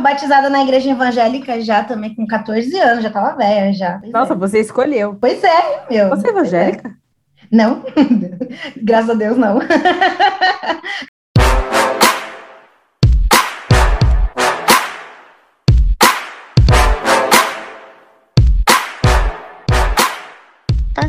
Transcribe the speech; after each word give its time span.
fui 0.00 0.02
batizada 0.02 0.48
na 0.48 0.62
igreja 0.62 0.90
evangélica 0.90 1.60
já 1.60 1.84
também 1.84 2.14
com 2.14 2.26
14 2.26 2.76
anos, 2.78 3.04
já 3.04 3.10
tava 3.10 3.36
velha 3.36 3.72
já. 3.72 3.98
Pois 3.98 4.12
Nossa, 4.12 4.32
é. 4.32 4.36
você 4.36 4.60
escolheu. 4.60 5.16
Pois 5.20 5.44
é, 5.44 5.86
meu. 5.90 6.08
Você 6.08 6.26
é 6.26 6.30
evangélica? 6.30 6.96
Não, 7.52 7.84
graças 8.82 9.10
a 9.10 9.14
Deus 9.14 9.36
não. 9.36 9.60
Tá. 20.92 21.08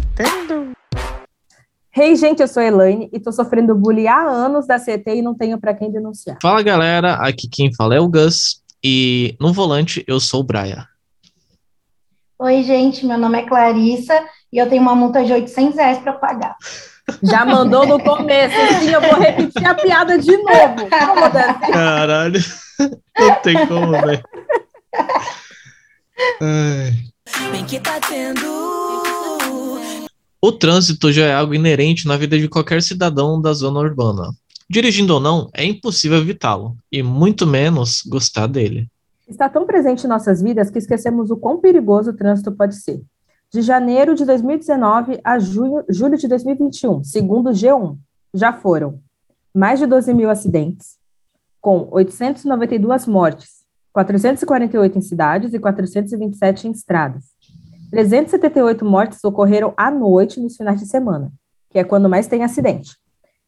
Hey, 1.93 2.15
gente, 2.15 2.41
eu 2.41 2.47
sou 2.47 2.63
a 2.63 2.65
Elaine 2.65 3.09
e 3.11 3.19
tô 3.19 3.33
sofrendo 3.33 3.75
bullying 3.75 4.07
há 4.07 4.21
anos 4.21 4.65
da 4.65 4.79
CT 4.79 5.03
e 5.15 5.21
não 5.21 5.35
tenho 5.35 5.59
pra 5.59 5.73
quem 5.73 5.91
denunciar. 5.91 6.37
Fala 6.41 6.63
galera, 6.63 7.15
aqui 7.15 7.49
quem 7.49 7.73
fala 7.75 7.95
é 7.95 7.99
o 7.99 8.07
Gus 8.07 8.60
e 8.83 9.35
no 9.39 9.53
volante 9.53 10.03
eu 10.07 10.19
sou 10.19 10.41
o 10.41 10.43
Brian. 10.43 10.87
Oi, 12.39 12.63
gente, 12.63 13.05
meu 13.05 13.17
nome 13.17 13.39
é 13.39 13.45
Clarissa 13.45 14.19
e 14.51 14.57
eu 14.57 14.67
tenho 14.67 14.81
uma 14.81 14.95
multa 14.95 15.23
de 15.23 15.31
800 15.31 15.75
reais 15.75 15.99
para 15.99 16.13
pagar. 16.13 16.55
Já 17.21 17.45
mandou 17.45 17.85
no 17.85 17.99
começo, 17.99 18.55
sim, 18.79 18.89
eu 18.89 19.01
vou 19.01 19.19
repetir 19.19 19.65
a 19.65 19.75
piada 19.75 20.17
de 20.17 20.35
novo. 20.37 20.87
Caralho, 21.71 22.39
não 23.19 23.35
tem 23.41 23.67
como, 23.67 23.91
velho. 23.91 24.23
Bem 27.51 27.65
que 27.65 27.79
tá 27.79 27.99
tendo. 27.99 28.61
O 30.41 30.51
trânsito 30.51 31.11
já 31.11 31.25
é 31.25 31.33
algo 31.33 31.53
inerente 31.53 32.07
na 32.07 32.17
vida 32.17 32.39
de 32.39 32.47
qualquer 32.47 32.81
cidadão 32.81 33.39
da 33.39 33.53
zona 33.53 33.79
urbana. 33.79 34.31
Dirigindo 34.71 35.15
ou 35.15 35.19
não, 35.19 35.49
é 35.53 35.65
impossível 35.65 36.19
evitá-lo, 36.19 36.77
e 36.89 37.03
muito 37.03 37.45
menos 37.45 38.01
gostar 38.07 38.47
dele. 38.47 38.87
Está 39.27 39.49
tão 39.49 39.65
presente 39.65 40.05
em 40.05 40.07
nossas 40.07 40.41
vidas 40.41 40.69
que 40.71 40.79
esquecemos 40.79 41.29
o 41.29 41.35
quão 41.35 41.59
perigoso 41.59 42.11
o 42.11 42.13
trânsito 42.13 42.53
pode 42.53 42.75
ser. 42.75 43.01
De 43.53 43.61
janeiro 43.61 44.15
de 44.15 44.23
2019 44.23 45.19
a 45.25 45.37
junho, 45.39 45.83
julho 45.89 46.17
de 46.17 46.25
2021, 46.25 47.03
segundo 47.03 47.49
o 47.49 47.51
G1, 47.53 47.97
já 48.33 48.53
foram 48.53 49.01
mais 49.53 49.77
de 49.77 49.85
12 49.85 50.13
mil 50.13 50.29
acidentes, 50.29 50.95
com 51.59 51.89
892 51.91 53.07
mortes, 53.07 53.65
448 53.91 54.97
em 54.97 55.01
cidades 55.01 55.53
e 55.53 55.59
427 55.59 56.69
em 56.69 56.71
estradas. 56.71 57.25
378 57.89 58.85
mortes 58.85 59.21
ocorreram 59.21 59.73
à 59.75 59.91
noite 59.91 60.39
nos 60.39 60.55
finais 60.55 60.79
de 60.79 60.85
semana, 60.85 61.29
que 61.69 61.77
é 61.77 61.83
quando 61.83 62.07
mais 62.07 62.25
tem 62.25 62.41
acidente. 62.41 63.00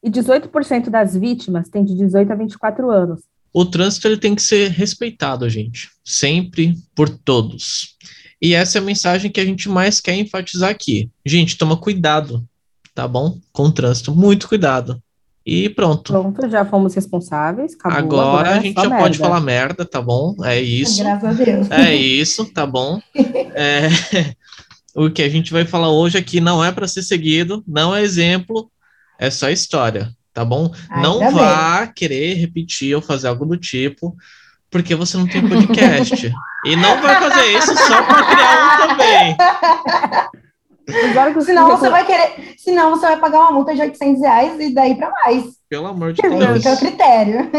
E 0.04 0.10
18% 0.12 0.90
das 0.90 1.16
vítimas 1.16 1.70
têm 1.70 1.86
de 1.86 1.96
18 1.96 2.32
a 2.32 2.36
24 2.36 2.92
anos, 2.92 3.22
O 3.54 3.64
trânsito 3.66 4.08
ele 4.08 4.18
tem 4.18 4.36
que 4.36 4.42
ser 4.42 4.70
respeitado, 4.72 5.48
gente, 5.50 5.90
sempre 6.04 6.76
por 6.96 7.08
todos. 7.10 7.96
E 8.42 8.54
essa 8.54 8.78
é 8.78 8.82
a 8.82 8.84
mensagem 8.84 9.32
que 9.32 9.40
a 9.40 9.46
gente 9.46 9.70
mais 9.70 10.02
quer 10.02 10.16
enfatizar 10.16 10.70
aqui. 10.70 11.10
Gente, 11.26 11.58
toma 11.58 11.78
cuidado, 11.78 12.44
tá 12.94 13.08
bom? 13.08 13.38
Com 13.54 13.64
o 13.68 13.72
trânsito, 13.72 14.14
muito 14.14 14.50
cuidado. 14.50 15.02
E 15.46 15.70
pronto. 15.70 16.12
Pronto, 16.12 16.50
já 16.50 16.66
fomos 16.66 16.94
responsáveis. 16.96 17.74
Acabou, 17.76 18.20
Agora 18.20 18.50
a 18.50 18.58
é 18.58 18.62
gente 18.62 18.76
já 18.76 18.90
merda. 18.90 18.98
pode 18.98 19.18
falar 19.18 19.40
merda, 19.40 19.86
tá 19.86 20.02
bom? 20.02 20.36
É 20.44 20.60
isso. 20.62 21.04
Graças 21.04 21.30
a 21.30 21.34
Deus. 21.34 21.72
É 21.72 21.96
isso, 21.96 22.46
tá 22.52 22.66
bom? 22.66 23.00
É, 23.56 23.88
o 24.96 25.12
que 25.12 25.22
a 25.22 25.30
gente 25.30 25.52
vai 25.54 25.64
falar 25.64 25.92
hoje 25.92 26.18
aqui 26.18 26.42
não 26.42 26.64
é 26.64 26.72
para 26.72 26.88
ser 26.88 27.04
seguido, 27.04 27.64
não 27.68 27.96
é 27.96 28.02
exemplo, 28.02 28.72
é 29.20 29.30
só 29.30 29.50
história, 29.50 30.10
tá 30.34 30.44
bom? 30.44 30.72
Ainda 30.90 31.08
não 31.08 31.20
bem. 31.20 31.32
vá 31.32 31.88
querer 31.88 32.36
repetir 32.36 32.96
ou 32.96 33.02
fazer 33.02 33.28
algo 33.28 33.46
do 33.46 33.58
tipo, 33.58 34.16
porque 34.70 34.96
você 34.96 35.18
não 35.18 35.28
tem 35.28 35.48
podcast. 35.48 36.34
e 36.66 36.76
não 36.76 37.02
vai 37.02 37.16
fazer 37.20 37.58
isso 37.58 37.76
só 37.76 38.04
para 38.04 38.24
criar 38.26 38.66
um 38.66 38.88
também. 38.88 39.38
Órgãos 41.18 41.46
Senão 41.46 41.70
você 41.70 41.90
vai 41.90 42.06
querer, 42.06 42.56
senão 42.58 42.90
você 42.90 43.06
vai 43.06 43.18
pagar 43.18 43.40
uma 43.42 43.52
multa 43.52 43.74
de 43.74 43.82
800 43.82 44.22
reais 44.22 44.60
e 44.60 44.74
daí 44.74 44.96
para 44.96 45.10
mais. 45.12 45.46
Pelo 45.70 45.88
amor 45.88 46.12
de 46.12 46.22
Deus. 46.22 46.62
Que 46.62 46.68
é 46.68 46.74
o 46.74 46.78
critério. 46.78 47.52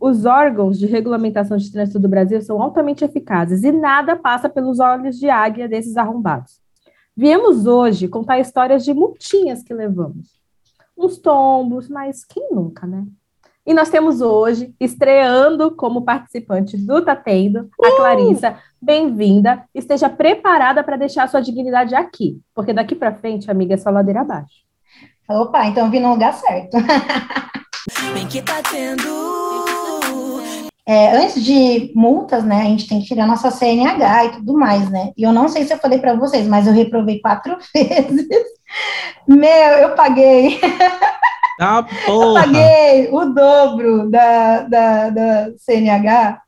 Os 0.00 0.24
órgãos 0.24 0.78
de 0.78 0.86
regulamentação 0.86 1.56
de 1.56 1.70
trânsito 1.70 1.98
do 1.98 2.08
Brasil 2.08 2.40
são 2.42 2.60
altamente 2.60 3.04
eficazes 3.04 3.62
e 3.62 3.72
nada 3.72 4.16
passa 4.16 4.48
pelos 4.48 4.78
olhos 4.78 5.18
de 5.18 5.28
águia 5.28 5.68
desses 5.68 5.96
arrombados. 5.96 6.60
Viemos 7.16 7.66
hoje 7.66 8.08
contar 8.08 8.38
histórias 8.38 8.84
de 8.84 8.92
multinhas 8.92 9.62
que 9.62 9.72
levamos. 9.72 10.35
Uns 10.96 11.18
tombos, 11.18 11.88
mas 11.88 12.24
quem 12.24 12.48
nunca, 12.50 12.86
né? 12.86 13.04
E 13.66 13.74
nós 13.74 13.90
temos 13.90 14.20
hoje, 14.20 14.72
estreando 14.80 15.72
como 15.72 16.02
participante 16.02 16.76
do 16.76 17.02
Tá 17.02 17.14
Tendo, 17.14 17.68
a 17.84 17.96
Clarissa. 17.96 18.56
Bem-vinda. 18.80 19.64
Esteja 19.74 20.08
preparada 20.08 20.82
para 20.82 20.96
deixar 20.96 21.24
a 21.24 21.28
sua 21.28 21.42
dignidade 21.42 21.94
aqui, 21.94 22.40
porque 22.54 22.72
daqui 22.72 22.94
para 22.94 23.14
frente, 23.14 23.50
amiga, 23.50 23.74
é 23.74 23.76
só 23.76 23.90
ladeira 23.90 24.20
abaixo. 24.20 24.64
Opa, 25.28 25.66
então 25.66 25.84
eu 25.84 25.90
vim 25.90 26.00
no 26.00 26.10
lugar 26.10 26.32
certo. 26.32 26.78
Bem 28.14 28.26
que 28.26 28.40
tá 28.40 28.62
tendo. 28.70 29.36
É, 30.88 31.16
antes 31.16 31.42
de 31.42 31.92
multas, 31.96 32.44
né, 32.44 32.62
a 32.62 32.64
gente 32.66 32.88
tem 32.88 33.00
que 33.00 33.06
tirar 33.06 33.26
nossa 33.26 33.50
CNH 33.50 34.24
e 34.24 34.32
tudo 34.36 34.54
mais, 34.54 34.88
né? 34.88 35.10
E 35.16 35.24
eu 35.24 35.32
não 35.32 35.48
sei 35.48 35.64
se 35.64 35.74
eu 35.74 35.78
falei 35.78 35.98
para 35.98 36.14
vocês, 36.14 36.46
mas 36.46 36.68
eu 36.68 36.72
reprovei 36.72 37.20
quatro 37.20 37.58
vezes. 37.74 38.55
Meu, 39.28 39.48
eu 39.80 39.90
paguei, 39.94 40.60
Ah, 41.60 41.84
eu 42.06 42.34
paguei 42.34 43.08
o 43.10 43.24
dobro 43.26 44.08
da, 44.10 44.60
da, 44.62 45.10
da 45.10 45.48
CNH 45.58 46.40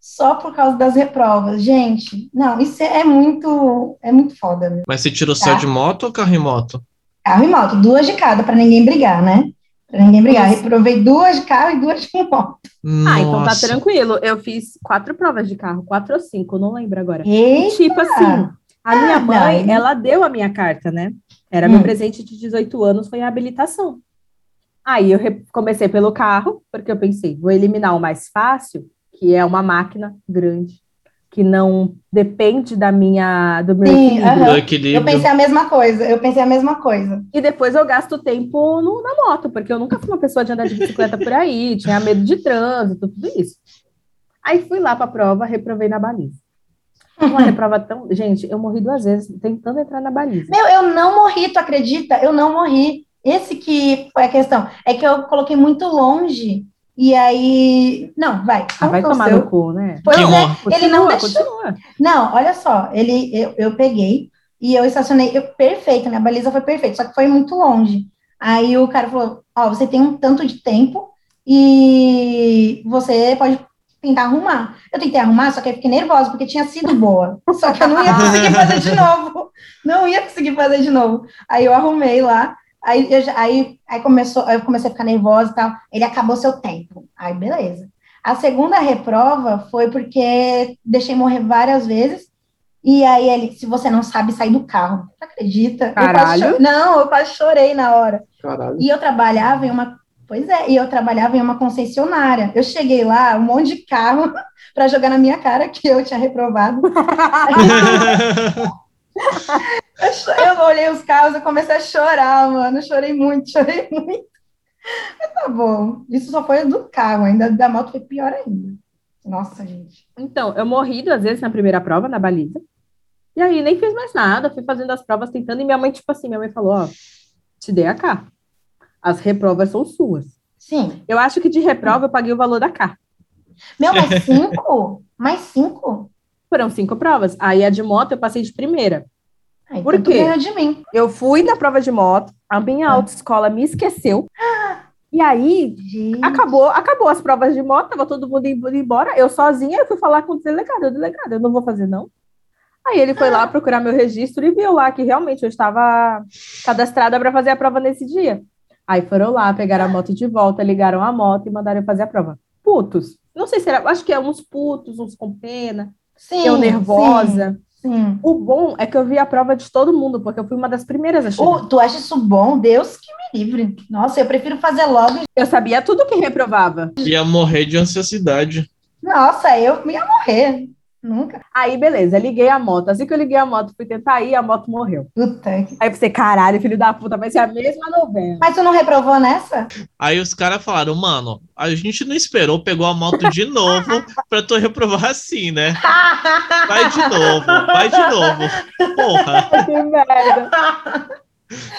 só 0.00 0.34
por 0.34 0.54
causa 0.54 0.76
das 0.76 0.94
reprovas. 0.94 1.62
Gente, 1.62 2.28
não, 2.34 2.58
isso 2.60 2.82
é 2.82 3.04
muito, 3.04 3.96
é 4.02 4.10
muito 4.12 4.38
foda, 4.38 4.68
meu. 4.70 4.82
Mas 4.86 5.00
você 5.00 5.10
tirou 5.10 5.34
Tá. 5.38 5.54
de 5.54 5.66
moto 5.66 6.04
ou 6.04 6.12
carro 6.12 6.34
e 6.34 6.38
moto? 6.38 6.82
Carro 7.24 7.44
e 7.44 7.48
moto, 7.48 7.76
duas 7.76 8.06
de 8.06 8.14
cada, 8.14 8.42
para 8.42 8.54
ninguém 8.56 8.84
brigar, 8.84 9.22
né? 9.22 9.44
Para 9.90 10.00
ninguém 10.02 10.22
brigar. 10.22 10.48
Nossa. 10.48 10.62
Reprovei 10.62 11.02
duas 11.02 11.40
de 11.40 11.46
carro 11.46 11.76
e 11.76 11.80
duas 11.80 12.02
de 12.02 12.08
moto. 12.24 12.58
Ah, 13.06 13.20
então 13.20 13.32
tá 13.32 13.50
Nossa. 13.50 13.66
tranquilo. 13.66 14.18
Eu 14.22 14.38
fiz 14.38 14.78
quatro 14.82 15.14
provas 15.14 15.48
de 15.48 15.56
carro, 15.56 15.82
quatro 15.84 16.14
ou 16.14 16.20
cinco, 16.20 16.58
não 16.58 16.72
lembro 16.72 17.00
agora. 17.00 17.22
Eita! 17.26 17.76
Tipo 17.76 18.00
assim, 18.00 18.48
a 18.84 18.96
minha 18.96 19.16
Ah, 19.16 19.20
mãe, 19.20 19.64
não. 19.66 19.74
ela 19.74 19.94
deu 19.94 20.24
a 20.24 20.28
minha 20.28 20.50
carta, 20.52 20.90
né? 20.90 21.12
Era 21.50 21.66
Hum. 21.68 21.72
meu 21.72 21.82
presente 21.82 22.24
de 22.24 22.38
18 22.38 22.82
anos, 22.84 23.08
foi 23.08 23.20
a 23.22 23.28
habilitação. 23.28 24.00
Aí 24.84 25.12
eu 25.12 25.18
comecei 25.52 25.88
pelo 25.88 26.12
carro, 26.12 26.62
porque 26.72 26.90
eu 26.90 26.96
pensei, 26.96 27.36
vou 27.36 27.50
eliminar 27.50 27.94
o 27.96 28.00
mais 28.00 28.28
fácil, 28.28 28.86
que 29.12 29.34
é 29.34 29.44
uma 29.44 29.62
máquina 29.62 30.16
grande, 30.28 30.80
que 31.30 31.42
não 31.42 31.94
depende 32.12 32.74
da 32.76 32.90
minha, 32.90 33.60
do 33.62 33.74
meu 33.74 33.92
Sim, 33.92 34.18
equilíbrio. 34.18 34.44
Do 34.82 34.88
Eu 34.96 35.04
pensei 35.04 35.30
a 35.30 35.34
mesma 35.34 35.68
coisa, 35.68 36.04
eu 36.08 36.18
pensei 36.18 36.42
a 36.42 36.46
mesma 36.46 36.76
coisa. 36.76 37.22
E 37.34 37.40
depois 37.40 37.74
eu 37.74 37.84
gasto 37.84 38.18
tempo 38.22 38.80
no- 38.80 39.02
na 39.02 39.14
moto, 39.26 39.50
porque 39.50 39.70
eu 39.72 39.78
nunca 39.78 39.98
fui 39.98 40.08
uma 40.08 40.18
pessoa 40.18 40.44
de 40.44 40.52
andar 40.52 40.66
de 40.66 40.74
bicicleta 40.74 41.18
por 41.18 41.32
aí, 41.32 41.76
tinha 41.76 42.00
medo 42.00 42.24
de 42.24 42.36
trânsito, 42.36 43.08
tudo 43.08 43.28
isso. 43.36 43.56
Aí 44.42 44.62
fui 44.66 44.80
lá 44.80 44.96
para 44.96 45.04
a 45.04 45.08
prova, 45.08 45.44
reprovei 45.44 45.88
na 45.88 45.98
baliza. 45.98 46.38
Uma 47.20 47.40
reprova 47.42 47.78
tão. 47.80 48.06
Gente, 48.10 48.48
eu 48.50 48.58
morri 48.58 48.80
duas 48.80 49.04
vezes 49.04 49.28
tentando 49.40 49.80
entrar 49.80 50.00
na 50.00 50.10
baliza. 50.10 50.50
Meu, 50.50 50.66
eu 50.66 50.94
não 50.94 51.14
morri, 51.16 51.48
tu 51.48 51.58
acredita? 51.58 52.18
Eu 52.22 52.32
não 52.32 52.52
morri. 52.52 53.06
Esse 53.24 53.56
que 53.56 54.08
foi 54.12 54.24
a 54.24 54.28
questão. 54.28 54.68
É 54.86 54.94
que 54.94 55.04
eu 55.06 55.22
coloquei 55.24 55.56
muito 55.56 55.84
longe. 55.86 56.64
E 56.96 57.14
aí. 57.14 58.12
Não, 58.16 58.44
vai. 58.44 58.66
Ah, 58.80 58.88
vai 58.88 59.02
tomar 59.02 59.28
seu. 59.28 59.38
no 59.38 59.46
cu, 59.50 59.72
né? 59.72 60.00
Pois 60.04 60.16
Que 60.16 60.22
é, 60.22 60.26
honra. 60.26 60.56
ele 60.72 60.88
não 60.88 61.06
Continua, 61.06 61.08
deixou. 61.20 61.44
continua. 61.44 61.74
Não, 62.00 62.34
olha 62.34 62.54
só, 62.54 62.90
ele, 62.92 63.30
eu, 63.36 63.54
eu 63.56 63.76
peguei 63.76 64.30
e 64.60 64.74
eu 64.74 64.84
estacionei, 64.84 65.30
eu, 65.32 65.42
perfeito, 65.42 66.08
minha 66.08 66.20
baliza 66.20 66.50
foi 66.50 66.60
perfeita, 66.60 66.96
só 66.96 67.04
que 67.04 67.14
foi 67.14 67.28
muito 67.28 67.54
longe. 67.54 68.06
Aí 68.40 68.76
o 68.76 68.88
cara 68.88 69.08
falou, 69.08 69.42
ó, 69.56 69.68
você 69.68 69.86
tem 69.86 70.00
um 70.00 70.16
tanto 70.16 70.44
de 70.44 70.60
tempo 70.62 71.08
e 71.46 72.82
você 72.86 73.34
pode 73.36 73.58
tentar 74.00 74.22
arrumar. 74.24 74.76
Eu 74.92 74.98
tentei 75.00 75.20
arrumar, 75.20 75.50
só 75.52 75.60
que 75.60 75.68
eu 75.70 75.74
fiquei 75.74 75.90
nervosa, 75.90 76.30
porque 76.30 76.46
tinha 76.46 76.64
sido 76.64 76.94
boa. 76.94 77.40
Só 77.54 77.72
que 77.72 77.82
eu 77.82 77.88
não 77.88 78.04
ia 78.04 78.14
conseguir 78.14 78.52
fazer 78.54 78.78
de 78.80 78.94
novo. 78.96 79.50
Não 79.84 80.06
ia 80.08 80.22
conseguir 80.22 80.54
fazer 80.54 80.78
de 80.82 80.90
novo. 80.90 81.26
Aí 81.48 81.64
eu 81.64 81.74
arrumei 81.74 82.20
lá, 82.22 82.56
aí, 82.84 83.08
eu 83.12 83.22
aí, 83.36 83.78
aí 83.88 84.00
começou, 84.00 84.48
eu 84.50 84.60
comecei 84.62 84.88
a 84.88 84.92
ficar 84.92 85.04
nervosa 85.04 85.50
e 85.50 85.54
tal. 85.54 85.72
Ele 85.92 86.04
acabou 86.04 86.36
seu 86.36 86.52
tempo. 86.60 87.04
Aí, 87.16 87.34
beleza. 87.34 87.88
A 88.22 88.34
segunda 88.36 88.78
reprova 88.78 89.66
foi 89.70 89.90
porque 89.90 90.76
deixei 90.84 91.14
morrer 91.14 91.40
várias 91.40 91.86
vezes. 91.86 92.28
E 92.84 93.04
aí 93.04 93.28
ele, 93.28 93.52
se 93.52 93.66
você 93.66 93.90
não 93.90 94.02
sabe 94.02 94.32
sair 94.32 94.50
do 94.50 94.64
carro, 94.64 95.08
acredita? 95.20 95.88
Eu 95.88 95.94
Caralho. 95.94 96.54
cho- 96.56 96.62
não, 96.62 97.00
eu 97.00 97.08
quase 97.08 97.34
chorei 97.34 97.74
na 97.74 97.94
hora. 97.96 98.22
Caralho. 98.40 98.76
E 98.78 98.88
eu 98.88 98.98
trabalhava 98.98 99.66
em 99.66 99.70
uma, 99.70 99.98
pois 100.28 100.48
é, 100.48 100.70
e 100.70 100.76
eu 100.76 100.88
trabalhava 100.88 101.36
em 101.36 101.42
uma 101.42 101.58
concessionária. 101.58 102.52
Eu 102.54 102.62
cheguei 102.62 103.02
lá, 103.02 103.36
um 103.36 103.42
monte 103.42 103.74
de 103.74 103.86
carro 103.86 104.32
para 104.74 104.86
jogar 104.86 105.08
na 105.08 105.18
minha 105.18 105.38
cara 105.38 105.68
que 105.68 105.88
eu 105.88 106.04
tinha 106.04 106.20
reprovado. 106.20 106.82
Eu, 109.98 110.34
eu 110.34 110.60
olhei 110.62 110.88
os 110.90 111.02
carros, 111.02 111.34
eu 111.34 111.40
comecei 111.40 111.74
a 111.74 111.80
chorar, 111.80 112.48
mano. 112.48 112.80
Chorei 112.80 113.12
muito, 113.12 113.50
chorei 113.50 113.88
muito. 113.90 114.28
Mas 115.18 115.32
tá 115.34 115.48
bom. 115.48 116.04
Isso 116.08 116.30
só 116.30 116.46
foi 116.46 116.64
do 116.64 116.88
carro, 116.88 117.24
ainda 117.24 117.50
da 117.50 117.68
moto 117.68 117.90
foi 117.90 118.00
pior 118.00 118.32
ainda. 118.32 118.74
Nossa, 119.24 119.66
gente. 119.66 120.06
Então, 120.16 120.56
eu 120.56 120.64
morri 120.64 121.02
duas 121.02 121.22
vezes 121.22 121.40
na 121.40 121.50
primeira 121.50 121.80
prova, 121.80 122.08
na 122.08 122.18
baliza. 122.18 122.60
E 123.36 123.42
aí 123.42 123.60
nem 123.60 123.78
fiz 123.78 123.92
mais 123.92 124.14
nada, 124.14 124.50
fui 124.50 124.62
fazendo 124.62 124.90
as 124.90 125.02
provas 125.02 125.30
tentando, 125.30 125.60
e 125.60 125.64
minha 125.64 125.78
mãe, 125.78 125.90
tipo 125.90 126.10
assim, 126.10 126.28
minha 126.28 126.38
mãe 126.38 126.50
falou, 126.50 126.72
ó, 126.72 126.88
te 127.60 127.72
dei 127.72 127.86
a 127.86 127.94
K. 127.94 128.26
As 129.02 129.20
reprovas 129.20 129.70
são 129.70 129.84
suas. 129.84 130.26
Sim. 130.58 131.02
Eu 131.06 131.18
acho 131.18 131.40
que 131.40 131.48
de 131.48 131.60
reprova 131.60 132.06
eu 132.06 132.10
paguei 132.10 132.32
o 132.32 132.36
valor 132.36 132.58
da 132.60 132.68
K. 132.70 132.96
Meu, 133.78 133.92
mais 133.92 134.22
cinco? 134.24 135.02
mais 135.16 135.40
cinco? 135.40 136.10
Foram 136.48 136.70
cinco 136.70 136.96
provas. 136.96 137.36
Aí 137.38 137.64
a 137.64 137.70
de 137.70 137.82
moto 137.82 138.12
eu 138.12 138.18
passei 138.18 138.42
de 138.42 138.52
primeira. 138.52 139.04
Ai, 139.70 139.82
Por 139.82 139.94
então 139.94 140.12
tu 140.12 140.16
quê? 140.16 140.38
de 140.38 140.54
mim. 140.54 140.82
Eu 140.94 141.08
fui 141.08 141.42
na 141.42 141.54
prova 141.56 141.80
de 141.80 141.90
moto, 141.90 142.32
a 142.48 142.58
minha 142.58 142.88
Ah. 142.88 142.92
autoescola 142.92 143.48
me 143.50 143.62
esqueceu. 143.64 144.26
E 145.10 145.22
aí, 145.22 145.74
Gente. 145.78 146.22
acabou, 146.22 146.66
acabou 146.68 147.08
as 147.08 147.18
provas 147.18 147.54
de 147.54 147.62
moto, 147.62 147.88
tava 147.88 148.04
todo 148.04 148.28
mundo 148.28 148.44
indo 148.44 148.68
embora. 148.76 149.16
Eu 149.18 149.30
sozinha, 149.30 149.78
eu 149.78 149.86
fui 149.86 149.96
falar 149.96 150.20
com 150.20 150.34
o 150.34 150.38
delegado. 150.38 150.84
O 150.84 150.90
delegado, 150.90 151.32
eu 151.32 151.40
não 151.40 151.50
vou 151.50 151.62
fazer, 151.62 151.86
não. 151.86 152.10
Aí 152.86 153.00
ele 153.00 153.14
foi 153.14 153.30
lá 153.30 153.46
procurar 153.46 153.80
meu 153.80 153.94
registro 153.94 154.44
e 154.44 154.50
viu 154.50 154.70
lá 154.74 154.92
que 154.92 155.02
realmente 155.02 155.42
eu 155.42 155.48
estava 155.48 156.22
cadastrada 156.62 157.18
para 157.18 157.32
fazer 157.32 157.48
a 157.48 157.56
prova 157.56 157.80
nesse 157.80 158.04
dia. 158.04 158.42
Aí 158.88 159.02
foram 159.02 159.32
lá, 159.32 159.52
pegaram 159.52 159.84
a 159.84 159.88
moto 159.88 160.14
de 160.14 160.26
volta, 160.26 160.62
ligaram 160.62 161.02
a 161.02 161.12
moto 161.12 161.46
e 161.46 161.50
mandaram 161.50 161.80
eu 161.80 161.84
fazer 161.84 162.04
a 162.04 162.06
prova. 162.06 162.38
Putos. 162.64 163.18
Não 163.36 163.46
sei 163.46 163.60
se 163.60 163.68
era, 163.68 163.86
acho 163.86 164.02
que 164.02 164.14
é 164.14 164.18
uns 164.18 164.40
putos, 164.40 164.98
uns 164.98 165.14
com 165.14 165.30
pena, 165.30 165.94
Sim, 166.16 166.46
eu 166.46 166.56
nervosa. 166.56 167.60
Sim. 167.82 167.92
sim. 167.92 168.18
O 168.22 168.34
bom 168.34 168.74
é 168.78 168.86
que 168.86 168.96
eu 168.96 169.04
vi 169.04 169.18
a 169.18 169.26
prova 169.26 169.54
de 169.54 169.70
todo 169.70 169.92
mundo, 169.92 170.20
porque 170.20 170.40
eu 170.40 170.48
fui 170.48 170.56
uma 170.56 170.70
das 170.70 170.84
primeiras 170.84 171.26
a 171.26 171.30
chegar. 171.30 171.46
Ô, 171.46 171.66
tu 171.66 171.78
acha 171.78 171.98
isso 171.98 172.18
bom? 172.18 172.58
Deus 172.58 172.96
que 172.96 173.12
me 173.12 173.44
livre. 173.44 173.76
Nossa, 173.90 174.20
eu 174.20 174.26
prefiro 174.26 174.56
fazer 174.56 174.86
logo. 174.86 175.20
Eu 175.36 175.44
sabia 175.44 175.82
tudo 175.82 176.06
que 176.06 176.16
reprovava. 176.16 176.90
Ia 176.98 177.22
morrer 177.22 177.66
de 177.66 177.76
ansiedade. 177.76 178.70
Nossa, 179.02 179.56
eu 179.58 179.88
ia 179.88 180.04
morrer. 180.04 180.68
Nunca. 181.02 181.40
Aí, 181.54 181.76
beleza, 181.76 182.18
liguei 182.18 182.48
a 182.48 182.58
moto. 182.58 182.88
Assim 182.88 183.06
que 183.06 183.12
eu 183.14 183.18
liguei 183.18 183.36
a 183.36 183.46
moto, 183.46 183.72
fui 183.76 183.86
tentar 183.86 184.20
ir, 184.20 184.34
a 184.34 184.42
moto 184.42 184.68
morreu. 184.70 185.06
Puta. 185.14 185.62
que- 185.62 185.76
Aí 185.78 185.86
eu 185.88 185.92
pensei, 185.92 186.10
caralho, 186.10 186.60
filho 186.60 186.76
da 186.76 186.92
puta, 186.92 187.16
vai 187.16 187.30
ser 187.30 187.38
a 187.38 187.46
mesma 187.46 187.88
novela. 187.88 188.38
Mas 188.40 188.54
tu 188.56 188.62
não 188.64 188.72
reprovou 188.72 189.20
nessa? 189.20 189.68
Aí 189.98 190.18
os 190.18 190.34
caras 190.34 190.62
falaram, 190.64 190.94
mano, 190.96 191.40
a 191.56 191.70
gente 191.74 192.04
não 192.04 192.14
esperou, 192.16 192.62
pegou 192.64 192.84
a 192.86 192.94
moto 192.94 193.28
de 193.30 193.44
novo 193.44 194.04
pra 194.28 194.42
tu 194.42 194.56
reprovar 194.56 195.04
assim, 195.06 195.50
né? 195.52 195.74
Vai 196.68 196.88
de 196.90 196.98
novo, 197.08 197.46
vai 197.66 197.88
de 197.88 197.98
novo. 197.98 198.94
Porra. 198.96 199.48
Que 199.64 199.82
merda. 199.82 200.50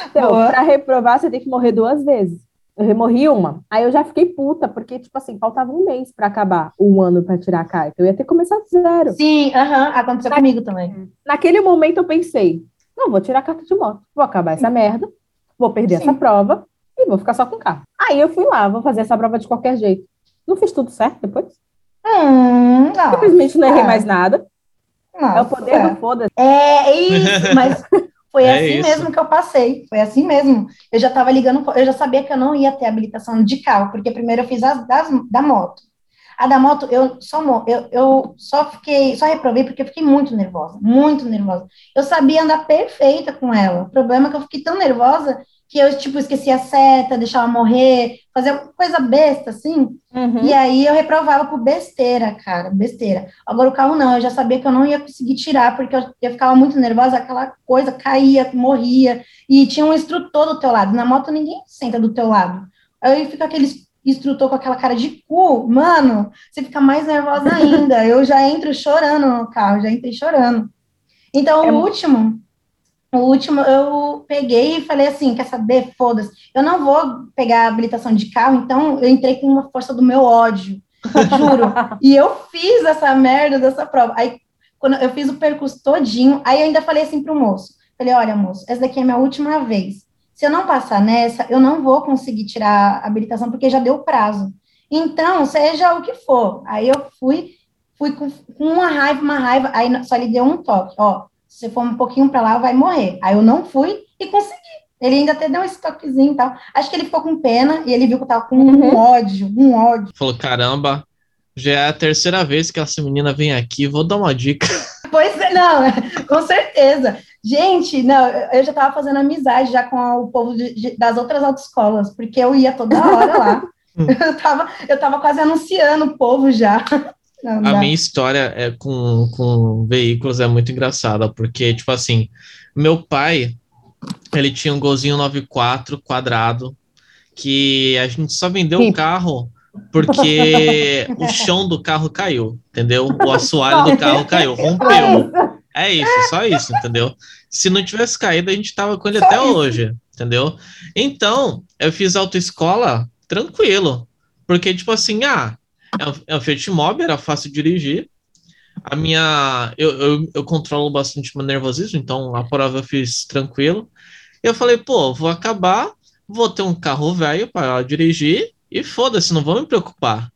Então, 0.10 0.30
Boa. 0.30 0.48
pra 0.48 0.62
reprovar, 0.62 1.20
você 1.20 1.30
tem 1.30 1.40
que 1.40 1.50
morrer 1.50 1.72
duas 1.72 2.04
vezes. 2.04 2.40
Eu 2.80 2.86
remorri 2.86 3.28
uma. 3.28 3.60
Aí 3.70 3.84
eu 3.84 3.92
já 3.92 4.06
fiquei 4.06 4.26
puta, 4.26 4.66
porque, 4.66 5.00
tipo 5.00 5.18
assim, 5.18 5.38
faltava 5.38 5.70
um 5.70 5.84
mês 5.84 6.14
pra 6.14 6.28
acabar 6.28 6.72
um 6.80 7.02
ano 7.02 7.22
pra 7.22 7.38
tirar 7.38 7.60
a 7.60 7.66
carta. 7.66 7.94
Eu 7.98 8.06
ia 8.06 8.14
ter 8.14 8.24
que 8.24 8.30
começar 8.30 8.56
do 8.56 8.66
zero. 8.70 9.12
Sim, 9.12 9.54
aham, 9.54 9.90
aconteceu 9.94 10.32
comigo 10.32 10.62
também. 10.62 11.12
Naquele 11.26 11.60
momento 11.60 11.98
eu 11.98 12.06
pensei, 12.06 12.64
não, 12.98 13.12
vou 13.12 13.20
tirar 13.20 13.40
a 13.40 13.42
carta 13.42 13.66
de 13.66 13.76
moto. 13.76 14.00
Vou 14.16 14.24
acabar 14.24 14.54
essa 14.54 14.70
merda, 14.70 15.10
vou 15.58 15.74
perder 15.74 15.98
Sim. 15.98 16.04
essa 16.04 16.14
prova 16.14 16.66
e 16.98 17.06
vou 17.06 17.18
ficar 17.18 17.34
só 17.34 17.46
com 17.46 17.58
carro. 17.58 17.82
Aí 18.00 18.18
eu 18.18 18.30
fui 18.30 18.46
lá, 18.46 18.70
vou 18.70 18.82
fazer 18.82 19.02
essa 19.02 19.18
prova 19.18 19.38
de 19.38 19.46
qualquer 19.46 19.76
jeito. 19.76 20.06
Não 20.48 20.56
fiz 20.56 20.72
tudo 20.72 20.90
certo 20.90 21.18
depois. 21.22 21.48
Hum, 22.06 22.94
não. 22.96 23.12
Simplesmente 23.12 23.58
não 23.58 23.68
errei 23.68 23.84
mais 23.84 24.06
nada. 24.06 24.48
É 25.14 25.26
o 25.26 25.44
Nossa. 25.44 25.50
poder 25.54 25.90
do 25.90 25.96
foda-se. 25.98 26.32
É 26.38 26.96
isso, 26.96 27.54
mas 27.54 27.84
foi 28.32 28.44
É 28.44 28.52
assim 28.52 28.80
isso. 28.80 28.90
mesmo 28.90 29.12
que 29.12 29.20
eu 29.20 29.26
passei. 29.26 29.86
Foi 29.90 30.00
assim 30.00 30.26
mesmo. 30.26 30.68
Eu 30.92 31.00
já 31.00 31.10
tava 31.10 31.32
ligando, 31.32 31.70
eu 31.76 31.86
já 31.86 31.94
sabia 31.94 32.24
que 32.24 32.32
eu 32.32 32.38
não 32.38 32.56
ia 32.56 32.72
ter 32.72 32.86
habilitação 32.86 33.44
de 33.44 33.58
carro, 33.62 33.92
porque 33.92 34.12
primeiro 34.12 34.44
eu 34.44 34.48
fiz 34.48 34.64
as 34.64 34.88
das, 34.88 35.10
da 35.32 35.42
moto. 35.42 35.82
A 36.38 36.48
da 36.48 36.58
moto, 36.58 36.88
eu 36.90 37.20
só, 37.22 37.42
eu, 37.68 37.90
eu 37.92 38.36
só 38.38 38.72
fiquei, 38.72 39.16
só 39.18 39.26
reprovei 39.26 39.64
porque 39.66 39.82
eu 39.82 39.86
fiquei 39.88 40.02
muito 40.04 40.36
nervosa, 40.36 40.80
muito 40.82 41.26
nervosa. 41.26 41.68
Eu 41.96 42.02
sabia 42.04 42.44
andar 42.44 42.66
perfeita 42.66 43.34
com 43.34 43.54
ela. 43.54 43.84
O 43.84 43.90
problema 43.90 44.28
é 44.28 44.32
que 44.32 44.38
eu 44.38 44.42
fiquei 44.42 44.64
tão 44.64 44.78
nervosa 44.78 45.38
que 45.70 45.78
eu, 45.78 45.96
tipo, 46.00 46.18
esquecia 46.18 46.56
a 46.56 46.60
seta, 46.60 47.16
deixava 47.16 47.48
morrer, 47.48 48.18
fazia 48.34 48.58
coisa 48.76 49.00
besta, 49.00 49.52
assim. 49.52 49.88
Uhum. 50.12 50.44
E 50.44 50.52
aí 50.52 50.84
eu 50.84 50.96
reprovava 50.96 51.46
por 51.46 51.60
besteira, 51.60 52.36
cara, 52.44 52.72
besteira. 52.72 53.28
Agora 53.46 53.70
o 53.70 53.74
carro 53.74 53.96
não, 53.96 54.16
eu 54.16 54.22
já 54.22 54.32
sabia 54.32 54.60
que 54.60 54.66
eu 54.66 54.72
não 54.72 54.84
ia 54.84 55.00
conseguir 55.00 55.36
tirar, 55.36 55.78
porque 55.78 55.96
eu, 55.96 56.04
eu 56.20 56.32
ficava 56.32 56.56
muito 56.56 56.80
nervosa, 56.80 57.18
aquela 57.18 57.54
coisa 57.68 57.92
caía, 57.92 58.50
morria, 58.52 59.24
e 59.48 59.68
tinha 59.68 59.86
um 59.86 59.94
instrutor 59.94 60.48
do 60.48 60.60
teu 60.60 60.72
lado. 60.72 60.96
Na 60.96 61.06
moto 61.06 61.32
ninguém 61.32 61.62
senta 61.68 62.00
do 62.00 62.16
teu 62.16 62.28
lado. 62.28 62.68
Aí 63.00 63.28
fica 63.28 63.46
aquele 63.46 63.70
instrutor 64.04 64.50
com 64.50 64.56
aquela 64.56 64.76
cara 64.76 64.96
de 64.96 65.24
cu, 65.28 65.68
mano, 65.70 66.32
você 66.52 66.64
fica 66.64 66.82
mais 66.82 67.06
nervosa 67.06 67.54
ainda. 67.54 68.04
Eu 68.04 68.26
já 68.26 68.42
entro 68.50 68.74
chorando 68.74 69.28
no 69.28 69.50
carro, 69.52 69.82
já 69.82 69.92
entrei 69.92 70.14
chorando. 70.14 70.68
Então, 71.32 71.64
É 71.64 71.72
o 71.72 71.76
último, 71.76 72.42
o 73.12 73.18
último 73.18 73.62
eu 73.62 74.24
peguei 74.28 74.78
e 74.78 74.86
falei 74.86 75.08
assim, 75.08 75.34
quer 75.34 75.46
saber, 75.46 75.94
foda-se, 75.98 76.30
eu 76.54 76.62
não 76.62 76.86
vou 76.86 77.28
pegar 77.36 77.64
a 77.64 77.68
habilitação 77.68 78.14
de 78.14 78.30
carro, 78.30 78.58
então 78.58 79.00
eu 79.00 79.10
entrei 79.10 79.38
com 79.38 79.48
uma 79.48 79.70
força 79.72 79.94
do 79.94 80.02
meu 80.02 80.22
ódio, 80.22 80.80
juro. 81.06 81.74
e 82.02 82.16
eu 82.16 82.36
fiz 82.52 82.86
essa 82.86 83.16
merda 83.16 83.58
dessa 83.58 83.86
prova. 83.86 84.14
Aí, 84.16 84.40
quando 84.78 84.96
eu 84.96 85.10
fiz 85.10 85.28
o 85.28 85.36
percurso 85.36 85.82
todinho, 85.84 86.42
aí 86.46 86.60
eu 86.60 86.66
ainda 86.68 86.82
falei 86.82 87.04
assim 87.04 87.24
pro 87.24 87.40
moço, 87.40 87.74
falei, 87.98 88.14
olha, 88.14 88.36
moço, 88.36 88.64
essa 88.68 88.82
daqui 88.82 89.00
é 89.00 89.02
a 89.02 89.06
minha 89.06 89.18
última 89.18 89.60
vez. 89.66 90.08
Se 90.34 90.46
eu 90.46 90.52
não 90.52 90.66
passar 90.66 91.02
nessa, 91.02 91.48
eu 91.50 91.60
não 91.60 91.84
vou 91.84 92.02
conseguir 92.04 92.46
tirar 92.46 93.02
a 93.04 93.08
habilitação, 93.08 93.50
porque 93.50 93.70
já 93.70 93.80
deu 93.80 94.00
prazo. 94.00 94.54
Então, 94.90 95.46
seja 95.46 95.94
o 95.96 96.02
que 96.02 96.14
for. 96.14 96.64
Aí 96.66 96.88
eu 96.88 97.08
fui, 97.20 97.56
fui 97.98 98.14
com, 98.14 98.30
com 98.30 98.66
uma 98.66 98.88
raiva, 98.88 99.22
uma 99.22 99.38
raiva, 99.38 99.72
aí 99.74 100.04
só 100.06 100.16
ele 100.16 100.32
deu 100.32 100.46
um 100.46 100.58
toque, 100.58 100.96
ó, 100.98 101.26
se 101.50 101.60
você 101.60 101.70
for 101.70 101.82
um 101.84 101.96
pouquinho 101.96 102.30
para 102.30 102.42
lá, 102.42 102.58
vai 102.60 102.74
morrer. 102.74 103.18
Aí 103.22 103.36
eu 103.36 103.42
não 103.42 103.66
fui 103.66 103.98
e 104.20 104.28
consegui. 104.28 104.56
Ele 105.02 105.16
ainda 105.16 105.32
até 105.32 105.50
deu 105.50 105.64
esse 105.64 105.82
toquezinho 105.82 106.34
e 106.34 106.36
tal. 106.36 106.54
Acho 106.74 106.90
que 106.90 106.96
ele 106.96 107.06
ficou 107.06 107.22
com 107.22 107.40
pena 107.42 107.84
e 107.86 107.94
ele 107.94 108.06
viu 108.08 108.18
que 108.18 108.24
eu 108.24 108.28
tava 108.28 108.46
com 108.46 108.56
um 108.58 108.70
Uhum. 108.82 108.96
ódio, 108.96 109.52
um 109.58 109.74
ódio. 109.74 110.10
Falou, 110.16 110.38
caramba, 110.38 111.04
já 111.56 111.72
é 111.72 111.88
a 111.88 111.94
terceira 111.94 112.44
vez 112.46 112.70
que 112.70 112.80
essa 112.80 113.02
menina 113.02 113.34
vem 113.34 113.54
aqui, 113.54 113.88
vou 113.88 114.04
dar 114.08 114.18
uma 114.18 114.34
dica. 114.36 114.68
Pois 115.12 115.40
é, 115.42 115.52
não, 115.52 115.82
com 116.30 116.42
certeza. 116.46 117.18
Gente, 117.44 118.04
não, 118.04 118.28
eu 118.54 118.64
já 118.64 118.72
tava 118.72 118.94
fazendo 118.94 119.18
amizade 119.18 119.72
já 119.72 119.82
com 119.82 119.98
o 119.98 120.28
povo 120.28 120.56
de- 120.56 120.76
de- 120.76 120.98
das 120.98 121.18
outras 121.18 121.42
autoescolas, 121.42 122.14
porque 122.16 122.40
eu 122.40 122.54
ia 122.54 122.72
toda 122.74 122.96
hora 123.04 123.38
lá. 123.38 123.64
Eu 123.98 124.38
tava, 124.38 124.70
eu 124.88 124.98
tava 125.00 125.20
quase 125.20 125.42
anunciando 125.42 126.06
o 126.06 126.18
povo 126.18 126.52
já. 126.52 126.86
Não, 127.44 127.66
A 127.66 127.80
minha 127.80 127.94
história 127.94 128.54
é 128.56 128.72
com, 128.72 129.30
com 129.32 129.86
veículos 129.88 130.40
é 130.40 130.48
muito 130.48 130.72
engraçada, 130.72 131.32
porque, 131.32 131.74
tipo 131.74 131.92
assim, 131.92 132.30
meu 132.76 133.02
pai, 133.02 133.56
ele 134.34 134.52
tinha 134.52 134.74
um 134.74 134.80
golzinho 134.80 135.18
94 135.18 136.02
quadrado, 136.02 136.76
que 137.36 137.98
a 137.98 138.08
gente 138.08 138.34
só 138.34 138.50
vendeu 138.50 138.82
o 138.82 138.94
carro 138.94 139.50
porque 139.92 141.08
o 141.18 141.28
chão 141.30 141.68
do 141.68 141.82
carro 141.82 142.10
caiu, 142.10 142.60
entendeu? 142.70 143.08
O 143.08 143.32
assoalho 143.32 143.92
do 143.92 143.98
carro 143.98 144.26
caiu, 144.26 144.54
rompeu. 144.54 145.32
É 145.76 145.92
isso, 145.94 146.30
só 146.30 146.46
isso, 146.46 146.76
entendeu? 146.76 147.16
Se 147.50 147.70
não 147.70 147.84
tivesse 147.84 148.18
caído, 148.18 148.50
a 148.50 148.54
gente 148.54 148.74
tava 148.76 148.98
com 148.98 149.08
ele 149.08 149.20
Só 149.20 149.26
até 149.26 149.36
isso. 149.38 149.54
hoje, 149.54 149.96
entendeu? 150.14 150.58
Então, 150.96 151.64
eu 151.80 151.92
fiz 151.92 152.16
autoescola 152.16 153.08
tranquilo, 153.28 154.08
porque, 154.46 154.74
tipo 154.74 154.92
assim, 154.92 155.24
ah, 155.24 155.58
é 155.98 156.10
um, 156.10 156.14
é 156.28 156.36
um 156.36 156.42
Fiat 156.42 156.70
Mobi, 156.72 157.04
era 157.04 157.18
fácil 157.18 157.50
de 157.50 157.56
dirigir. 157.56 158.10
A 158.84 158.96
minha. 158.96 159.74
Eu, 159.78 159.90
eu, 160.00 160.32
eu 160.34 160.44
controlo 160.44 160.90
bastante 160.90 161.36
meu 161.36 161.46
nervosismo, 161.46 162.00
então 162.00 162.36
a 162.36 162.44
prova 162.44 162.80
eu 162.80 162.84
fiz 162.84 163.26
tranquilo. 163.26 163.90
Eu 164.42 164.54
falei, 164.54 164.78
pô, 164.78 165.14
vou 165.14 165.30
acabar, 165.30 165.92
vou 166.28 166.50
ter 166.50 166.62
um 166.62 166.74
carro 166.74 167.14
velho 167.14 167.48
para 167.52 167.82
dirigir 167.82 168.52
e 168.72 168.84
foda-se, 168.84 169.34
não 169.34 169.42
vou 169.42 169.60
me 169.60 169.68
preocupar. 169.68 170.32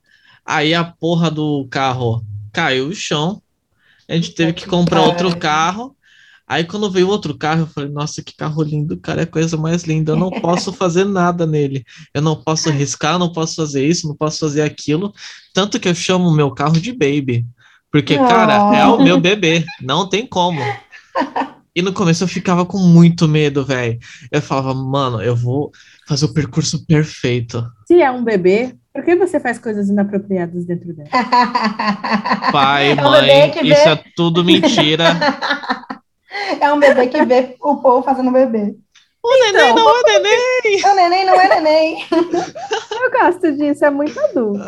Aí 0.45 0.73
a 0.73 0.83
porra 0.83 1.31
do 1.31 1.65
carro 1.69 2.25
caiu 2.51 2.87
no 2.87 2.95
chão, 2.95 3.41
a 4.09 4.13
gente 4.15 4.31
teve 4.31 4.53
que 4.53 4.67
comprar 4.67 5.01
outro 5.01 5.37
carro. 5.37 5.95
Aí 6.53 6.65
quando 6.65 6.91
veio 6.91 7.07
outro 7.07 7.35
carro, 7.35 7.61
eu 7.61 7.65
falei, 7.65 7.89
nossa, 7.89 8.21
que 8.21 8.35
carro 8.35 8.61
lindo, 8.61 8.95
cara, 8.97 9.21
é 9.21 9.23
a 9.23 9.27
coisa 9.27 9.57
mais 9.57 9.85
linda, 9.85 10.11
eu 10.11 10.15
não 10.15 10.29
posso 10.29 10.71
fazer 10.71 11.03
nada 11.03 11.47
nele. 11.47 11.83
Eu 12.13 12.21
não 12.21 12.35
posso 12.35 12.69
arriscar, 12.69 13.17
não 13.17 13.31
posso 13.31 13.55
fazer 13.55 13.83
isso, 13.83 14.07
não 14.07 14.15
posso 14.15 14.37
fazer 14.37 14.61
aquilo. 14.61 15.11
Tanto 15.51 15.79
que 15.79 15.89
eu 15.89 15.95
chamo 15.95 16.29
o 16.29 16.35
meu 16.35 16.51
carro 16.51 16.79
de 16.79 16.91
baby. 16.91 17.43
Porque, 17.91 18.15
cara, 18.15 18.77
é 18.77 18.85
o 18.85 19.03
meu 19.03 19.19
bebê, 19.19 19.65
não 19.81 20.07
tem 20.07 20.27
como. 20.27 20.61
E 21.75 21.81
no 21.81 21.91
começo 21.91 22.23
eu 22.23 22.27
ficava 22.27 22.63
com 22.67 22.77
muito 22.77 23.27
medo, 23.27 23.65
velho. 23.65 23.97
Eu 24.31 24.39
falava, 24.39 24.75
mano, 24.75 25.23
eu 25.23 25.35
vou 25.35 25.71
fazer 26.07 26.25
o 26.25 26.33
percurso 26.35 26.85
perfeito. 26.85 27.65
Se 27.87 27.99
é 27.99 28.11
um 28.11 28.23
bebê, 28.23 28.75
por 28.93 29.03
que 29.03 29.15
você 29.15 29.39
faz 29.39 29.57
coisas 29.57 29.89
inapropriadas 29.89 30.65
dentro 30.65 30.93
dela? 30.93 31.09
Pai, 32.51 32.91
É 32.91 32.93
um 32.93 33.03
mãe, 33.03 33.51
isso 33.63 33.89
é 33.89 34.03
tudo 34.15 34.43
mentira. 34.43 35.05
É 36.59 36.71
um 36.71 36.79
bebê 36.79 37.07
que 37.07 37.23
vê 37.25 37.55
o 37.61 37.77
povo 37.77 38.03
fazendo 38.03 38.31
bebê. 38.31 38.75
O 39.21 39.39
neném 39.39 39.73
não 39.73 39.89
é 39.89 40.03
neném! 40.03 40.83
O 40.83 40.95
neném 40.95 41.25
não 41.25 41.39
é 41.39 41.47
neném. 41.47 42.05
Eu 42.11 43.11
gosto 43.11 43.51
disso, 43.53 43.85
é 43.85 43.89
muito 43.89 44.19
adulto. 44.19 44.59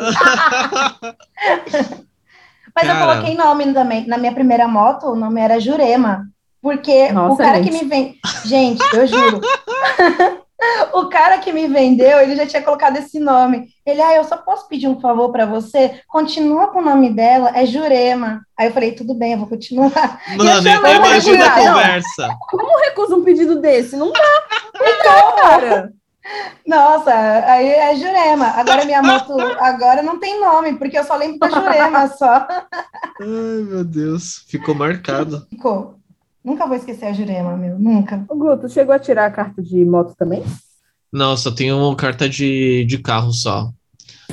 Mas 2.74 2.86
Cara. 2.86 3.00
eu 3.00 3.06
coloquei 3.06 3.34
nome 3.34 3.72
também. 3.72 4.06
Na 4.06 4.18
minha 4.18 4.32
primeira 4.32 4.68
moto, 4.68 5.06
o 5.06 5.16
nome 5.16 5.40
era 5.40 5.58
Jurema. 5.58 6.26
Porque 6.62 7.08
o 7.08 7.14
Nossa, 7.14 7.42
cara 7.42 7.62
gente. 7.62 7.70
que 7.70 7.84
me 7.84 7.88
vende. 7.88 8.18
Gente, 8.44 8.82
eu 8.94 9.06
juro. 9.06 9.40
o 10.92 11.08
cara 11.08 11.38
que 11.38 11.52
me 11.52 11.68
vendeu, 11.68 12.18
ele 12.20 12.36
já 12.36 12.46
tinha 12.46 12.62
colocado 12.62 12.96
esse 12.96 13.18
nome. 13.18 13.68
Ele, 13.84 14.00
ah, 14.00 14.16
eu 14.16 14.24
só 14.24 14.36
posso 14.36 14.68
pedir 14.68 14.88
um 14.88 15.00
favor 15.00 15.30
para 15.30 15.46
você? 15.46 16.00
Continua 16.08 16.68
com 16.68 16.78
o 16.78 16.84
nome 16.84 17.10
dela, 17.10 17.52
é 17.54 17.66
Jurema. 17.66 18.42
Aí 18.58 18.68
eu 18.68 18.72
falei, 18.72 18.92
tudo 18.92 19.14
bem, 19.14 19.32
eu 19.32 19.38
vou 19.38 19.48
continuar. 19.48 20.20
Mano, 20.36 20.50
eu 20.50 20.62
chamei 20.62 20.96
imagina 20.96 21.44
a 21.44 21.48
jogar, 21.48 21.64
não. 21.64 21.74
conversa. 21.74 22.36
Como 22.50 22.80
recusa 22.80 23.16
um 23.16 23.24
pedido 23.24 23.60
desse? 23.60 23.96
Não 23.96 24.10
dá. 24.10 24.42
Não 24.74 24.98
dá, 25.02 25.32
cara. 25.42 25.92
Nossa, 26.66 27.12
aí 27.12 27.68
é 27.68 27.94
Jurema. 27.94 28.46
Agora 28.46 28.84
minha 28.84 29.02
moto 29.02 29.38
agora 29.60 30.02
não 30.02 30.18
tem 30.18 30.40
nome, 30.40 30.74
porque 30.76 30.98
eu 30.98 31.04
só 31.04 31.16
lembro 31.16 31.38
da 31.38 31.48
Jurema 31.48 32.08
só. 32.08 32.46
Ai, 33.20 33.62
meu 33.68 33.84
Deus. 33.84 34.44
Ficou 34.48 34.74
marcado. 34.74 35.46
Ficou. 35.48 35.96
Nunca 36.46 36.64
vou 36.64 36.76
esquecer 36.76 37.06
a 37.06 37.12
Jurema, 37.12 37.56
meu, 37.56 37.76
nunca. 37.76 38.24
Ô, 38.28 38.36
Guto, 38.36 38.68
chegou 38.68 38.94
a 38.94 39.00
tirar 39.00 39.26
a 39.26 39.30
carta 39.32 39.60
de 39.60 39.84
moto 39.84 40.14
também? 40.16 40.44
Não, 41.12 41.36
só 41.36 41.50
tenho 41.50 41.92
carta 41.96 42.28
de, 42.28 42.84
de 42.84 42.98
carro 42.98 43.32
só. 43.32 43.72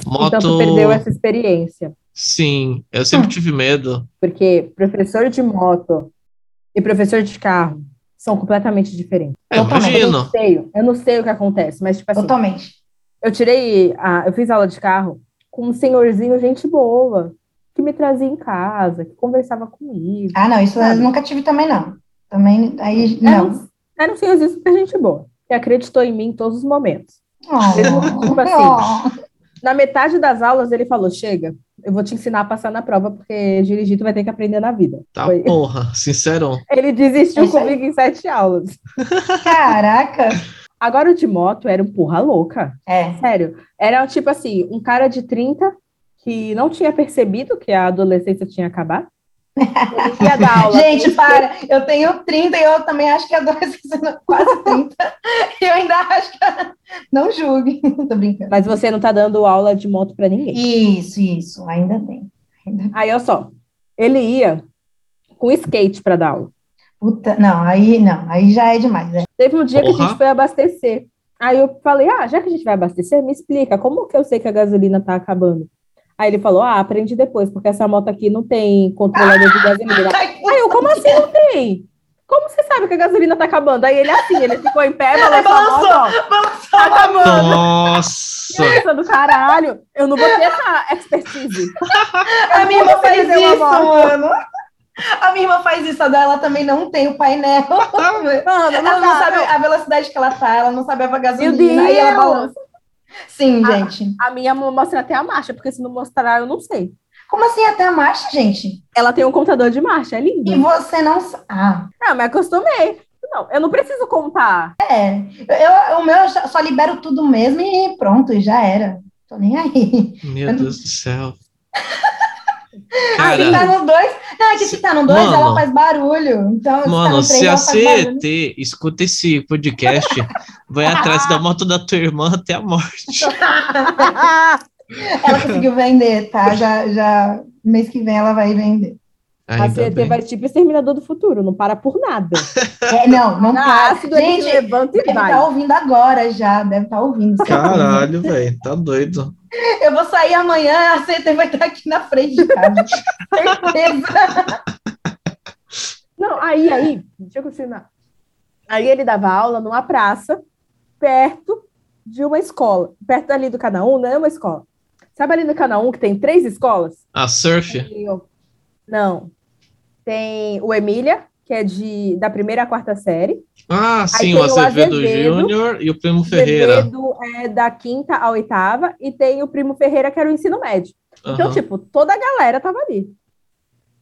Moto. 0.05 0.27
Então 0.27 0.39
tu 0.39 0.57
perdeu 0.59 0.91
essa 0.91 1.09
experiência. 1.09 1.91
Sim, 2.13 2.83
eu 2.91 3.03
sempre 3.03 3.25
Hum. 3.25 3.29
tive 3.29 3.51
medo. 3.51 4.07
Porque 4.21 4.71
professor 4.75 5.27
de 5.27 5.41
moto 5.41 6.11
e 6.75 6.81
professor 6.81 7.23
de 7.23 7.39
carro 7.39 7.83
são 8.15 8.37
completamente 8.37 8.95
diferentes. 8.95 9.35
É. 9.51 9.57
Eu 9.57 9.63
imagino. 9.63 10.11
não 10.11 10.29
sei, 10.29 10.69
eu 10.75 10.83
não 10.83 10.95
sei 10.95 11.19
o 11.19 11.23
que 11.23 11.29
acontece, 11.29 11.81
mas 11.81 11.97
tipo 11.97 12.11
assim, 12.11 12.21
Totalmente. 12.21 12.75
eu 13.23 13.31
tirei, 13.31 13.95
a, 13.97 14.25
eu 14.27 14.33
fiz 14.33 14.51
aula 14.51 14.67
de 14.67 14.79
carro 14.79 15.19
com 15.49 15.67
um 15.67 15.73
senhorzinho, 15.73 16.39
gente 16.39 16.67
boa, 16.67 17.33
que 17.75 17.81
me 17.81 17.91
trazia 17.91 18.27
em 18.27 18.35
casa, 18.35 19.03
que 19.03 19.15
conversava 19.15 19.65
comigo. 19.65 20.31
Ah, 20.35 20.47
não, 20.47 20.61
isso 20.61 20.75
Sabe? 20.75 20.99
eu 20.99 21.03
nunca 21.03 21.23
tive 21.23 21.41
também, 21.41 21.67
não. 21.67 21.95
Também, 22.33 22.75
aí, 22.79 23.19
Era 23.21 23.37
não. 23.43 23.49
um, 23.51 23.67
era 23.99 24.11
um 24.13 24.17
senhorzinho 24.17 24.49
super 24.49 24.73
gente 24.73 24.97
boa, 24.97 25.27
que 25.47 25.53
acreditou 25.53 26.01
em 26.01 26.11
mim 26.11 26.29
em 26.29 26.33
todos 26.33 26.57
os 26.59 26.63
momentos. 26.63 27.15
Oh, 27.45 28.21
Tipo 28.25 28.39
assim, 28.41 28.53
oh. 28.55 29.23
Na 29.61 29.73
metade 29.73 30.17
das 30.17 30.41
aulas 30.41 30.71
ele 30.71 30.85
falou, 30.85 31.11
chega, 31.11 31.53
eu 31.83 31.93
vou 31.93 32.01
te 32.03 32.15
ensinar 32.15 32.39
a 32.39 32.45
passar 32.45 32.71
na 32.71 32.81
prova, 32.81 33.11
porque 33.11 33.61
dirigir 33.63 33.97
tu 33.97 34.03
vai 34.03 34.13
ter 34.13 34.23
que 34.23 34.29
aprender 34.29 34.59
na 34.59 34.71
vida. 34.71 35.01
Tá, 35.13 35.25
Foi- 35.25 35.41
porra, 35.43 35.91
sincerão. 35.93 36.57
Ele 36.71 36.91
desistiu 36.91 37.43
É 37.43 37.45
aí. 37.45 37.51
comigo 37.51 37.83
em 37.83 37.93
sete 37.93 38.27
aulas. 38.27 38.77
Caraca. 39.43 40.29
Agora 40.79 41.11
o 41.11 41.15
de 41.15 41.27
moto 41.27 41.67
era 41.67 41.83
um 41.83 41.91
porra 41.91 42.19
louca. 42.19 42.73
É. 42.87 43.13
Sério. 43.19 43.55
Era 43.79 44.05
tipo 44.07 44.29
assim, 44.29 44.67
um 44.71 44.81
cara 44.81 45.07
de 45.07 45.21
30 45.23 45.71
que 46.23 46.55
não 46.55 46.69
tinha 46.69 46.91
percebido 46.91 47.57
que 47.57 47.71
a 47.71 47.87
adolescência 47.87 48.45
tinha 48.45 48.67
acabado. 48.67 49.07
Ele 49.55 50.29
ia 50.29 50.37
dar 50.37 50.63
aula. 50.63 50.79
Gente, 50.79 51.11
para. 51.11 51.55
Eu 51.69 51.85
tenho 51.85 52.23
30 52.23 52.57
e 52.57 52.63
eu 52.63 52.81
também 52.83 53.09
acho 53.11 53.27
que 53.27 53.35
a 53.35 53.39
é 53.39 53.43
quase 54.25 54.63
30. 54.63 54.95
E 55.61 55.65
eu 55.65 55.73
ainda 55.73 55.95
acho 55.95 56.31
que. 56.31 56.39
Não 57.11 57.31
julgue. 57.31 57.81
Tô 58.09 58.15
brincando. 58.15 58.49
Mas 58.49 58.65
você 58.65 58.89
não 58.89 58.99
tá 58.99 59.11
dando 59.11 59.45
aula 59.45 59.75
de 59.75 59.87
moto 59.87 60.15
pra 60.15 60.27
ninguém. 60.27 60.97
Isso, 60.97 61.21
isso. 61.21 61.67
Ainda 61.69 61.99
tem. 61.99 62.31
Ainda... 62.65 62.89
Aí, 62.93 63.09
olha 63.09 63.19
só. 63.19 63.49
Ele 63.97 64.19
ia 64.19 64.63
com 65.37 65.51
skate 65.51 66.01
pra 66.01 66.15
dar 66.15 66.29
aula. 66.29 66.49
Puta, 66.99 67.35
não, 67.35 67.61
aí 67.63 67.99
não. 67.99 68.29
Aí 68.29 68.51
já 68.51 68.73
é 68.73 68.79
demais. 68.79 69.11
né? 69.11 69.23
Teve 69.37 69.57
um 69.57 69.65
dia 69.65 69.81
que 69.81 69.89
a 69.89 69.93
gente 69.93 70.17
foi 70.17 70.27
abastecer. 70.27 71.05
Aí 71.39 71.59
eu 71.59 71.77
falei, 71.83 72.07
ah, 72.07 72.25
já 72.27 72.41
que 72.41 72.47
a 72.47 72.51
gente 72.51 72.63
vai 72.63 72.75
abastecer, 72.75 73.21
me 73.21 73.33
explica, 73.33 73.77
como 73.77 74.07
que 74.07 74.15
eu 74.15 74.23
sei 74.23 74.39
que 74.39 74.47
a 74.47 74.51
gasolina 74.51 75.01
tá 75.01 75.15
acabando? 75.15 75.67
Aí 76.17 76.29
ele 76.29 76.39
falou, 76.39 76.61
ah, 76.61 76.79
aprendi 76.79 77.15
depois, 77.15 77.49
porque 77.49 77.67
essa 77.67 77.87
moto 77.87 78.07
aqui 78.07 78.29
não 78.29 78.43
tem 78.43 78.93
controlador 78.93 79.51
de 79.51 79.63
gasolina. 79.63 80.09
Aí 80.15 80.59
eu, 80.59 80.69
como 80.69 80.87
assim 80.89 81.13
não 81.13 81.27
tem? 81.27 81.85
Como 82.27 82.49
você 82.49 82.63
sabe 82.63 82.87
que 82.87 82.93
a 82.93 82.97
gasolina 82.97 83.35
tá 83.35 83.45
acabando? 83.45 83.85
Aí 83.85 83.97
ele 83.97 84.09
assim, 84.09 84.41
ele 84.41 84.57
ficou 84.57 84.81
em 84.81 84.91
pé, 84.91 85.17
balançou 85.17 85.51
a 85.51 85.71
moto, 85.71 85.87
ó, 85.91 86.29
Vamos 86.29 86.69
tá 86.69 86.85
acabando. 86.85 87.47
Nossa! 87.47 88.33
Nossa, 88.63 88.93
do 88.93 89.03
caralho. 89.03 89.81
Eu 89.95 90.07
não 90.07 90.15
vou 90.15 90.25
ter 90.25 90.41
essa 90.41 90.85
expertise. 90.93 91.73
A 92.51 92.65
minha 92.65 92.79
irmã 92.79 92.97
faz 92.99 93.27
isso, 93.29 93.57
moto? 93.57 93.85
mano. 93.85 94.29
A 95.21 95.31
minha 95.31 95.45
irmã 95.45 95.59
faz 95.61 95.85
isso, 95.87 96.01
a 96.03 96.07
dela 96.07 96.37
também 96.37 96.63
não 96.63 96.91
tem 96.91 97.07
o 97.07 97.17
painel. 97.17 97.65
Mano, 97.67 98.29
Ela 98.29 98.99
não 98.99 99.19
sabe 99.19 99.37
não. 99.37 99.49
a 99.49 99.57
velocidade 99.57 100.09
que 100.11 100.17
ela 100.17 100.31
tá, 100.31 100.55
ela 100.55 100.71
não 100.71 100.85
sabe 100.85 101.03
a 101.03 101.07
gasolina, 101.17 101.83
aí 101.83 101.97
ela 101.97 102.17
balança. 102.17 102.59
Sim, 103.27 103.63
Ah. 103.65 103.71
gente. 103.71 104.15
A 104.21 104.31
minha 104.31 104.53
mostra 104.55 104.99
até 104.99 105.13
a 105.13 105.23
marcha, 105.23 105.53
porque 105.53 105.71
se 105.71 105.81
não 105.81 105.89
mostrar, 105.91 106.39
eu 106.39 106.45
não 106.45 106.59
sei. 106.59 106.91
Como 107.29 107.45
assim 107.45 107.65
até 107.65 107.85
a 107.87 107.91
marcha, 107.91 108.29
gente? 108.31 108.83
Ela 108.95 109.11
tem 109.13 109.25
um 109.25 109.31
contador 109.31 109.69
de 109.71 109.81
marcha, 109.81 110.17
é 110.17 110.21
lindo. 110.21 110.51
E 110.51 110.55
você 110.55 111.01
não. 111.01 111.17
Ah, 111.49 111.87
Ah, 112.01 112.13
mas 112.13 112.27
acostumei. 112.27 113.01
Não, 113.31 113.51
eu 113.51 113.59
não 113.59 113.69
preciso 113.71 114.05
contar. 114.07 114.75
é. 114.89 115.17
Eu, 115.49 115.97
o 115.99 116.05
meu 116.05 116.15
eu 116.15 116.29
só 116.47 116.59
libero 116.59 116.97
tudo 117.01 117.25
mesmo 117.27 117.59
e 117.61 117.97
pronto, 117.97 118.31
e 118.31 118.39
já 118.41 118.61
era. 118.63 118.99
Tô 119.27 119.37
nem 119.37 119.57
aí. 119.57 120.13
Meu 120.23 120.55
Deus 120.55 120.79
do 120.81 120.87
céu. 120.87 121.33
Se 122.93 123.17
Cara, 123.17 123.51
tá 123.51 123.65
no 123.65 123.85
2. 123.85 124.11
Não, 124.39 124.51
é 124.51 124.57
que 124.57 124.65
se 124.65 124.77
tá 124.77 124.93
no 124.93 125.07
2, 125.07 125.19
Mano. 125.19 125.33
ela 125.35 125.53
faz 125.55 125.73
barulho. 125.73 126.49
Então, 126.49 126.77
se 126.79 126.83
tá 126.83 126.89
mano, 126.89 127.17
no 127.17 127.23
3, 127.23 127.25
se 127.27 127.45
a 127.45 127.49
ela 127.49 127.57
faz 127.57 127.83
barulho. 127.83 128.21
CET 128.21 128.55
escuta 128.57 129.03
esse 129.03 129.41
podcast, 129.41 130.09
vai 130.69 130.85
atrás 130.85 131.27
da 131.27 131.39
moto 131.39 131.65
da 131.65 131.79
tua 131.79 131.97
irmã 131.97 132.31
até 132.33 132.53
a 132.53 132.61
morte. 132.61 133.25
Ela 135.23 135.39
conseguiu 135.41 135.73
vender, 135.75 136.29
tá? 136.29 136.55
Já, 136.55 136.87
já, 136.89 137.39
mês 137.63 137.89
que 137.89 138.01
vem 138.03 138.17
ela 138.17 138.33
vai 138.33 138.53
vender. 138.53 138.95
a 139.47 139.55
Ainda 139.55 139.73
CET 139.75 139.95
bem. 139.95 140.07
vai 140.07 140.21
tipo 140.21 140.45
Exterminador 140.45 140.93
do 140.93 141.01
Futuro, 141.01 141.41
não 141.41 141.53
para 141.53 141.75
por 141.75 141.99
nada. 141.99 142.37
É, 142.81 143.07
não, 143.07 143.41
não 143.41 143.53
Na 143.53 143.63
para. 143.63 143.91
ácido, 143.91 144.15
Gente, 144.17 144.43
levanta 144.43 144.97
e 144.97 145.03
deve 145.03 145.19
estar 145.19 145.45
ouvindo 145.45 145.71
agora 145.71 146.31
já, 146.31 146.63
deve 146.63 146.85
estar 146.85 147.01
ouvindo. 147.01 147.37
certeza. 147.37 147.59
Caralho, 147.61 148.21
velho, 148.21 148.57
tá 148.63 148.75
doido. 148.75 149.33
Eu 149.81 149.91
vou 149.91 150.05
sair 150.05 150.33
amanhã, 150.33 150.93
a 150.93 151.05
CT 151.05 151.33
vai 151.33 151.45
estar 151.45 151.65
aqui 151.65 151.87
na 151.87 152.01
frente 152.07 152.35
de 152.35 152.45
casa. 152.47 152.85
Certeza. 153.33 154.63
Não, 156.17 156.41
aí, 156.41 156.71
aí, 156.71 157.03
deixa 157.19 157.39
eu 157.39 157.43
continuar. 157.43 157.89
Aí 158.67 158.87
ele 158.87 159.03
dava 159.03 159.29
aula 159.29 159.59
numa 159.59 159.81
praça, 159.83 160.41
perto 160.99 161.67
de 162.05 162.23
uma 162.23 162.39
escola. 162.39 162.93
Perto 163.05 163.31
ali 163.31 163.49
do 163.49 163.57
Canaã, 163.57 163.81
não 163.81 164.05
é 164.05 164.17
uma 164.17 164.27
escola. 164.27 164.63
Sabe 165.15 165.33
ali 165.33 165.43
no 165.43 165.53
Canaã 165.53 165.91
que 165.91 165.99
tem 165.99 166.17
três 166.17 166.45
escolas? 166.45 167.05
A 167.13 167.27
surf? 167.27 167.77
Não. 168.87 169.29
Tem 170.03 170.61
o 170.61 170.73
Emília, 170.73 171.25
que 171.45 171.53
é 171.53 171.63
de, 171.63 172.15
da 172.17 172.29
primeira 172.29 172.63
à 172.63 172.65
quarta 172.65 172.95
série. 172.95 173.43
Ah, 173.69 174.05
sim, 174.07 174.33
o 174.33 174.39
o 174.39 174.43
Azevedo, 174.43 174.95
Azevedo, 174.95 175.07
Júnior 175.07 175.81
e 175.81 175.89
o 175.89 175.99
Primo 175.99 176.21
O 176.21 176.23
Ferreira. 176.23 176.79
Azevedo 176.79 177.13
é 177.35 177.47
da 177.47 177.69
quinta 177.71 178.15
à 178.15 178.29
oitava. 178.31 178.93
E 178.99 179.11
tem 179.11 179.43
o 179.43 179.47
Primo 179.47 179.75
Ferreira, 179.75 180.09
que 180.11 180.19
era 180.19 180.29
o 180.29 180.33
ensino 180.33 180.59
médio. 180.59 180.93
Então, 181.25 181.45
Aham. 181.47 181.53
tipo, 181.53 181.77
toda 181.77 182.13
a 182.13 182.17
galera 182.19 182.59
tava 182.59 182.79
ali. 182.79 183.09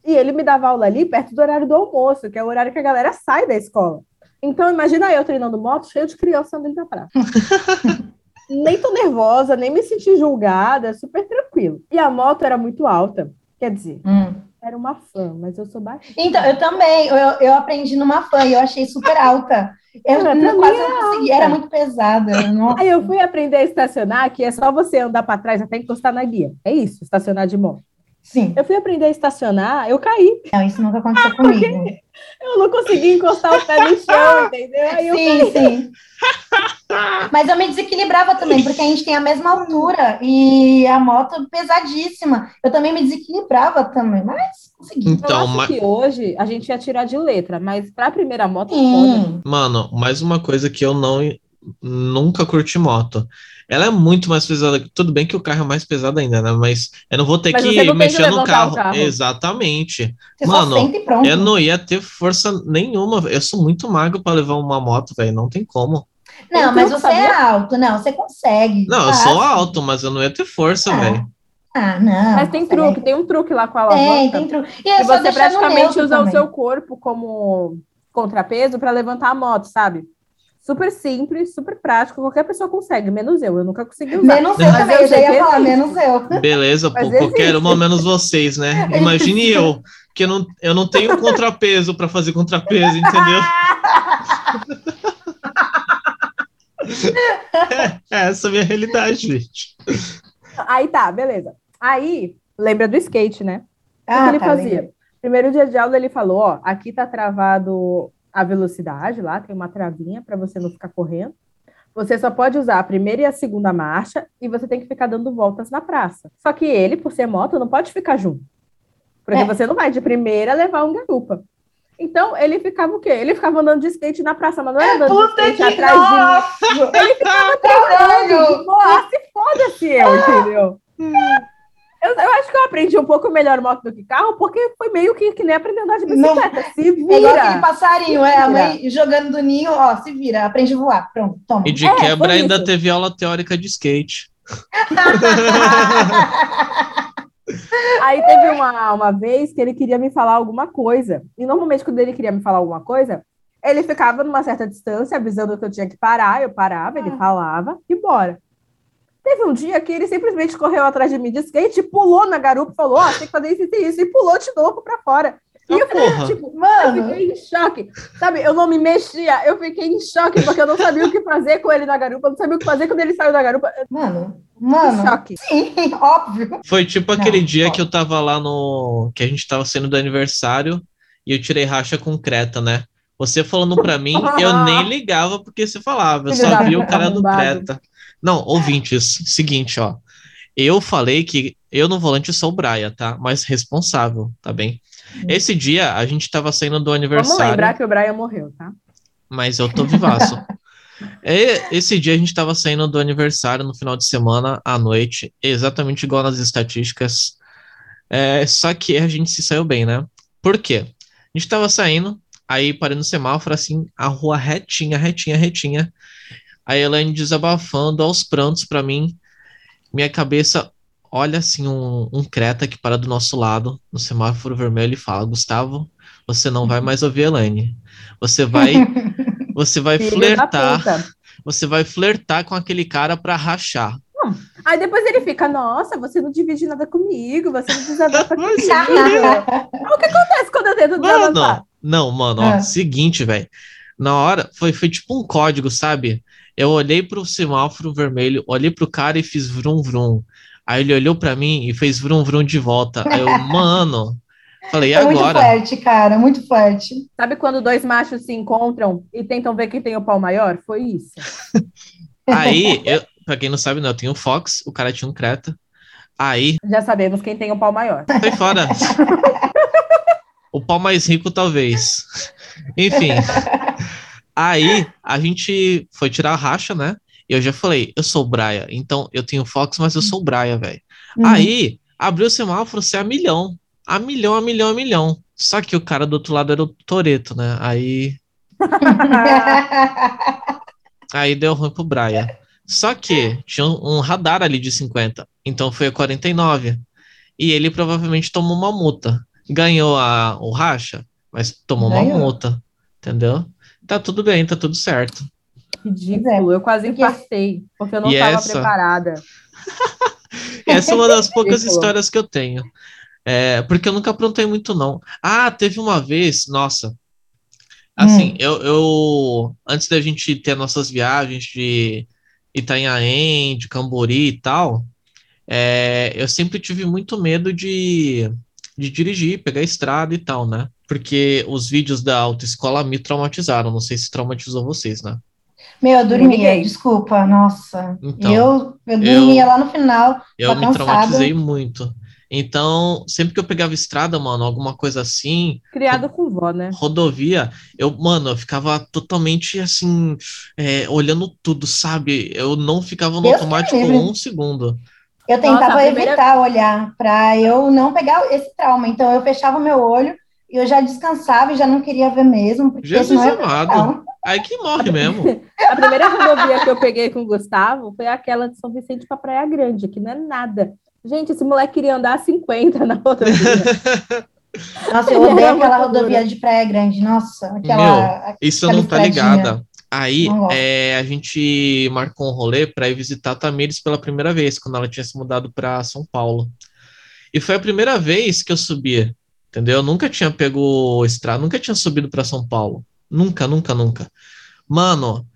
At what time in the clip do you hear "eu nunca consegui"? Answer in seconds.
83.58-84.16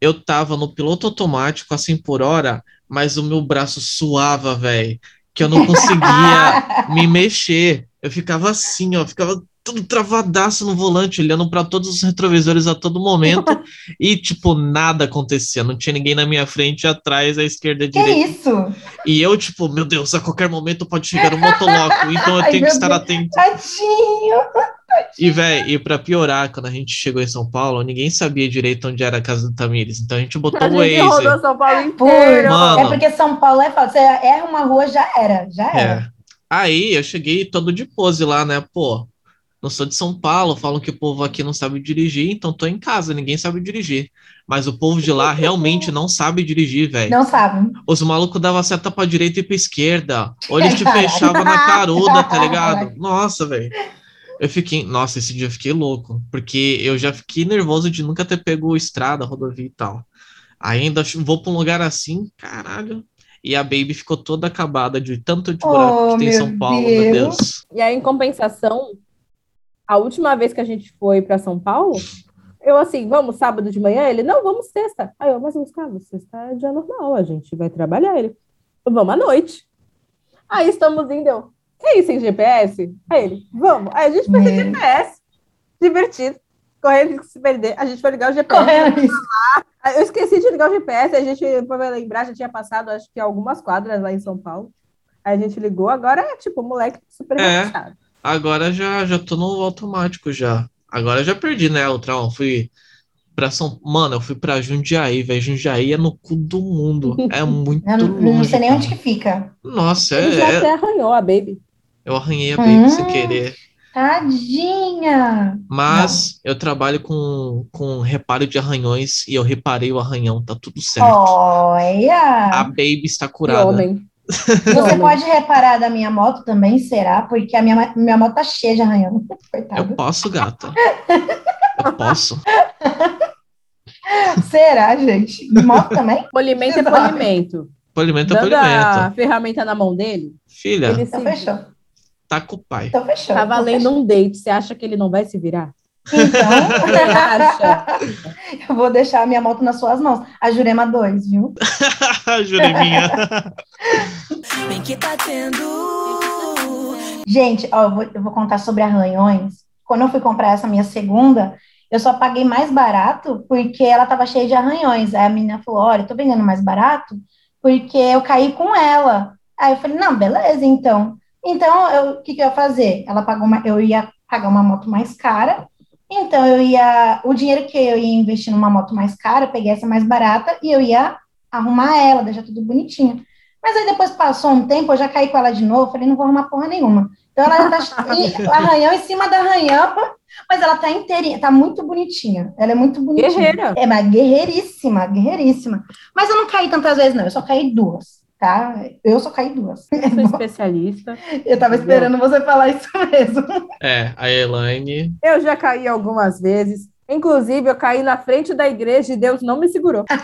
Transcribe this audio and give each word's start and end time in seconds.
eu 0.00 0.14
tava 0.14 0.56
no 0.56 0.74
piloto 0.74 1.06
automático 1.06 1.74
assim 1.74 1.94
por 1.96 2.22
hora, 2.22 2.64
mas 2.88 3.18
o 3.18 3.22
meu 3.22 3.42
braço 3.42 3.78
suava, 3.78 4.54
velho, 4.54 4.98
que 5.34 5.44
eu 5.44 5.48
não 5.48 5.64
conseguia 5.68 6.88
me 6.88 7.06
mexer. 7.06 7.86
Eu 8.00 8.10
ficava 8.10 8.50
assim, 8.50 8.96
ó, 8.96 9.06
ficava 9.06 9.42
tudo 9.62 9.82
travadaço 9.84 10.64
no 10.64 10.74
volante, 10.74 11.20
olhando 11.20 11.48
para 11.50 11.64
todos 11.64 11.88
os 11.88 12.02
retrovisores 12.02 12.66
a 12.66 12.74
todo 12.74 12.98
momento 13.00 13.44
e, 14.00 14.16
tipo, 14.16 14.54
nada 14.54 15.04
acontecia. 15.04 15.62
Não 15.62 15.76
tinha 15.76 15.92
ninguém 15.92 16.14
na 16.14 16.24
minha 16.26 16.46
frente, 16.46 16.86
atrás, 16.86 17.38
à 17.38 17.44
esquerda, 17.44 17.84
à 17.84 17.88
Que 17.88 17.92
direita. 18.02 18.28
isso? 18.30 18.74
E 19.06 19.20
eu, 19.20 19.36
tipo, 19.36 19.68
meu 19.68 19.84
Deus, 19.84 20.14
a 20.14 20.20
qualquer 20.20 20.48
momento 20.48 20.86
pode 20.86 21.06
chegar 21.06 21.34
um 21.34 21.38
motoloco, 21.38 22.10
então 22.10 22.36
eu 22.38 22.42
Ai, 22.42 22.50
tenho 22.50 22.64
que 22.64 22.72
estar 22.72 22.88
Deus. 22.88 23.00
atento. 23.00 23.28
Tadinho. 23.30 24.36
E, 25.18 25.30
velho, 25.30 25.68
e 25.68 25.78
pra 25.78 25.98
piorar, 25.98 26.50
quando 26.50 26.66
a 26.66 26.70
gente 26.70 26.92
chegou 26.92 27.22
em 27.22 27.26
São 27.26 27.48
Paulo, 27.48 27.82
ninguém 27.82 28.10
sabia 28.10 28.48
direito 28.48 28.88
onde 28.88 29.02
era 29.04 29.18
a 29.18 29.22
casa 29.22 29.48
do 29.48 29.54
Tamires. 29.54 30.00
Então 30.00 30.18
a 30.18 30.20
gente 30.20 30.38
botou 30.38 30.60
A 30.60 30.66
o 30.68 30.82
gente 30.84 30.98
Waze. 31.00 31.24
rodou 31.26 31.40
São 31.40 31.56
Paulo 31.56 31.80
inteiro. 31.82 32.48
Mano. 32.50 32.80
É 32.80 32.88
porque 32.88 33.10
São 33.12 33.36
Paulo 33.36 33.60
é 33.60 33.70
foda. 33.70 33.88
Você 33.88 33.98
erra 33.98 34.44
uma 34.48 34.64
rua, 34.64 34.88
já 34.88 35.08
era. 35.16 35.46
Já 35.50 35.70
era. 35.70 35.80
É. 36.16 36.20
Aí 36.52 36.94
eu 36.94 37.02
cheguei 37.04 37.44
todo 37.44 37.72
de 37.72 37.84
pose 37.84 38.24
lá, 38.24 38.44
né? 38.44 38.64
Pô, 38.74 39.06
não 39.62 39.68
sou 39.68 39.84
de 39.84 39.94
São 39.94 40.18
Paulo, 40.18 40.56
falam 40.56 40.80
que 40.80 40.90
o 40.90 40.98
povo 40.98 41.22
aqui 41.22 41.42
não 41.42 41.52
sabe 41.52 41.80
dirigir, 41.80 42.30
então 42.30 42.52
tô 42.52 42.66
em 42.66 42.78
casa, 42.78 43.12
ninguém 43.12 43.36
sabe 43.36 43.60
dirigir. 43.60 44.10
Mas 44.46 44.66
o 44.66 44.78
povo 44.78 45.02
de 45.02 45.12
lá 45.12 45.32
realmente 45.32 45.92
não 45.92 46.08
sabe 46.08 46.42
dirigir, 46.42 46.90
velho. 46.90 47.10
Não 47.10 47.24
sabe. 47.24 47.70
Os 47.86 48.00
malucos 48.02 48.40
davam 48.40 48.62
seta 48.62 48.90
pra 48.90 49.04
direita 49.04 49.40
e 49.40 49.42
pra 49.42 49.54
esquerda. 49.54 50.34
Ou 50.48 50.58
eles 50.58 50.74
te 50.78 50.84
fechavam 50.84 51.44
na 51.44 51.66
caruda, 51.66 52.24
tá 52.24 52.38
ligado? 52.38 52.96
Nossa, 52.96 53.46
velho. 53.46 53.70
Eu 54.40 54.48
fiquei. 54.48 54.82
Nossa, 54.82 55.18
esse 55.18 55.34
dia 55.34 55.46
eu 55.46 55.50
fiquei 55.50 55.72
louco. 55.72 56.20
Porque 56.32 56.80
eu 56.80 56.98
já 56.98 57.12
fiquei 57.12 57.44
nervoso 57.44 57.90
de 57.90 58.02
nunca 58.02 58.24
ter 58.24 58.42
pego 58.42 58.74
estrada, 58.74 59.24
rodovia 59.24 59.66
e 59.66 59.70
tal. 59.70 60.02
Ainda 60.58 61.04
vou 61.16 61.42
pra 61.42 61.52
um 61.52 61.56
lugar 61.56 61.80
assim, 61.80 62.28
caralho. 62.36 63.04
E 63.42 63.54
a 63.54 63.62
Baby 63.62 63.94
ficou 63.94 64.16
toda 64.16 64.48
acabada 64.48 65.00
de 65.00 65.16
tanto 65.18 65.52
de 65.52 65.60
buraco 65.60 66.08
Oh, 66.08 66.12
que 66.12 66.18
tem 66.18 66.28
em 66.28 66.30
meu 66.30 66.38
São 66.38 66.58
Paulo, 66.58 66.80
meu 66.80 67.12
Deus. 67.12 67.36
Deus. 67.36 67.66
E 67.74 67.80
aí, 67.80 67.94
em 67.94 68.00
compensação, 68.00 68.92
a 69.90 69.96
última 69.96 70.36
vez 70.36 70.52
que 70.52 70.60
a 70.60 70.64
gente 70.64 70.92
foi 71.00 71.20
para 71.20 71.36
São 71.36 71.58
Paulo, 71.58 71.96
eu 72.62 72.76
assim, 72.76 73.08
vamos 73.08 73.34
sábado 73.34 73.72
de 73.72 73.80
manhã? 73.80 74.04
Ele, 74.08 74.22
não, 74.22 74.40
vamos 74.40 74.66
sexta. 74.66 75.12
Aí 75.18 75.32
eu, 75.32 75.40
mas 75.40 75.54
Gustavo, 75.54 75.98
sexta 75.98 76.38
é 76.52 76.54
dia 76.54 76.70
normal, 76.70 77.16
a 77.16 77.24
gente 77.24 77.56
vai 77.56 77.68
trabalhar. 77.68 78.16
Ele, 78.16 78.36
vamos 78.84 79.12
à 79.12 79.16
noite. 79.16 79.68
Aí 80.48 80.68
estamos 80.68 81.10
indo, 81.10 81.28
eu, 81.28 81.50
que 81.76 81.88
isso, 81.98 82.06
sem 82.06 82.20
GPS? 82.20 82.94
Aí 83.10 83.24
ele, 83.24 83.42
vamos. 83.52 83.92
Aí 83.92 84.06
a 84.06 84.10
gente 84.14 84.30
sem 84.30 84.40
Meu. 84.40 84.44
GPS, 84.44 85.20
divertido, 85.82 86.38
correndo 86.80 87.20
de 87.20 87.26
se 87.26 87.40
perder. 87.40 87.74
A 87.76 87.84
gente 87.84 88.00
foi 88.00 88.12
ligar 88.12 88.30
o 88.30 88.34
GPS. 88.34 88.64
Correndo 88.64 89.12
Eu 89.96 90.02
esqueci 90.02 90.38
de 90.38 90.50
ligar 90.50 90.70
o 90.70 90.72
GPS, 90.72 91.16
a 91.16 91.20
gente, 91.20 91.44
pra 91.66 91.90
lembrar, 91.90 92.26
já 92.26 92.32
tinha 92.32 92.48
passado, 92.48 92.90
acho 92.90 93.10
que 93.12 93.18
algumas 93.18 93.60
quadras 93.60 94.00
lá 94.00 94.12
em 94.12 94.20
São 94.20 94.38
Paulo. 94.38 94.70
Aí 95.24 95.36
a 95.36 95.40
gente 95.40 95.58
ligou, 95.58 95.88
agora 95.88 96.20
é 96.20 96.36
tipo, 96.36 96.62
moleque 96.62 97.00
super 97.08 97.40
É. 97.40 97.42
relaxado. 97.62 97.96
Agora 98.22 98.72
já, 98.72 99.04
já 99.06 99.18
tô 99.18 99.36
no 99.36 99.62
automático 99.62 100.32
já. 100.32 100.68
Agora 100.90 101.24
já 101.24 101.34
perdi, 101.34 101.68
né? 101.70 101.88
O 101.88 101.98
trauma. 101.98 102.30
Fui 102.30 102.70
pra 103.34 103.50
São. 103.50 103.80
Mano, 103.84 104.16
eu 104.16 104.20
fui 104.20 104.34
pra 104.34 104.60
Jundiaí, 104.60 105.22
velho. 105.22 105.40
Jundiaí 105.40 105.92
é 105.92 105.96
no 105.96 106.16
cu 106.18 106.36
do 106.36 106.60
mundo. 106.60 107.16
É 107.32 107.42
muito 107.44 107.88
Eu 107.88 107.98
não, 107.98 108.08
não 108.08 108.32
longe. 108.36 108.50
sei 108.50 108.58
nem 108.60 108.72
onde 108.72 108.88
que 108.88 108.96
fica. 108.96 109.52
Nossa, 109.64 110.16
Ele 110.20 110.32
já 110.36 110.44
é, 110.46 110.54
é- 110.54 110.56
até 110.58 110.72
arranhou 110.74 111.12
a 111.12 111.20
Baby. 111.20 111.60
Eu 112.04 112.16
arranhei 112.16 112.52
a 112.52 112.56
Baby 112.56 112.90
sem 112.90 113.04
Hum. 113.04 113.08
querer. 113.08 113.54
Tadinha. 113.92 115.58
Mas 115.68 116.40
eu 116.44 116.56
trabalho 116.56 117.00
com, 117.00 117.66
com 117.72 118.00
reparo 118.00 118.46
de 118.46 118.56
arranhões 118.58 119.26
e 119.26 119.34
eu 119.34 119.42
reparei 119.42 119.90
o 119.92 119.98
arranhão, 119.98 120.42
tá 120.44 120.56
tudo 120.60 120.80
certo. 120.80 121.08
A 121.08 121.74
Olha. 121.74 122.64
Baby 122.68 123.02
está 123.04 123.26
Que 123.26 123.32
curada. 123.34 123.66
homem. 123.66 124.06
Você 124.30 124.96
pode 124.98 125.24
reparar 125.24 125.78
da 125.78 125.90
minha 125.90 126.10
moto 126.10 126.44
também, 126.44 126.78
será? 126.78 127.22
Porque 127.22 127.56
a 127.56 127.62
minha, 127.62 127.92
minha 127.96 128.16
moto 128.16 128.34
tá 128.34 128.44
cheia 128.44 128.74
de 128.76 128.82
arranhão. 128.82 129.24
Eu 129.76 129.88
posso, 129.94 130.30
gata. 130.30 130.72
Eu 131.84 131.92
posso. 131.94 132.40
Será, 134.50 134.96
gente? 134.96 135.48
Moto 135.62 135.90
também? 135.90 136.26
Polimento 136.32 136.78
é 136.78 136.82
polimento. 136.82 137.68
Polimento 137.94 138.36
é 138.36 138.40
Dando 138.40 138.54
a 138.54 138.60
polimento. 138.60 139.14
ferramenta 139.14 139.64
na 139.64 139.74
mão 139.74 139.94
dele, 139.94 140.34
Filha, 140.48 140.86
ele 140.86 141.02
Então 141.02 141.20
se 141.20 141.26
fechou. 141.26 141.58
tá 142.28 142.40
com 142.40 142.56
o 142.56 142.58
pai. 142.58 142.86
Então 142.88 143.04
fechou. 143.04 143.34
tá 143.34 143.44
Então 143.44 143.48
valendo 143.56 143.82
fechou. 143.82 143.98
um 143.98 144.06
date. 144.06 144.36
Você 144.38 144.50
acha 144.50 144.74
que 144.74 144.84
ele 144.84 144.96
não 144.96 145.10
vai 145.10 145.24
se 145.24 145.38
virar? 145.38 145.72
Então, 146.12 146.50
eu 148.68 148.74
vou 148.74 148.90
deixar 148.90 149.22
a 149.22 149.26
minha 149.26 149.40
moto 149.40 149.62
nas 149.62 149.78
suas 149.78 150.00
mãos. 150.00 150.26
A 150.40 150.50
Jurema 150.50 150.86
2, 150.86 151.30
viu? 151.30 151.54
Jureminha. 152.44 153.10
Bem 154.68 154.82
que 154.82 154.96
tá 154.96 155.16
tendo. 155.16 156.96
Gente, 157.26 157.68
ó, 157.72 157.84
eu 157.84 157.90
vou, 157.90 158.02
eu 158.14 158.22
vou 158.22 158.32
contar 158.32 158.58
sobre 158.58 158.82
arranhões. 158.82 159.64
Quando 159.84 160.02
eu 160.02 160.08
fui 160.08 160.20
comprar 160.20 160.52
essa 160.52 160.66
minha 160.66 160.84
segunda, 160.84 161.56
eu 161.90 161.98
só 161.98 162.14
paguei 162.14 162.44
mais 162.44 162.70
barato 162.70 163.44
porque 163.48 163.84
ela 163.84 164.06
tava 164.06 164.26
cheia 164.26 164.46
de 164.46 164.54
arranhões. 164.54 165.14
Aí 165.14 165.26
a 165.26 165.28
menina 165.28 165.62
falou: 165.64 165.80
Olha, 165.80 166.02
eu 166.02 166.06
tô 166.06 166.14
vendendo 166.14 166.42
mais 166.42 166.60
barato 166.60 167.16
porque 167.62 167.98
eu 167.98 168.22
caí 168.22 168.52
com 168.52 168.74
ela. 168.74 169.34
Aí 169.58 169.72
eu 169.72 169.78
falei: 169.78 169.96
Não, 169.96 170.16
beleza, 170.16 170.64
então. 170.64 171.16
Então, 171.44 172.12
o 172.12 172.22
que, 172.22 172.34
que 172.34 172.42
eu 172.42 172.46
ia 172.46 172.52
fazer? 172.52 173.04
Ela 173.08 173.22
pagou 173.22 173.46
uma, 173.46 173.62
eu 173.64 173.80
ia 173.80 174.08
pagar 174.28 174.48
uma 174.48 174.62
moto 174.62 174.88
mais 174.88 175.14
cara. 175.14 175.66
Então, 176.10 176.46
eu 176.46 176.60
ia. 176.60 177.20
O 177.24 177.32
dinheiro 177.32 177.66
que 177.66 177.78
eu 177.78 177.96
ia 177.96 178.20
investir 178.20 178.52
numa 178.52 178.68
moto 178.68 178.94
mais 178.94 179.14
cara, 179.14 179.44
eu 179.44 179.50
peguei 179.50 179.70
essa 179.70 179.86
mais 179.86 180.02
barata 180.02 180.58
e 180.62 180.72
eu 180.72 180.80
ia 180.80 181.16
arrumar 181.50 181.96
ela, 181.96 182.22
deixar 182.22 182.42
tudo 182.42 182.62
bonitinho. 182.62 183.24
Mas 183.62 183.76
aí 183.76 183.86
depois 183.86 184.10
passou 184.10 184.50
um 184.52 184.66
tempo, 184.66 184.92
eu 184.92 184.96
já 184.96 185.08
caí 185.08 185.28
com 185.28 185.36
ela 185.36 185.50
de 185.50 185.64
novo, 185.64 185.92
falei, 185.92 186.08
não 186.08 186.16
vou 186.16 186.24
arrumar 186.24 186.44
porra 186.44 186.66
nenhuma. 186.66 187.10
Então 187.32 187.44
ela 187.44 187.70
tá 187.70 187.78
arranhão 188.52 188.92
em 188.92 189.00
cima 189.00 189.28
do 189.28 189.34
arranhão, 189.34 189.94
mas 190.48 190.62
ela 190.62 190.76
tá 190.76 190.90
inteirinha, 190.90 191.38
tá 191.38 191.50
muito 191.50 191.82
bonitinha. 191.86 192.54
Ela 192.58 192.72
é 192.72 192.74
muito 192.74 193.00
bonitinha. 193.00 193.30
Guerreira. 193.30 193.74
É, 193.76 193.86
mas 193.86 194.08
guerreiríssima, 194.08 195.06
guerreiríssima. 195.06 195.84
Mas 196.14 196.30
eu 196.30 196.36
não 196.36 196.46
caí 196.46 196.68
tantas 196.70 196.96
vezes, 196.96 197.14
não. 197.14 197.24
Eu 197.24 197.30
só 197.30 197.42
caí 197.42 197.74
duas, 197.74 198.19
tá? 198.40 198.74
Eu 199.04 199.20
só 199.20 199.30
caí 199.30 199.54
duas. 199.54 199.86
Eu 199.92 200.10
sou 200.10 200.24
especialista. 200.24 201.16
Eu 201.44 201.58
tava 201.58 201.74
esperando 201.76 202.16
você 202.18 202.40
falar 202.40 202.68
isso 202.70 202.88
mesmo. 203.10 203.44
É, 203.82 204.12
a 204.16 204.30
Elaine. 204.30 205.14
Eu 205.22 205.40
já 205.40 205.54
caí 205.54 205.86
algumas 205.86 206.40
vezes. 206.40 206.88
Inclusive, 207.12 207.68
eu 207.68 207.74
caí 207.74 208.04
na 208.04 208.16
frente 208.16 208.54
da 208.54 208.68
igreja 208.68 209.12
e 209.12 209.16
Deus 209.16 209.42
não 209.42 209.58
me 209.58 209.66
segurou. 209.68 210.04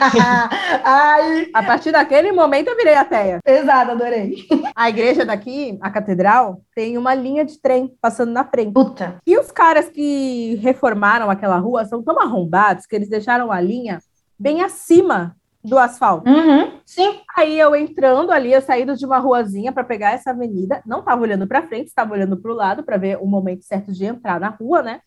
Ai, 0.84 1.48
A 1.52 1.60
partir 1.60 1.90
daquele 1.90 2.30
momento, 2.30 2.68
eu 2.68 2.76
virei 2.76 2.94
ateia. 2.94 3.40
pesado, 3.44 3.90
adorei. 3.90 4.36
A 4.74 4.88
igreja 4.88 5.24
daqui, 5.24 5.76
a 5.82 5.90
catedral, 5.90 6.60
tem 6.76 6.96
uma 6.96 7.12
linha 7.12 7.44
de 7.44 7.60
trem 7.60 7.92
passando 8.00 8.30
na 8.30 8.44
frente. 8.44 8.72
Puta. 8.72 9.16
E 9.26 9.36
os 9.36 9.50
caras 9.50 9.88
que 9.88 10.54
reformaram 10.62 11.28
aquela 11.28 11.58
rua 11.58 11.84
são 11.84 12.04
tão 12.04 12.20
arrombados 12.20 12.86
que 12.86 12.94
eles 12.94 13.08
deixaram 13.08 13.50
a 13.50 13.60
linha 13.60 13.98
bem 14.38 14.62
acima 14.62 15.34
do 15.66 15.78
asfalto. 15.78 16.30
Uhum, 16.30 16.78
sim. 16.84 17.20
Aí 17.36 17.58
eu 17.58 17.74
entrando 17.74 18.30
ali, 18.30 18.52
eu 18.52 18.62
saído 18.62 18.96
de 18.96 19.04
uma 19.04 19.18
ruazinha 19.18 19.72
para 19.72 19.84
pegar 19.84 20.12
essa 20.12 20.30
avenida, 20.30 20.80
não 20.86 21.00
estava 21.00 21.20
olhando 21.20 21.46
para 21.46 21.66
frente, 21.66 21.88
estava 21.88 22.14
olhando 22.14 22.36
para 22.36 22.50
o 22.50 22.54
lado 22.54 22.84
para 22.84 22.96
ver 22.96 23.18
o 23.20 23.26
momento 23.26 23.64
certo 23.64 23.92
de 23.92 24.04
entrar 24.04 24.38
na 24.38 24.48
rua, 24.48 24.82
né? 24.82 25.00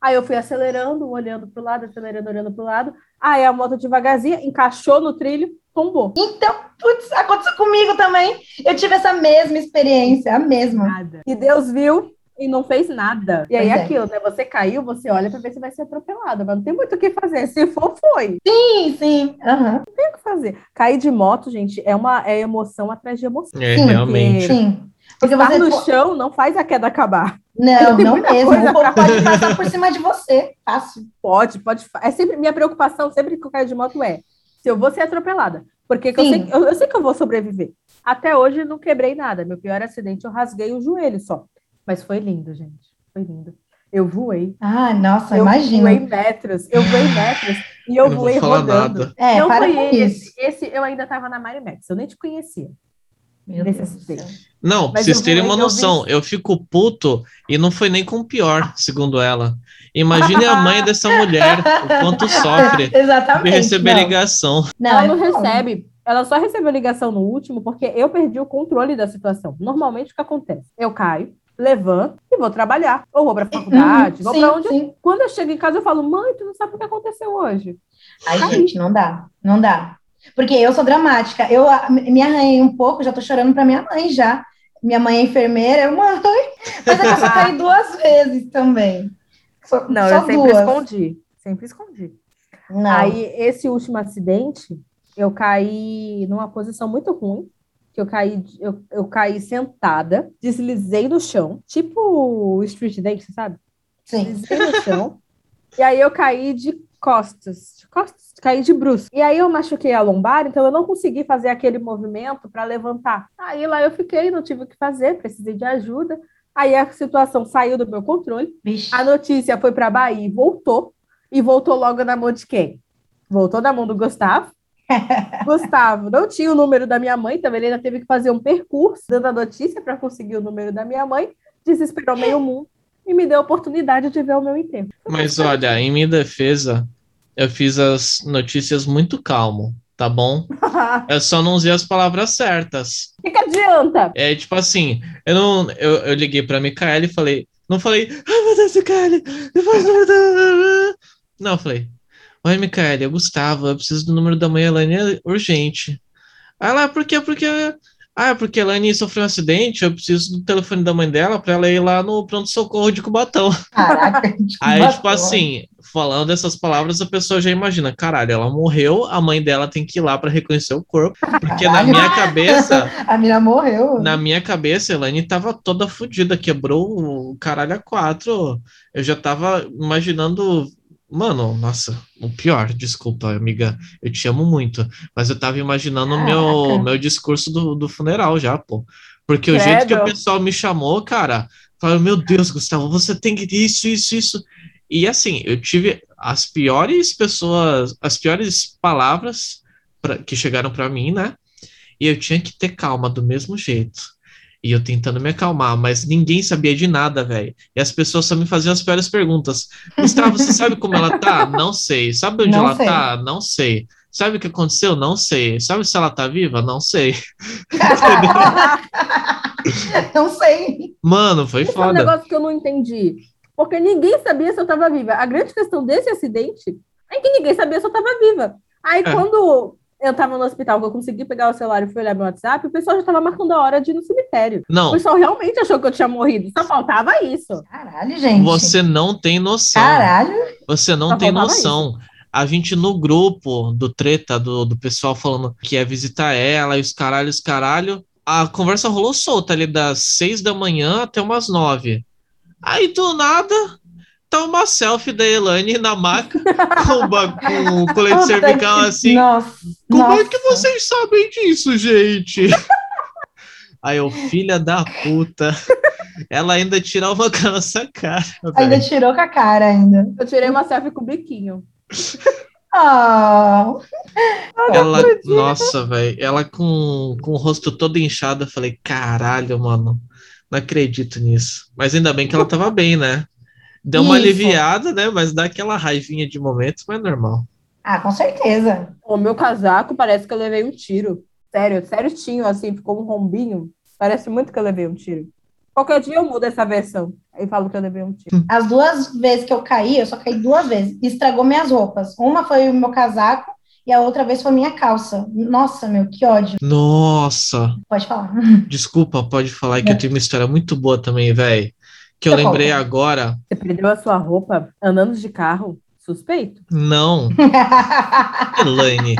Aí 0.00 0.14
eu 0.14 0.22
fui 0.22 0.36
acelerando, 0.36 1.08
olhando 1.10 1.46
para 1.48 1.60
o 1.60 1.64
lado, 1.64 1.84
acelerando, 1.84 2.28
olhando 2.28 2.52
para 2.52 2.62
o 2.62 2.66
lado. 2.66 2.94
Aí 3.20 3.44
a 3.44 3.52
moto 3.52 3.76
devagarzinha 3.76 4.40
encaixou 4.44 5.00
no 5.00 5.16
trilho, 5.16 5.50
tombou. 5.74 6.14
Então, 6.16 6.54
putz, 6.78 7.12
aconteceu 7.12 7.56
comigo 7.56 7.96
também. 7.96 8.36
Eu 8.64 8.76
tive 8.76 8.94
essa 8.94 9.12
mesma 9.12 9.58
experiência, 9.58 10.34
a 10.34 10.38
mesma. 10.38 10.86
Nada. 10.86 11.22
E 11.26 11.34
Deus 11.34 11.70
viu 11.72 12.12
e 12.38 12.46
não 12.46 12.62
fez 12.62 12.88
nada. 12.88 13.46
E 13.50 13.56
aí 13.56 13.68
é. 13.68 13.72
aquilo, 13.72 14.06
né? 14.06 14.20
Você 14.20 14.44
caiu, 14.44 14.82
você 14.82 15.10
olha 15.10 15.30
para 15.30 15.40
ver 15.40 15.52
se 15.52 15.58
vai 15.58 15.70
ser 15.70 15.82
atropelada, 15.82 16.44
mas 16.44 16.56
não 16.56 16.62
tem 16.62 16.72
muito 16.72 16.94
o 16.94 16.98
que 16.98 17.10
fazer. 17.10 17.46
Se 17.48 17.66
for, 17.68 17.94
foi. 17.98 18.38
Sim, 18.46 18.96
sim. 18.96 19.36
Aham. 19.42 19.84
Não 19.86 19.94
tem 19.94 20.08
o 20.08 20.12
que 20.12 20.22
fazer. 20.22 20.58
Cair 20.74 20.98
de 20.98 21.10
moto, 21.10 21.50
gente, 21.50 21.82
é 21.84 21.96
uma 21.96 22.26
é 22.26 22.38
emoção 22.40 22.90
atrás 22.90 23.18
de 23.18 23.26
emoção. 23.26 23.60
É, 23.60 23.76
Sim, 23.76 23.86
realmente. 23.86 24.46
Sim. 24.46 24.90
Porque 25.18 25.34
Estar 25.34 25.48
você. 25.50 25.58
no 25.58 25.72
chão 25.84 26.14
não 26.14 26.30
faz 26.30 26.56
a 26.56 26.62
queda 26.62 26.86
acabar. 26.86 27.38
Não, 27.58 27.96
Tem 27.96 28.04
não 28.04 28.12
muita 28.12 28.32
mesmo. 28.32 28.50
coisa 28.50 28.70
O 28.70 28.72
povo 28.72 28.80
pra 28.80 28.92
pode 28.92 29.24
passar 29.24 29.56
por 29.56 29.66
cima 29.66 29.90
de 29.90 29.98
você. 29.98 30.52
Fácil. 30.64 31.02
Pode, 31.20 31.58
pode. 31.58 31.86
É 32.02 32.10
sempre 32.12 32.36
minha 32.36 32.52
preocupação 32.52 33.10
sempre 33.10 33.36
que 33.36 33.44
eu 33.44 33.50
caio 33.50 33.66
de 33.66 33.74
moto 33.74 34.00
é 34.02 34.20
se 34.62 34.68
eu 34.68 34.76
vou 34.76 34.90
ser 34.90 35.02
atropelada, 35.02 35.64
porque 35.86 36.12
que 36.12 36.20
eu, 36.20 36.24
sei, 36.24 36.48
eu, 36.52 36.64
eu 36.64 36.74
sei 36.74 36.86
que 36.86 36.96
eu 36.96 37.02
vou 37.02 37.14
sobreviver. 37.14 37.72
Até 38.04 38.36
hoje 38.36 38.64
não 38.64 38.78
quebrei 38.78 39.14
nada. 39.14 39.44
Meu 39.44 39.58
pior 39.58 39.80
acidente, 39.82 40.24
eu 40.24 40.30
rasguei 40.30 40.72
o 40.72 40.80
joelho 40.80 41.18
só. 41.20 41.44
Mas 41.88 42.02
foi 42.02 42.18
lindo, 42.18 42.54
gente. 42.54 42.86
Foi 43.14 43.22
lindo. 43.22 43.54
Eu 43.90 44.06
voei. 44.06 44.54
Ah, 44.60 44.92
nossa, 44.92 45.38
eu 45.38 45.42
imagina. 45.42 45.80
voei 45.84 45.98
metros. 46.00 46.68
Eu 46.70 46.82
voei 46.82 47.04
metros 47.08 47.56
e 47.88 47.96
eu, 47.96 48.04
Eu 48.04 48.10
não 48.10 48.16
vou 48.16 48.24
voei 48.26 48.38
falar 48.38 48.58
rodando. 48.58 48.98
nada. 49.00 49.14
É, 49.16 49.40
não 49.40 49.48
para 49.48 49.72
com 49.72 49.80
esse. 49.80 50.04
isso. 50.26 50.32
Esse 50.36 50.66
eu 50.66 50.84
ainda 50.84 51.06
tava 51.06 51.26
na 51.30 51.38
Mari 51.40 51.60
Max. 51.62 51.88
Eu 51.88 51.96
nem 51.96 52.06
te 52.06 52.14
conhecia. 52.16 52.68
Meu. 53.46 53.64
Não, 54.62 54.90
pra 54.90 54.92
Mas 55.00 55.04
vocês 55.06 55.16
eu 55.18 55.24
terem 55.24 55.42
uma 55.42 55.54
eu 55.54 55.56
vi- 55.56 55.62
noção, 55.62 56.06
eu 56.06 56.22
fico 56.22 56.62
puto 56.66 57.22
e 57.48 57.56
não 57.56 57.70
foi 57.70 57.88
nem 57.88 58.04
com 58.04 58.16
o 58.16 58.24
pior, 58.24 58.74
segundo 58.76 59.18
ela. 59.18 59.56
Imagine 59.94 60.44
a 60.44 60.56
mãe 60.56 60.84
dessa 60.84 61.08
mulher, 61.08 61.58
o 61.60 62.00
quanto 62.04 62.28
sofre 62.28 62.88
de 62.90 62.96
Exatamente. 62.98 63.54
receber 63.54 63.94
não. 63.94 64.00
ligação. 64.02 64.64
Não, 64.78 64.90
ela 64.90 65.04
é 65.04 65.08
não 65.08 65.18
foda. 65.18 65.48
recebe. 65.48 65.86
Ela 66.04 66.24
só 66.26 66.38
recebeu 66.38 66.70
ligação 66.70 67.10
no 67.10 67.20
último 67.20 67.62
porque 67.62 67.86
eu 67.86 68.10
perdi 68.10 68.38
o 68.38 68.44
controle 68.44 68.94
da 68.94 69.06
situação. 69.08 69.56
Normalmente 69.58 70.12
o 70.12 70.14
que 70.14 70.20
acontece? 70.20 70.68
Eu 70.78 70.92
caio, 70.92 71.32
levanto 71.58 72.18
e 72.30 72.36
vou 72.36 72.50
trabalhar. 72.50 73.04
Ou 73.12 73.24
vou 73.24 73.34
pra 73.34 73.46
faculdade, 73.46 74.18
Uhum, 74.18 74.24
vou 74.24 74.34
sim, 74.34 74.40
pra 74.40 74.52
onde. 74.54 74.68
sim. 74.68 74.94
Quando 75.02 75.22
eu 75.22 75.28
chego 75.28 75.50
em 75.50 75.56
casa, 75.58 75.78
eu 75.78 75.82
falo, 75.82 76.02
mãe, 76.08 76.34
tu 76.34 76.44
não 76.44 76.54
sabe 76.54 76.74
o 76.74 76.78
que 76.78 76.84
aconteceu 76.84 77.34
hoje. 77.34 77.76
Ai, 78.26 78.38
Caí. 78.38 78.50
gente, 78.50 78.78
não 78.78 78.92
dá, 78.92 79.26
não 79.42 79.60
dá. 79.60 79.96
Porque 80.34 80.54
eu 80.54 80.72
sou 80.72 80.84
dramática. 80.84 81.50
Eu 81.52 81.64
me 81.90 82.22
arranhei 82.22 82.60
um 82.62 82.76
pouco, 82.76 83.02
já 83.02 83.12
tô 83.12 83.20
chorando 83.20 83.52
pra 83.54 83.64
minha 83.64 83.82
mãe 83.82 84.08
já. 84.10 84.44
Minha 84.82 85.00
mãe 85.00 85.16
é 85.18 85.22
enfermeira, 85.22 85.82
eu, 85.82 85.92
mãe. 85.96 86.20
Mas 86.86 87.00
é 87.00 87.02
que 87.02 87.08
eu 87.08 87.16
só 87.16 87.30
caí 87.30 87.56
duas 87.58 87.96
vezes 87.96 88.50
também. 88.50 89.10
Só, 89.64 89.88
Não, 89.88 90.08
só 90.08 90.14
eu 90.16 90.20
sempre 90.20 90.36
duas. 90.36 90.58
escondi. 90.58 91.18
Sempre 91.38 91.66
escondi. 91.66 92.12
Não. 92.70 92.90
Aí, 92.90 93.24
esse 93.36 93.68
último 93.68 93.98
acidente, 93.98 94.78
eu 95.16 95.30
caí 95.30 96.26
numa 96.28 96.48
posição 96.48 96.86
muito 96.88 97.12
ruim. 97.12 97.48
Que 97.98 98.02
eu 98.02 98.06
caí, 98.06 98.44
eu, 98.60 98.80
eu 98.92 99.04
caí 99.08 99.40
sentada, 99.40 100.30
deslizei 100.40 101.08
no 101.08 101.18
chão, 101.18 101.60
tipo 101.66 102.00
o 102.00 102.62
street 102.62 103.00
dance, 103.00 103.32
sabe? 103.32 103.58
Sim. 104.04 104.22
Deslizei 104.22 104.58
no 104.58 104.82
chão. 104.82 105.18
e 105.76 105.82
aí 105.82 105.98
eu 105.98 106.08
caí 106.08 106.54
de 106.54 106.80
costas, 107.00 107.74
de 107.76 107.88
costas, 107.88 108.34
caí 108.40 108.62
de 108.62 108.72
bruxo. 108.72 109.08
E 109.12 109.20
aí 109.20 109.36
eu 109.36 109.48
machuquei 109.48 109.92
a 109.94 110.00
lombar, 110.00 110.46
então 110.46 110.64
eu 110.64 110.70
não 110.70 110.84
consegui 110.84 111.24
fazer 111.24 111.48
aquele 111.48 111.76
movimento 111.76 112.48
para 112.48 112.62
levantar. 112.62 113.26
Aí 113.36 113.66
lá 113.66 113.82
eu 113.82 113.90
fiquei, 113.90 114.30
não 114.30 114.42
tive 114.42 114.62
o 114.62 114.66
que 114.68 114.76
fazer, 114.76 115.18
precisei 115.18 115.54
de 115.54 115.64
ajuda. 115.64 116.20
Aí 116.54 116.76
a 116.76 116.88
situação 116.92 117.44
saiu 117.44 117.76
do 117.76 117.84
meu 117.84 118.00
controle. 118.04 118.54
Vixe. 118.62 118.94
A 118.94 119.02
notícia 119.02 119.58
foi 119.58 119.72
para 119.72 119.90
Bahia 119.90 120.24
e 120.24 120.30
voltou. 120.30 120.94
E 121.32 121.42
voltou 121.42 121.74
logo 121.74 122.04
na 122.04 122.14
mão 122.14 122.30
de 122.30 122.46
quem? 122.46 122.80
Voltou 123.28 123.60
na 123.60 123.72
mão 123.72 123.88
do 123.88 123.96
Gustavo. 123.96 124.52
Gustavo 125.44 126.10
não 126.10 126.26
tinha 126.26 126.50
o 126.50 126.54
número 126.54 126.86
da 126.86 126.98
minha 126.98 127.16
mãe, 127.16 127.38
também 127.38 127.58
ele 127.58 127.66
ainda 127.66 127.82
teve 127.82 128.00
que 128.00 128.06
fazer 128.06 128.30
um 128.30 128.38
percurso 128.38 129.02
dando 129.08 129.26
a 129.26 129.32
notícia 129.32 129.80
para 129.82 129.96
conseguir 129.96 130.36
o 130.36 130.40
número 130.40 130.72
da 130.72 130.84
minha 130.84 131.04
mãe. 131.04 131.30
Desesperou 131.64 132.16
meio 132.16 132.40
mundo 132.40 132.68
e 133.06 133.14
me 133.14 133.26
deu 133.26 133.38
a 133.38 133.42
oportunidade 133.42 134.10
de 134.10 134.22
ver 134.22 134.36
o 134.36 134.40
meu 134.40 134.56
enterro. 134.56 134.88
Mas 135.08 135.38
olha, 135.38 135.78
em 135.80 135.90
minha 135.90 136.08
defesa, 136.08 136.86
eu 137.36 137.48
fiz 137.48 137.78
as 137.78 138.20
notícias 138.24 138.86
muito 138.86 139.22
calmo, 139.22 139.74
tá 139.96 140.08
bom? 140.08 140.46
Eu 141.08 141.20
só 141.20 141.42
não 141.42 141.54
usei 141.54 141.72
as 141.72 141.84
palavras 141.84 142.30
certas. 142.30 143.14
O 143.18 143.22
que, 143.22 143.30
que 143.30 143.38
adianta? 143.38 144.12
É 144.14 144.34
tipo 144.34 144.54
assim, 144.54 145.00
eu 145.26 145.34
não, 145.34 145.70
eu, 145.72 145.96
eu 145.96 146.14
liguei 146.14 146.42
pra 146.42 146.60
Micaela 146.60 147.04
e 147.04 147.12
falei, 147.12 147.48
não 147.68 147.80
falei, 147.80 148.08
ai 148.10 148.44
meu 148.44 148.56
Deus, 148.56 148.76
Micaela, 148.76 149.20
depois 149.54 149.84
não, 151.38 151.52
eu 151.52 151.58
falei, 151.58 151.88
oi 152.44 152.56
Micaela, 152.56 153.04
é 153.04 153.06
o 153.06 153.10
Gustavo, 153.10 153.68
eu 153.68 153.76
preciso 153.76 154.06
do 154.06 154.14
número 154.14 154.36
da 154.36 154.48
mãe 154.48 154.64
Elaine 154.64 154.94
é 154.94 155.20
urgente. 155.24 156.00
Aí 156.60 156.70
ela, 156.70 156.88
por 156.88 157.04
quê? 157.04 157.20
Porque, 157.20 157.46
ah, 158.16 158.34
porque 158.34 158.58
a 158.60 158.62
Elaine 158.62 158.94
sofreu 158.94 159.22
um 159.22 159.26
acidente, 159.26 159.84
eu 159.84 159.92
preciso 159.92 160.38
do 160.38 160.44
telefone 160.44 160.82
da 160.82 160.94
mãe 160.94 161.08
dela 161.10 161.38
pra 161.38 161.54
ela 161.54 161.70
ir 161.70 161.80
lá 161.80 162.02
no 162.02 162.26
pronto-socorro 162.26 162.90
de 162.90 163.02
Cubatão. 163.02 163.50
Caraca, 163.70 164.28
de 164.36 164.56
Aí, 164.62 164.78
Cubatão. 164.80 164.96
tipo 164.96 165.08
assim, 165.08 165.64
falando 165.92 166.32
essas 166.32 166.56
palavras, 166.56 167.00
a 167.00 167.06
pessoa 167.06 167.40
já 167.40 167.50
imagina, 167.50 167.94
caralho, 167.94 168.32
ela 168.32 168.50
morreu, 168.50 169.04
a 169.04 169.20
mãe 169.20 169.40
dela 169.42 169.68
tem 169.68 169.86
que 169.86 169.98
ir 169.98 170.02
lá 170.02 170.16
pra 170.18 170.30
reconhecer 170.30 170.74
o 170.74 170.82
corpo, 170.82 171.16
porque 171.40 171.64
na 171.66 171.72
Caralho. 171.74 171.88
minha 171.90 172.10
cabeça, 172.16 172.90
A 173.06 173.16
mina 173.18 173.38
morreu. 173.40 174.00
na 174.02 174.16
minha 174.16 174.40
cabeça, 174.40 174.92
a 174.92 174.96
Elaine 174.96 175.22
tava 175.22 175.52
toda 175.54 175.86
fodida, 175.86 176.36
quebrou 176.36 176.86
o 177.30 177.36
caralho 177.38 177.74
a 177.74 177.78
quatro. 177.78 178.60
Eu 178.92 179.04
já 179.04 179.14
tava 179.14 179.64
imaginando, 179.80 180.66
mano, 181.10 181.56
nossa, 181.56 182.00
o 182.20 182.28
pior, 182.30 182.72
desculpa, 182.72 183.32
amiga, 183.34 183.78
eu 184.02 184.10
te 184.12 184.26
amo 184.28 184.44
muito, 184.44 184.86
mas 185.14 185.30
eu 185.30 185.38
tava 185.38 185.58
imaginando 185.58 186.14
o 186.16 186.24
meu, 186.24 186.82
meu 186.82 186.98
discurso 186.98 187.50
do, 187.52 187.74
do 187.74 187.88
funeral 187.88 188.38
já, 188.38 188.56
pô. 188.58 188.84
Porque 189.26 189.50
o 189.50 189.58
jeito 189.58 189.86
que 189.86 189.94
o 189.94 189.96
Credo. 189.96 190.04
pessoal 190.04 190.40
me 190.40 190.52
chamou, 190.52 191.02
cara, 191.04 191.48
falaram, 191.80 192.00
meu 192.00 192.16
Deus, 192.16 192.50
Gustavo, 192.50 192.88
você 192.88 193.14
tem 193.14 193.34
que 193.34 193.44
isso, 193.54 193.86
isso, 193.88 194.14
isso. 194.14 194.44
E 194.90 195.06
assim, 195.06 195.42
eu 195.44 195.60
tive 195.60 196.02
as 196.16 196.46
piores 196.46 197.14
pessoas, 197.14 197.94
as 198.00 198.16
piores 198.16 198.76
palavras 198.80 199.62
pra- 200.00 200.18
que 200.18 200.34
chegaram 200.34 200.70
pra 200.72 200.88
mim, 200.88 201.12
né? 201.12 201.34
E 202.00 202.06
eu 202.06 202.18
tinha 202.18 202.40
que 202.40 202.56
ter 202.56 202.70
calma 202.70 203.10
do 203.10 203.22
mesmo 203.22 203.56
jeito. 203.56 204.00
E 204.62 204.72
eu 204.72 204.82
tentando 204.82 205.20
me 205.20 205.30
acalmar, 205.30 205.76
mas 205.76 206.04
ninguém 206.04 206.42
sabia 206.42 206.74
de 206.74 206.86
nada, 206.88 207.22
velho. 207.24 207.54
E 207.76 207.80
as 207.80 207.92
pessoas 207.92 208.26
só 208.26 208.34
me 208.34 208.44
faziam 208.46 208.72
as 208.72 208.82
piores 208.82 209.08
perguntas. 209.08 209.68
Gustavo, 209.96 210.36
você 210.36 210.52
sabe 210.52 210.74
como 210.76 210.96
ela 210.96 211.16
tá? 211.18 211.46
Não 211.50 211.72
sei. 211.72 212.12
Sabe 212.12 212.42
onde 212.42 212.52
Não 212.52 212.66
ela 212.66 212.74
sei. 212.76 212.86
tá? 212.86 213.16
Não 213.24 213.40
sei. 213.40 213.86
Sabe 214.10 214.36
o 214.36 214.40
que 214.40 214.48
aconteceu? 214.48 214.96
Não 214.96 215.16
sei. 215.16 215.60
Sabe 215.60 215.84
se 215.84 215.96
ela 215.96 216.10
tá 216.10 216.26
viva? 216.26 216.60
Não 216.60 216.80
sei. 216.80 217.14
não 220.14 220.28
sei. 220.30 220.94
Mano, 221.02 221.46
foi 221.46 221.62
Esse 221.62 221.70
é 221.70 221.80
um 221.80 221.84
foda. 221.84 221.92
negócio 221.92 222.26
que 222.28 222.34
eu 222.34 222.40
não 222.40 222.50
entendi. 222.50 223.16
Porque 223.56 223.78
ninguém 223.80 224.18
sabia 224.22 224.52
se 224.52 224.58
eu 224.58 224.62
estava 224.62 224.88
viva. 224.90 225.14
A 225.14 225.26
grande 225.26 225.52
questão 225.54 225.84
desse 225.84 226.08
acidente 226.10 226.76
é 227.10 227.20
que 227.20 227.30
ninguém 227.30 227.54
sabia 227.54 227.80
se 227.80 227.86
eu 227.86 227.90
estava 227.90 228.18
viva. 228.20 228.54
Aí, 228.82 229.02
É. 229.04 229.12
quando 229.12 229.76
eu 230.00 230.12
estava 230.12 230.38
no 230.38 230.44
hospital, 230.44 230.78
que 230.78 230.86
eu 230.86 230.90
consegui 230.90 231.24
pegar 231.24 231.50
o 231.50 231.54
celular 231.54 231.82
e 231.82 231.88
fui 231.88 232.00
olhar 232.00 232.14
meu 232.14 232.24
WhatsApp, 232.24 232.66
o 232.66 232.70
pessoal 232.70 232.96
já 232.96 233.00
estava 233.00 233.20
marcando 233.20 233.52
a 233.52 233.60
hora 233.60 233.80
de 233.80 233.90
ir 233.90 233.94
no 233.94 234.02
cemitério. 234.02 234.62
O 234.68 234.72
Não, 234.72 234.92
pessoal 234.92 235.16
realmente 235.16 235.58
achou 235.58 235.78
que 235.80 235.86
eu 235.86 235.90
tinha 235.90 236.06
morrido. 236.06 236.50
Só 236.56 236.64
faltava 236.64 237.22
isso. 237.24 237.62
Caralho, 237.70 238.18
gente. 238.18 238.42
você 238.44 238.80
não 238.82 239.12
tem 239.18 239.38
noção. 239.40 239.82
Caralho. 239.82 240.34
Você 240.68 240.94
não 240.94 241.10
Só 241.10 241.16
tem 241.16 241.32
noção. 241.32 241.98
A 242.32 242.46
gente 242.46 242.76
no 242.76 242.98
grupo 242.98 243.72
do 243.72 243.92
treta, 243.92 244.38
do, 244.38 244.64
do 244.64 244.78
pessoal 244.78 245.14
falando 245.14 245.56
que 245.62 245.74
ia 245.74 245.84
visitar 245.84 246.32
ela 246.32 246.76
e 246.76 246.80
os 246.80 246.92
caralhos, 246.92 247.36
os 247.36 247.40
caralho, 247.40 248.04
a 248.24 248.46
conversa 248.46 248.88
rolou 248.88 249.14
solta 249.14 249.54
ali 249.54 249.66
das 249.66 250.02
seis 250.02 250.42
da 250.42 250.54
manhã 250.54 251.02
até 251.02 251.20
umas 251.20 251.48
nove. 251.48 252.04
Aí 252.62 252.88
do 252.88 253.14
nada, 253.14 253.54
tá 254.28 254.44
uma 254.44 254.66
selfie 254.66 255.12
da 255.12 255.24
Elaine 255.26 255.78
na 255.78 255.96
maca 255.96 256.38
com, 256.86 257.04
o 257.04 257.08
ba- 257.08 257.32
com 257.32 257.82
o 257.82 257.94
colete 257.94 258.26
cervical 258.26 258.80
assim. 258.80 259.14
Nossa. 259.14 259.56
Como 259.90 260.02
nossa. 260.02 260.22
é 260.22 260.24
que 260.24 260.38
vocês 260.38 260.86
sabem 260.86 261.30
disso, 261.30 261.76
gente? 261.78 262.48
Aí 263.82 263.96
eu, 263.96 264.10
filha 264.10 264.58
da 264.58 264.84
puta. 265.02 265.54
Ela 266.28 266.54
ainda 266.54 266.80
tirava 266.80 267.12
uma 267.14 267.30
com 267.30 267.46
a 267.46 267.50
nossa 267.52 267.88
cara. 267.92 268.24
Ainda 268.56 268.80
tirou 268.80 269.14
com 269.14 269.20
a 269.20 269.28
cara 269.28 269.66
ainda. 269.66 270.04
Eu 270.18 270.26
tirei 270.26 270.50
uma 270.50 270.64
selfie 270.64 270.90
com 270.90 271.02
o 271.02 271.06
biquinho. 271.06 271.62
Oh, 272.74 273.80
Ela, 274.72 275.02
nossa, 275.24 275.86
velho, 275.86 276.16
ela 276.20 276.44
com, 276.44 277.16
com 277.22 277.30
o 277.32 277.36
rosto 277.36 277.72
todo 277.72 277.98
inchado, 277.98 278.44
eu 278.44 278.48
falei, 278.48 278.78
caralho, 278.84 279.58
mano, 279.58 279.98
não 280.50 280.58
acredito 280.58 281.18
nisso. 281.18 281.70
Mas 281.74 281.94
ainda 281.94 282.12
bem 282.12 282.28
que 282.28 282.34
ela 282.34 282.44
tava 282.44 282.70
bem, 282.70 282.94
né? 282.94 283.24
Deu 283.88 284.02
uma 284.02 284.18
Isso. 284.18 284.26
aliviada, 284.28 284.92
né? 284.92 285.08
Mas 285.08 285.32
dá 285.32 285.44
aquela 285.44 285.76
raivinha 285.76 286.28
de 286.28 286.38
momentos, 286.38 286.84
mas 286.86 286.98
é 286.98 287.02
normal. 287.02 287.44
ah, 287.82 287.98
com 288.00 288.10
certeza. 288.12 288.88
O 289.02 289.16
meu 289.16 289.34
casaco 289.34 289.94
parece 289.94 290.26
que 290.26 290.34
eu 290.34 290.38
levei 290.38 290.62
um 290.62 290.70
tiro. 290.70 291.24
Sério, 291.50 291.84
certinho, 291.86 292.46
assim, 292.46 292.76
ficou 292.76 293.00
um 293.00 293.04
rombinho. 293.06 293.70
Parece 293.98 294.28
muito 294.28 294.52
que 294.52 294.58
eu 294.58 294.62
levei 294.62 294.86
um 294.86 294.94
tiro. 294.94 295.26
Qualquer 295.74 296.00
dia 296.00 296.16
eu 296.16 296.24
mudo 296.24 296.44
essa 296.44 296.64
versão. 296.66 297.14
Aí 297.32 297.46
falo 297.46 297.70
que 297.70 297.76
eu 297.76 297.80
levei 297.80 298.02
um 298.02 298.12
tiro. 298.12 298.44
As 298.48 298.68
duas 298.68 299.14
vezes 299.18 299.46
que 299.46 299.52
eu 299.52 299.62
caí, 299.62 299.98
eu 299.98 300.04
só 300.06 300.16
caí 300.18 300.34
duas 300.34 300.66
vezes. 300.66 300.98
Estragou 301.02 301.42
minhas 301.44 301.70
roupas. 301.70 302.14
Uma 302.18 302.44
foi 302.44 302.68
o 302.68 302.74
meu 302.74 302.90
casaco 302.90 303.50
e 303.86 303.92
a 303.92 304.00
outra 304.00 304.22
vez 304.24 304.42
foi 304.42 304.52
minha 304.52 304.72
calça. 304.72 305.26
Nossa, 305.32 305.88
meu, 305.88 306.06
que 306.10 306.26
ódio. 306.26 306.58
Nossa, 306.60 307.74
Pode 307.88 308.06
falar. 308.06 308.32
desculpa, 308.68 309.22
pode 309.22 309.50
falar 309.50 309.80
que 309.82 309.90
eu 309.90 309.96
tenho 309.96 310.12
uma 310.12 310.18
história 310.18 310.46
muito 310.46 310.76
boa 310.76 311.00
também, 311.00 311.32
velho. 311.32 311.72
Que 312.20 312.28
eu 312.28 312.32
Você 312.32 312.44
lembrei 312.44 312.72
agora. 312.72 313.38
Você 313.48 313.56
perdeu 313.56 313.88
a 313.88 313.96
sua 313.96 314.16
roupa 314.16 314.68
andando 314.82 315.14
de 315.14 315.28
carro? 315.28 315.78
Suspeito? 315.98 316.62
Não, 316.70 317.28
Elaine. 318.60 319.16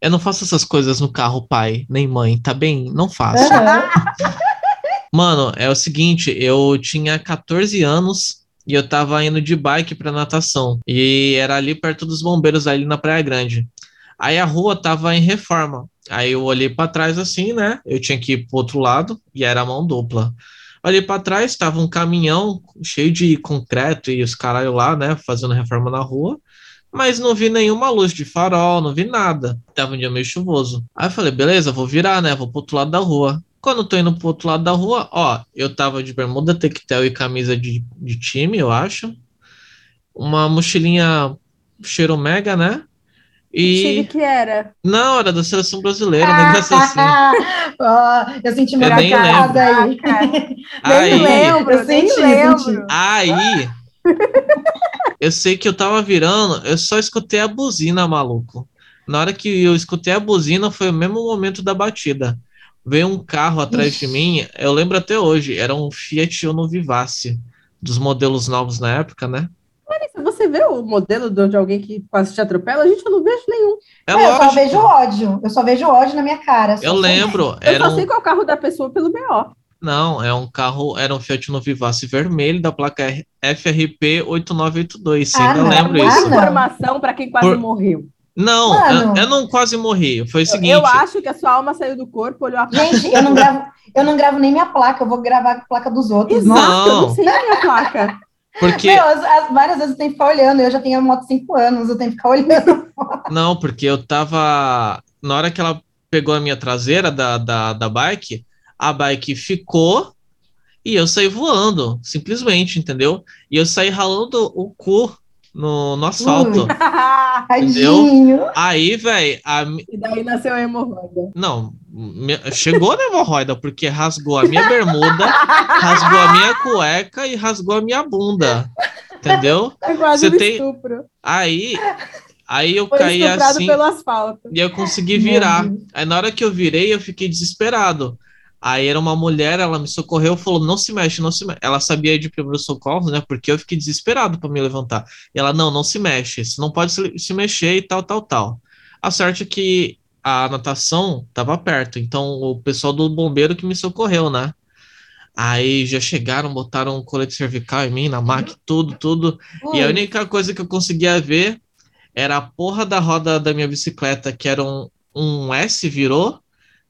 Eu 0.00 0.10
não 0.10 0.18
faço 0.18 0.44
essas 0.44 0.64
coisas 0.64 1.00
no 1.00 1.08
carro, 1.10 1.46
pai, 1.46 1.84
nem 1.88 2.06
mãe, 2.06 2.38
tá 2.38 2.54
bem? 2.54 2.90
Não 2.92 3.08
faço. 3.08 3.48
Mano, 5.12 5.52
é 5.56 5.68
o 5.68 5.74
seguinte, 5.74 6.34
eu 6.36 6.78
tinha 6.80 7.18
14 7.18 7.82
anos 7.82 8.42
e 8.66 8.74
eu 8.74 8.88
tava 8.88 9.22
indo 9.24 9.40
de 9.40 9.54
bike 9.54 9.94
pra 9.94 10.12
natação. 10.12 10.78
E 10.86 11.34
era 11.38 11.56
ali 11.56 11.74
perto 11.74 12.06
dos 12.06 12.22
bombeiros, 12.22 12.66
ali 12.66 12.84
na 12.84 12.96
Praia 12.96 13.22
Grande. 13.22 13.68
Aí 14.18 14.38
a 14.38 14.44
rua 14.44 14.80
tava 14.80 15.14
em 15.14 15.20
reforma. 15.20 15.86
Aí 16.08 16.32
eu 16.32 16.44
olhei 16.44 16.68
para 16.68 16.88
trás 16.88 17.18
assim, 17.18 17.52
né? 17.52 17.80
Eu 17.84 18.00
tinha 18.00 18.18
que 18.18 18.32
ir 18.32 18.46
pro 18.46 18.58
outro 18.58 18.78
lado 18.78 19.20
e 19.34 19.44
era 19.44 19.64
mão 19.64 19.86
dupla. 19.86 20.32
Olhei 20.84 21.00
para 21.00 21.22
trás, 21.22 21.52
estava 21.52 21.80
um 21.80 21.88
caminhão 21.88 22.60
cheio 22.82 23.12
de 23.12 23.36
concreto 23.36 24.10
e 24.10 24.22
os 24.22 24.34
caralho 24.34 24.72
lá, 24.72 24.96
né, 24.96 25.16
fazendo 25.16 25.54
reforma 25.54 25.90
na 25.90 26.00
rua. 26.00 26.40
Mas 26.92 27.18
não 27.18 27.34
vi 27.34 27.48
nenhuma 27.48 27.88
luz 27.88 28.12
de 28.12 28.24
farol, 28.24 28.82
não 28.82 28.94
vi 28.94 29.04
nada. 29.04 29.58
Tava 29.74 29.94
um 29.94 29.98
dia 29.98 30.10
meio 30.10 30.24
chuvoso. 30.24 30.84
Aí 30.94 31.06
eu 31.06 31.10
falei, 31.10 31.30
beleza, 31.32 31.72
vou 31.72 31.86
virar, 31.86 32.20
né? 32.20 32.34
Vou 32.34 32.48
pro 32.48 32.60
outro 32.60 32.76
lado 32.76 32.90
da 32.90 32.98
rua. 32.98 33.42
Quando 33.62 33.78
eu 33.78 33.84
tô 33.84 33.96
indo 33.96 34.12
pro 34.14 34.28
outro 34.28 34.48
lado 34.48 34.62
da 34.62 34.72
rua, 34.72 35.08
ó, 35.10 35.40
eu 35.54 35.74
tava 35.74 36.02
de 36.02 36.12
bermuda, 36.12 36.54
tectel 36.54 37.06
e 37.06 37.10
camisa 37.10 37.56
de, 37.56 37.82
de 37.96 38.18
time, 38.18 38.58
eu 38.58 38.70
acho. 38.70 39.16
Uma 40.14 40.48
mochilinha 40.48 41.34
cheiro 41.82 42.18
mega, 42.18 42.56
né? 42.56 42.84
Que 43.54 43.82
time 43.82 44.00
E. 44.00 44.04
que 44.04 44.18
era? 44.20 44.74
Não, 44.82 45.18
era 45.20 45.32
da 45.32 45.44
seleção 45.44 45.80
brasileira, 45.82 46.30
um 46.30 46.36
negócio 46.46 46.76
assim. 46.76 46.98
Ó, 47.80 48.26
eu 48.42 48.54
senti 48.54 48.76
meu 48.76 48.88
Eu 48.88 48.96
nem 48.96 49.10
casa 49.10 49.60
aí. 49.62 49.98
Nem 50.02 50.64
Aí, 50.82 51.18
lembro, 51.18 51.72
eu 51.74 51.84
nem 51.84 52.08
senti, 52.08 52.20
lembro. 52.20 52.58
senti. 52.58 52.84
aí, 52.88 53.68
eu 55.20 55.30
sei 55.30 55.56
que 55.56 55.68
eu 55.68 55.74
tava 55.74 56.00
virando, 56.02 56.66
eu 56.66 56.76
só 56.78 56.98
escutei 56.98 57.40
a 57.40 57.48
buzina, 57.48 58.06
maluco. 58.08 58.68
Na 59.06 59.18
hora 59.20 59.32
que 59.32 59.62
eu 59.62 59.74
escutei 59.74 60.12
a 60.12 60.20
buzina, 60.20 60.70
foi 60.70 60.90
o 60.90 60.92
mesmo 60.92 61.22
momento 61.22 61.62
da 61.62 61.74
batida. 61.74 62.38
Veio 62.84 63.06
um 63.08 63.18
carro 63.22 63.60
atrás 63.60 63.94
de 63.98 64.06
mim, 64.06 64.46
eu 64.58 64.72
lembro 64.72 64.96
até 64.98 65.18
hoje, 65.18 65.56
era 65.56 65.74
um 65.74 65.90
Fiat 65.90 66.46
Uno 66.48 66.68
Vivace, 66.68 67.38
dos 67.80 67.98
modelos 67.98 68.48
novos 68.48 68.80
na 68.80 68.90
época, 68.92 69.28
né? 69.28 69.48
Se 70.14 70.22
você 70.22 70.48
vê 70.48 70.64
o 70.64 70.82
modelo 70.82 71.30
de 71.30 71.56
alguém 71.56 71.80
que 71.80 72.04
quase 72.10 72.34
te 72.34 72.40
atropela, 72.40 72.82
a 72.84 72.86
gente 72.86 73.04
eu 73.04 73.10
não 73.12 73.22
vejo 73.22 73.42
nenhum. 73.48 73.76
É 74.06 74.12
É, 74.12 74.30
eu 74.30 74.36
só 74.36 74.48
vejo 74.50 74.78
ódio. 74.78 75.40
Eu 75.42 75.50
só 75.50 75.62
vejo 75.62 75.86
ódio 75.88 76.14
na 76.16 76.22
minha 76.22 76.38
cara. 76.38 76.76
só 76.76 76.84
Eu 76.84 76.92
sei. 76.92 77.00
lembro, 77.02 77.56
Eu 77.60 77.72
era 77.72 77.84
só 77.86 77.92
um, 77.92 77.94
sei 77.96 78.06
qual 78.06 78.18
é 78.18 78.20
o 78.20 78.24
carro 78.24 78.44
da 78.44 78.56
pessoa 78.56 78.90
pelo 78.90 79.10
BO. 79.10 79.52
não, 79.80 80.22
é 80.22 80.32
um 80.32 80.46
carro, 80.50 80.96
era 80.98 81.14
um 81.14 81.20
Fiat 81.20 81.50
Uno 81.50 81.60
Vivace 81.60 82.06
vermelho 82.06 82.60
da 82.62 82.70
placa 82.70 83.04
FRP 83.42 84.22
8982, 84.26 85.34
Ah, 85.34 85.48
ainda 85.50 85.62
não. 85.62 85.68
lembro 85.70 86.02
Ah, 86.02 86.06
isso. 86.06 86.20
não. 86.28 86.36
Informação 86.38 87.00
para 87.00 87.14
quem 87.14 87.30
quase 87.30 87.48
Por- 87.48 87.58
morreu. 87.58 88.04
Não, 88.34 88.70
Mano. 88.70 89.14
eu, 89.16 89.22
eu 89.24 89.28
não 89.28 89.46
quase 89.46 89.76
morri. 89.76 90.26
Foi 90.30 90.40
o 90.40 90.44
Eu- 90.44 90.46
seguinte, 90.46 90.70
Eu 90.72 90.86
acho 90.86 91.20
que 91.20 91.28
a 91.28 91.34
sua 91.34 91.50
alma 91.52 91.74
saiu 91.74 91.96
do 91.96 92.06
corpo, 92.06 92.46
olhou 92.46 92.60
a 92.60 92.68
Gente, 92.72 93.12
eu 93.12 93.22
não 93.22 93.34
gravo, 93.34 93.62
eu 93.94 94.04
não 94.04 94.16
gravo 94.16 94.38
nem 94.38 94.50
minha 94.52 94.64
placa, 94.66 95.04
eu 95.04 95.08
vou 95.08 95.20
gravar 95.20 95.52
a 95.52 95.60
placa 95.66 95.90
dos 95.90 96.10
outros. 96.10 96.38
Exato, 96.38 96.58
Nossa, 96.60 96.88
eu 96.88 96.94
Não. 96.94 97.00
não 97.02 97.14
sei 97.14 97.28
a 97.28 97.42
minha 97.42 97.60
placa. 97.60 98.18
Porque 98.60 98.88
as- 98.90 99.24
as- 99.24 99.52
várias 99.52 99.78
vezes 99.78 99.92
eu 99.92 99.96
tenho 99.98 100.10
que 100.10 100.14
ficar 100.14 100.28
olhando, 100.28 100.60
eu 100.60 100.70
já 100.70 100.80
tenho 100.80 100.98
a 100.98 101.02
moto 101.02 101.26
5 101.26 101.56
anos, 101.56 101.88
eu 101.88 101.96
tenho 101.96 102.10
que 102.10 102.16
ficar 102.16 102.28
olhando. 102.30 102.88
Não, 103.30 103.56
porque 103.56 103.86
eu 103.86 104.02
tava. 104.04 105.02
Na 105.22 105.36
hora 105.36 105.50
que 105.50 105.60
ela 105.60 105.80
pegou 106.10 106.34
a 106.34 106.40
minha 106.40 106.56
traseira 106.56 107.10
da, 107.10 107.38
da, 107.38 107.72
da 107.72 107.88
bike, 107.88 108.44
a 108.78 108.92
bike 108.92 109.34
ficou 109.34 110.12
e 110.84 110.94
eu 110.94 111.06
saí 111.06 111.28
voando, 111.28 111.98
simplesmente, 112.02 112.78
entendeu? 112.78 113.24
E 113.50 113.56
eu 113.56 113.64
saí 113.64 113.88
ralando 113.88 114.52
o 114.54 114.70
cu 114.76 115.16
no, 115.54 115.96
no 115.96 116.06
asfalto. 116.06 116.66
Tadinho. 117.48 118.40
Aí, 118.54 118.96
velho, 118.96 119.40
a 119.44 119.62
e 119.62 119.96
daí 119.96 120.24
nasceu 120.24 120.52
a 120.54 120.60
hemorroida. 120.60 121.30
não, 121.34 121.72
chegou 122.52 122.96
na 122.96 123.04
hemorroida, 123.04 123.54
porque 123.54 123.88
rasgou 123.88 124.38
a 124.38 124.44
minha 124.44 124.66
bermuda, 124.68 125.26
rasgou 125.26 126.18
a 126.18 126.32
minha 126.32 126.54
cueca 126.62 127.26
e 127.26 127.34
rasgou 127.34 127.76
a 127.76 127.80
minha 127.82 128.02
bunda, 128.02 128.70
entendeu? 129.14 129.72
É 129.82 129.94
quase 129.94 130.28
Você 130.28 130.34
um 130.34 130.38
tem- 130.38 130.52
estupro. 130.52 131.04
Aí, 131.22 131.78
aí 132.48 132.76
eu 132.76 132.88
Foi 132.88 132.98
caí 132.98 133.22
assim. 133.26 133.66
E 134.52 134.58
eu 134.58 134.70
consegui 134.70 135.18
virar. 135.18 135.68
Deus. 135.68 135.82
Aí 135.92 136.04
na 136.04 136.16
hora 136.16 136.32
que 136.32 136.44
eu 136.44 136.50
virei, 136.50 136.92
eu 136.92 137.00
fiquei 137.00 137.28
desesperado. 137.28 138.18
Aí 138.64 138.86
era 138.86 138.98
uma 138.98 139.16
mulher, 139.16 139.58
ela 139.58 139.78
me 139.78 139.88
socorreu, 139.88 140.36
falou: 140.36 140.64
não 140.64 140.76
se 140.76 140.92
mexe, 140.92 141.20
não 141.20 141.32
se 141.32 141.44
mexe. 141.44 141.58
Ela 141.60 141.80
sabia 141.80 142.16
de 142.18 142.30
primeiros 142.30 142.64
socorros, 142.64 143.10
né? 143.10 143.20
Porque 143.26 143.50
eu 143.50 143.58
fiquei 143.58 143.76
desesperado 143.76 144.38
para 144.38 144.48
me 144.48 144.60
levantar. 144.60 145.04
E 145.34 145.38
ela: 145.40 145.52
não, 145.52 145.70
não 145.70 145.82
se 145.82 145.98
mexe, 145.98 146.44
você 146.44 146.60
não 146.60 146.70
pode 146.70 146.92
se, 146.92 147.18
se 147.18 147.34
mexer 147.34 147.76
e 147.76 147.82
tal, 147.82 148.02
tal, 148.04 148.22
tal. 148.22 148.60
A 149.02 149.10
sorte 149.10 149.42
é 149.42 149.46
que 149.46 149.98
a 150.22 150.48
natação 150.48 151.26
tava 151.34 151.56
perto, 151.58 151.98
então 151.98 152.24
o 152.40 152.60
pessoal 152.62 152.92
do 152.92 153.08
bombeiro 153.10 153.56
que 153.56 153.66
me 153.66 153.74
socorreu, 153.76 154.30
né? 154.30 154.52
Aí 155.36 155.86
já 155.86 155.98
chegaram, 156.00 156.52
botaram 156.52 156.98
um 156.98 157.04
colete 157.04 157.34
cervical 157.34 157.84
em 157.84 157.90
mim, 157.90 158.08
na 158.08 158.20
maca, 158.20 158.54
tudo, 158.66 158.94
tudo. 158.98 159.38
E 159.72 159.82
a 159.82 159.88
única 159.88 160.26
coisa 160.26 160.52
que 160.54 160.60
eu 160.60 160.68
conseguia 160.68 161.20
ver 161.20 161.60
era 162.14 162.36
a 162.38 162.42
porra 162.42 162.84
da 162.86 162.98
roda 163.00 163.40
da 163.40 163.54
minha 163.54 163.68
bicicleta, 163.68 164.32
que 164.32 164.48
era 164.48 164.62
um, 164.62 164.88
um 165.14 165.54
S, 165.54 165.88
virou, 165.88 166.40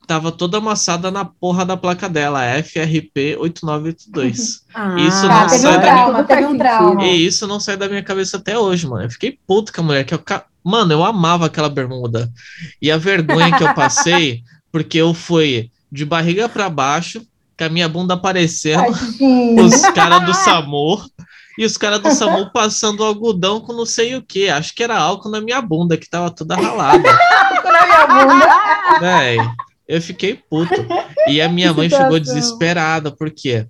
tava 0.07 0.33
toda 0.33 0.59
amassada 0.59 1.11
na 1.11 1.25
porra 1.25 1.65
da 1.65 1.77
placa 1.77 2.09
dela, 2.09 2.45
FRP 2.45 3.37
8982. 3.39 4.63
Ah, 4.75 4.99
Isso 4.99 5.27
Ah, 5.27 5.29
não 5.29 5.49
sai 5.49 5.77
um 5.77 5.81
da 5.81 5.91
trauma, 5.91 6.25
teve 6.25 6.45
um. 6.47 7.01
E 7.01 7.27
isso 7.27 7.47
não 7.47 7.61
sai 7.61 7.77
da 7.77 7.89
minha 7.89 8.03
cabeça 8.03 8.39
até 8.39 8.59
hoje, 8.59 8.87
mano. 8.89 9.05
Eu 9.05 9.11
fiquei 9.11 9.39
puto 9.47 9.73
com 9.73 9.83
a 9.83 9.85
mulher, 9.85 10.05
que 10.05 10.15
eu, 10.15 10.19
ca- 10.19 10.47
mano, 10.65 10.93
eu 10.93 11.05
amava 11.05 11.47
aquela 11.47 11.69
bermuda. 11.69 12.31
E 12.81 12.91
a 12.91 12.97
vergonha 12.97 13.57
que 13.57 13.63
eu 13.63 13.75
passei, 13.75 14.43
porque 14.71 14.99
eu 14.99 15.13
fui 15.15 15.71
de 15.91 16.05
barriga 16.05 16.49
pra 16.49 16.71
baixo, 16.71 17.23
com 17.59 17.65
a 17.65 17.69
minha 17.69 17.89
bunda 17.89 18.15
aparecendo, 18.15 18.85
os 19.61 19.81
caras 19.95 20.25
do 20.25 20.33
SAMU 20.35 21.03
e 21.59 21.67
os 21.67 21.77
caras 21.77 22.01
do 22.01 22.11
SAMU 22.11 22.51
passando 22.51 23.05
algodão 23.05 23.61
com 23.61 23.73
não 23.75 23.85
sei 23.85 24.17
o 24.17 24.23
que. 24.23 24.49
Acho 24.49 24.75
que 24.75 24.83
era 24.83 24.97
álcool 24.97 25.29
na 25.31 25.41
minha 25.41 25.61
bunda, 25.61 25.97
que 25.97 26.09
tava 26.09 26.31
toda 26.31 26.57
ralada. 26.57 27.03
na 27.03 27.87
minha 27.87 28.07
bunda. 28.07 29.01
Véi, 29.01 29.37
eu 29.87 30.01
fiquei 30.01 30.35
puto. 30.35 30.75
E 31.29 31.41
a 31.43 31.49
minha 31.49 31.69
Que 31.71 31.77
mãe 31.77 31.91
chegou 31.91 32.17
situação. 32.17 32.35
desesperada, 32.35 33.11
porque 33.11 33.67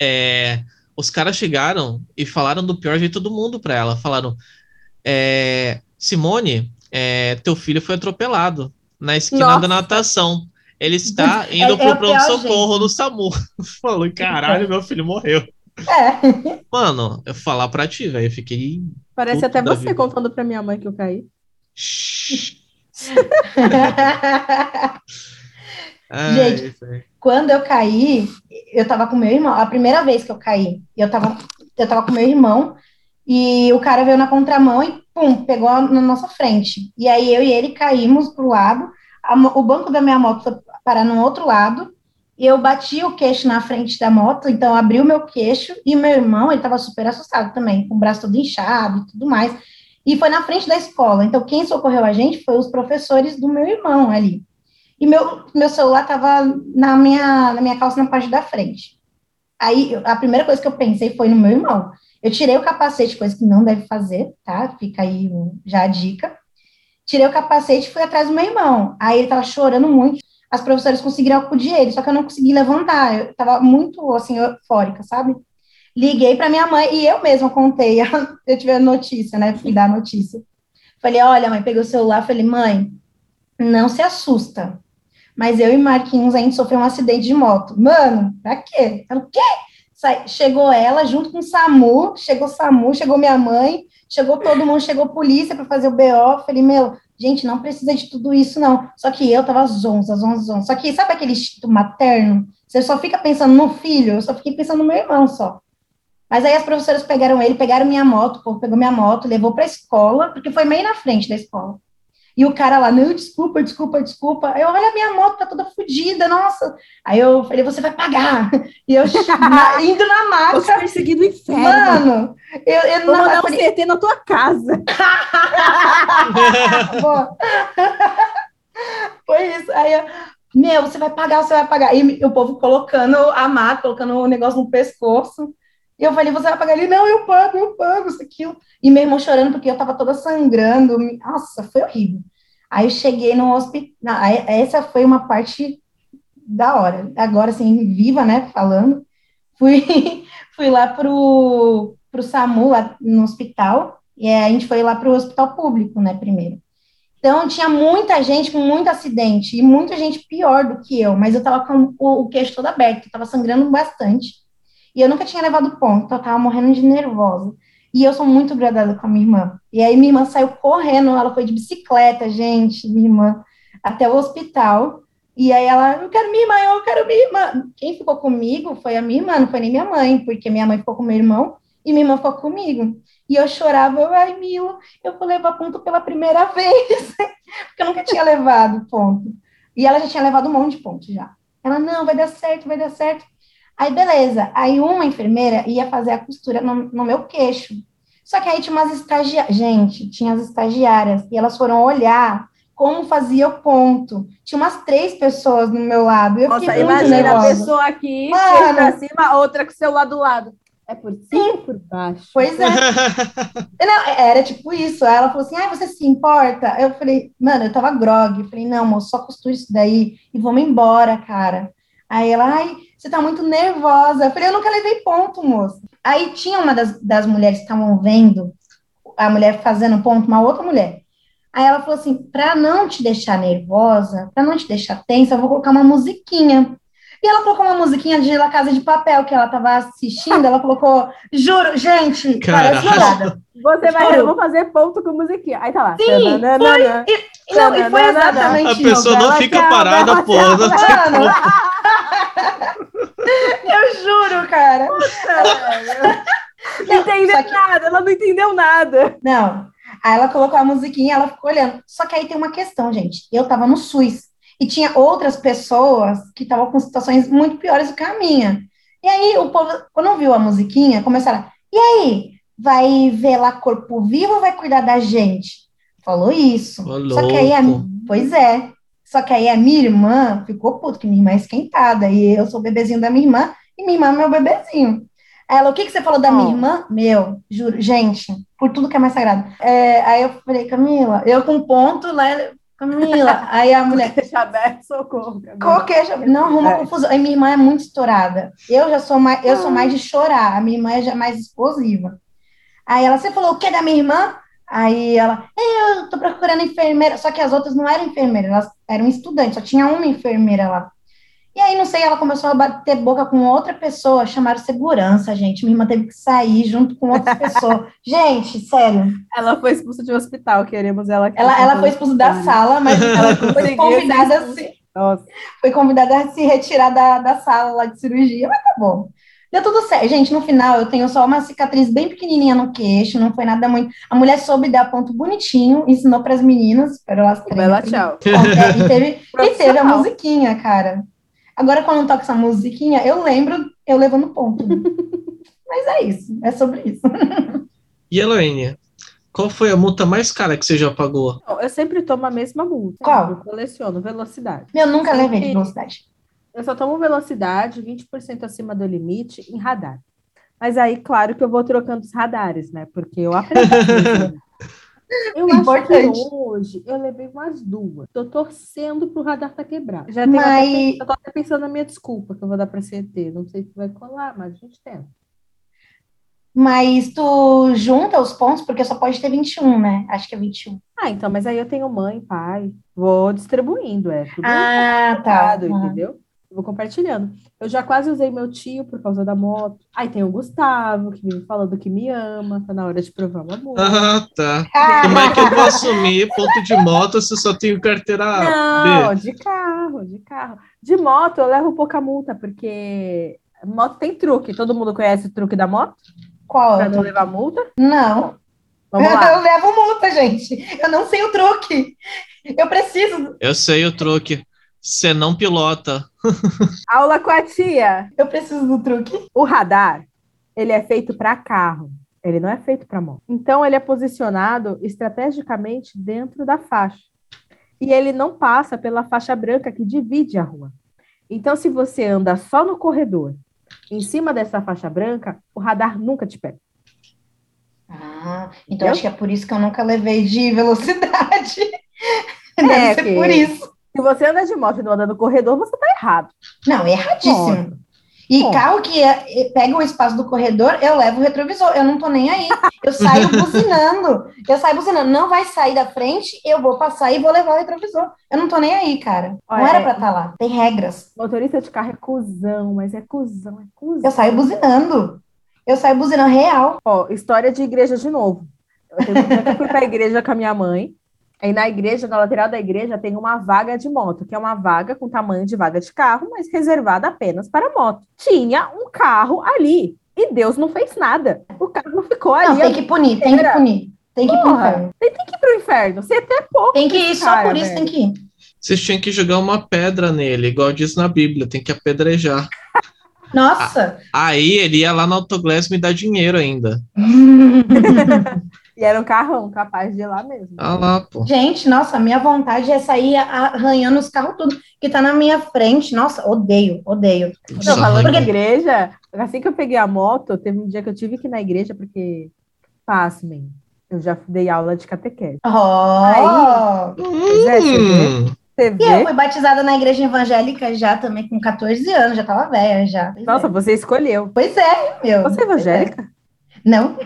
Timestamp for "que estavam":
227.58-227.98, 266.34-266.70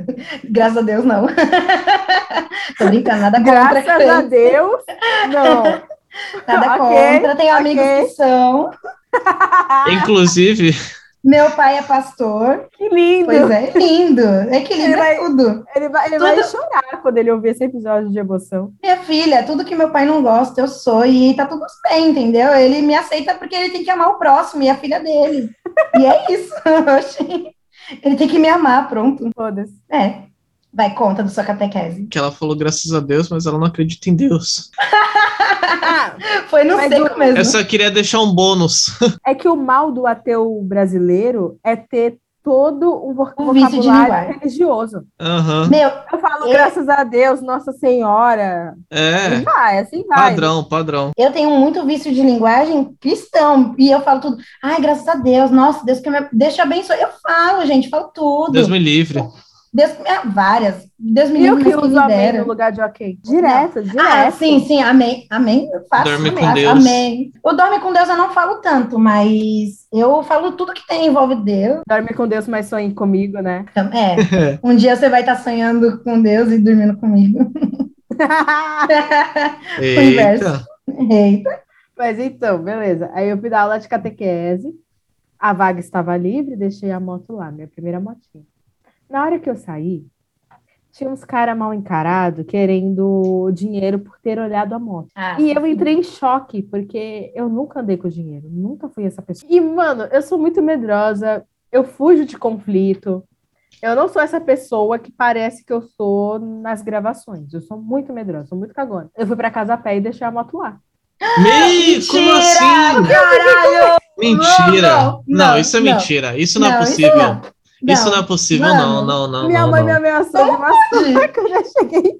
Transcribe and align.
graças 0.44 0.76
a 0.78 0.82
Deus 0.82 1.04
não. 1.04 1.26
Tô 2.78 2.86
brincando, 2.86 3.20
nada 3.20 3.38
contra. 3.38 3.80
Graças 3.80 4.08
a 4.08 4.22
Deus, 4.22 4.82
não. 5.32 5.62
Nada 6.46 6.74
Ok, 6.84 6.96
contra, 7.18 7.34
tenho 7.36 7.56
amigos 7.56 7.82
que 7.84 8.06
são. 8.10 8.70
Inclusive, 9.90 10.70
Meu 11.24 11.50
pai 11.52 11.78
é 11.78 11.82
pastor. 11.82 12.68
Que 12.76 12.88
lindo. 12.88 13.26
Pois 13.26 13.50
é, 13.50 13.72
lindo. 13.74 14.22
Equilibra 14.54 14.84
Ele 14.90 14.96
vai- 14.96 15.16
tudo. 15.16 15.64
Ele, 15.74 15.88
vai, 15.88 16.06
ele 16.06 16.18
Tudo- 16.18 16.26
vai 16.36 16.44
chorar 16.44 17.02
quando 17.02 17.18
ele 17.18 17.32
ouvir 17.32 17.48
esse 17.50 17.64
episódio 17.64 18.10
de 18.10 18.18
emoção. 18.18 18.72
Minha 18.82 18.98
filha, 18.98 19.42
tudo 19.42 19.64
que 19.64 19.74
meu 19.74 19.90
pai 19.90 20.04
não 20.06 20.22
gosta, 20.22 20.60
eu 20.60 20.68
sou, 20.68 21.04
e 21.04 21.34
tá 21.34 21.46
tudo 21.46 21.64
bem, 21.88 22.10
entendeu? 22.10 22.52
Ele 22.54 22.80
me 22.82 22.94
aceita 22.94 23.34
porque 23.34 23.54
ele 23.56 23.70
tem 23.70 23.82
que 23.82 23.90
amar 23.90 24.10
o 24.10 24.18
próximo 24.18 24.62
e 24.62 24.68
a 24.70 24.76
filha 24.76 25.00
dele. 25.00 25.50
E 25.98 26.06
é 26.06 26.26
isso. 26.30 26.54
Ele 28.02 28.16
tem 28.16 28.28
que 28.28 28.38
me 28.38 28.48
amar, 28.48 28.88
pronto. 28.88 29.30
Foda-se. 29.34 29.74
É. 29.90 30.22
Vai 30.72 30.92
conta 30.94 31.22
do 31.22 31.30
sua 31.30 31.44
catequese. 31.44 32.06
que 32.06 32.18
ela 32.18 32.32
falou 32.32 32.56
graças 32.56 32.92
a 32.92 32.98
Deus, 32.98 33.28
mas 33.28 33.46
ela 33.46 33.58
não 33.58 33.66
acredita 33.66 34.10
em 34.10 34.16
Deus. 34.16 34.70
Foi 36.48 36.64
no 36.64 36.76
Mas 36.76 36.88
seco 36.88 37.18
mesmo. 37.18 37.38
Eu 37.38 37.44
só 37.44 37.62
queria 37.62 37.90
deixar 37.90 38.20
um 38.20 38.34
bônus. 38.34 38.86
é 39.26 39.34
que 39.34 39.48
o 39.48 39.56
mal 39.56 39.92
do 39.92 40.06
ateu 40.06 40.60
brasileiro 40.62 41.58
é 41.62 41.76
ter 41.76 42.18
todo 42.44 42.94
um 43.08 43.14
vo- 43.14 43.32
Um 43.38 43.52
vício 43.52 43.70
de 43.70 43.76
vocabulário 43.88 44.02
linguagem. 44.04 44.38
religioso. 44.38 45.02
Aham. 45.18 45.68
Meu, 45.68 45.90
Eu 46.12 46.18
falo, 46.20 46.46
É. 46.48 46.52
graças 46.52 46.88
a 46.88 47.02
Deus, 47.02 47.40
Nossa 47.40 47.72
Senhora. 47.72 48.74
E 48.92 48.96
É, 48.96 49.40
vai, 49.40 49.78
assim 49.78 50.04
vai. 50.06 50.30
padrão, 50.30 50.62
padrão. 50.62 51.10
eu 51.16 51.32
tenho 51.32 51.50
muito 51.50 51.84
vício 51.86 52.12
de 52.12 52.20
linguagem 52.22 52.94
cristão. 53.00 53.74
E 53.78 53.90
eu 53.90 54.00
falo 54.02 54.20
tudo. 54.20 54.36
Ai, 54.62 54.80
graças 54.80 55.08
a 55.08 55.14
Deus. 55.14 55.50
Nossa, 55.50 55.84
Deus 55.84 56.00
que 56.00 56.10
me... 56.10 56.28
Deus 56.32 56.54
te 56.54 56.60
abençoe. 56.60 57.00
Eu 57.00 57.08
falo, 57.26 57.64
gente, 57.64 57.88
falo 57.88 58.10
tudo. 58.14 58.52
Deus 58.52 58.68
me 58.68 58.78
livre. 58.78 59.24
Deus 59.74 59.92
Várias. 60.32 60.86
Deus 60.96 61.30
me 61.30 61.44
Eu 61.44 61.56
livre, 61.56 61.72
que 61.72 61.98
amém 61.98 62.32
no 62.34 62.46
lugar 62.46 62.70
de 62.70 62.80
ok. 62.80 63.18
Direto, 63.24 63.82
direto. 63.82 63.98
Ah, 64.00 64.30
sim, 64.30 64.60
sim, 64.60 64.80
amém, 64.80 65.26
amém, 65.28 65.68
eu 65.72 65.84
faço, 65.90 66.04
Dorme 66.04 66.28
eu 66.28 66.34
com 66.34 66.52
Deus. 66.54 66.70
amém. 66.80 67.32
O 67.42 67.52
dorme 67.52 67.80
com 67.80 67.92
Deus 67.92 68.08
eu 68.08 68.16
não 68.16 68.30
falo 68.30 68.60
tanto, 68.60 68.98
mas 69.00 69.86
eu 69.92 70.22
falo 70.22 70.52
tudo 70.52 70.72
que 70.72 70.86
tem 70.86 71.06
envolve 71.06 71.34
Deus. 71.34 71.80
Dorme 71.88 72.14
com 72.14 72.28
Deus, 72.28 72.46
mas 72.46 72.66
sonhe 72.66 72.94
comigo, 72.94 73.40
né? 73.40 73.64
Então, 73.72 73.90
É, 73.92 74.16
um 74.62 74.76
dia 74.76 74.94
você 74.94 75.08
vai 75.08 75.20
estar 75.20 75.36
sonhando 75.36 75.98
com 76.04 76.22
Deus 76.22 76.52
e 76.52 76.58
dormindo 76.58 76.96
comigo. 76.96 77.50
O 79.80 79.82
inverso. 80.00 80.44
Eita. 80.88 81.14
Eita, 81.14 81.60
Mas 81.98 82.18
então, 82.20 82.62
beleza. 82.62 83.10
Aí 83.12 83.28
eu 83.28 83.38
fui 83.38 83.50
dar 83.50 83.62
aula 83.62 83.78
de 83.80 83.88
catequese. 83.88 84.72
A 85.36 85.52
vaga 85.52 85.80
estava 85.80 86.16
livre, 86.16 86.54
deixei 86.56 86.92
a 86.92 87.00
moto 87.00 87.32
lá, 87.34 87.50
minha 87.50 87.66
primeira 87.66 87.98
motinha. 87.98 88.44
Na 89.14 89.22
hora 89.22 89.38
que 89.38 89.48
eu 89.48 89.54
saí, 89.54 90.04
tinha 90.90 91.08
uns 91.08 91.24
caras 91.24 91.56
mal 91.56 91.72
encarados 91.72 92.44
querendo 92.48 93.48
dinheiro 93.54 94.00
por 94.00 94.18
ter 94.18 94.40
olhado 94.40 94.74
a 94.74 94.78
moto. 94.80 95.06
Ah, 95.14 95.40
E 95.40 95.52
eu 95.52 95.64
entrei 95.64 95.94
em 95.94 96.02
choque, 96.02 96.64
porque 96.64 97.30
eu 97.32 97.48
nunca 97.48 97.78
andei 97.78 97.96
com 97.96 98.08
dinheiro, 98.08 98.48
nunca 98.50 98.88
fui 98.88 99.04
essa 99.04 99.22
pessoa. 99.22 99.48
E, 99.48 99.60
mano, 99.60 100.02
eu 100.10 100.20
sou 100.20 100.36
muito 100.36 100.60
medrosa, 100.60 101.44
eu 101.70 101.84
fujo 101.84 102.24
de 102.24 102.36
conflito. 102.36 103.22
Eu 103.80 103.94
não 103.94 104.08
sou 104.08 104.20
essa 104.20 104.40
pessoa 104.40 104.98
que 104.98 105.12
parece 105.12 105.64
que 105.64 105.72
eu 105.72 105.80
sou 105.80 106.40
nas 106.40 106.82
gravações. 106.82 107.54
Eu 107.54 107.60
sou 107.60 107.80
muito 107.80 108.12
medrosa, 108.12 108.48
sou 108.48 108.58
muito 108.58 108.74
cagona. 108.74 109.08
Eu 109.16 109.28
fui 109.28 109.36
pra 109.36 109.48
casa 109.48 109.74
a 109.74 109.76
pé 109.76 109.96
e 109.96 110.00
deixei 110.00 110.26
a 110.26 110.30
moto 110.32 110.58
lá. 110.58 110.80
Me... 111.38 112.04
Como 112.04 112.32
assim? 112.32 112.58
Caralho! 112.58 113.96
Mentira. 114.18 114.96
Não, 114.96 115.22
Não, 115.28 115.46
não, 115.52 115.58
isso 115.58 115.76
é 115.76 115.80
não. 115.80 115.92
mentira. 115.92 116.36
Isso 116.36 116.58
não, 116.58 116.66
é 116.66 116.70
Não, 116.72 116.82
isso 116.82 116.90
possível. 116.90 117.53
Não. 117.84 117.94
Isso 117.94 118.10
não 118.10 118.18
é 118.18 118.22
possível, 118.22 118.66
mano. 118.68 118.80
não, 118.80 119.04
não, 119.04 119.26
não. 119.28 119.46
Minha 119.48 119.62
não, 119.62 119.70
mãe 119.70 119.80
não. 119.80 119.86
me 119.86 119.92
ameaçou 119.92 120.44
de 120.44 120.50
maçã 120.58 121.28
que 121.28 121.40
eu 121.40 121.48
já 121.48 121.62
cheguei. 121.64 122.12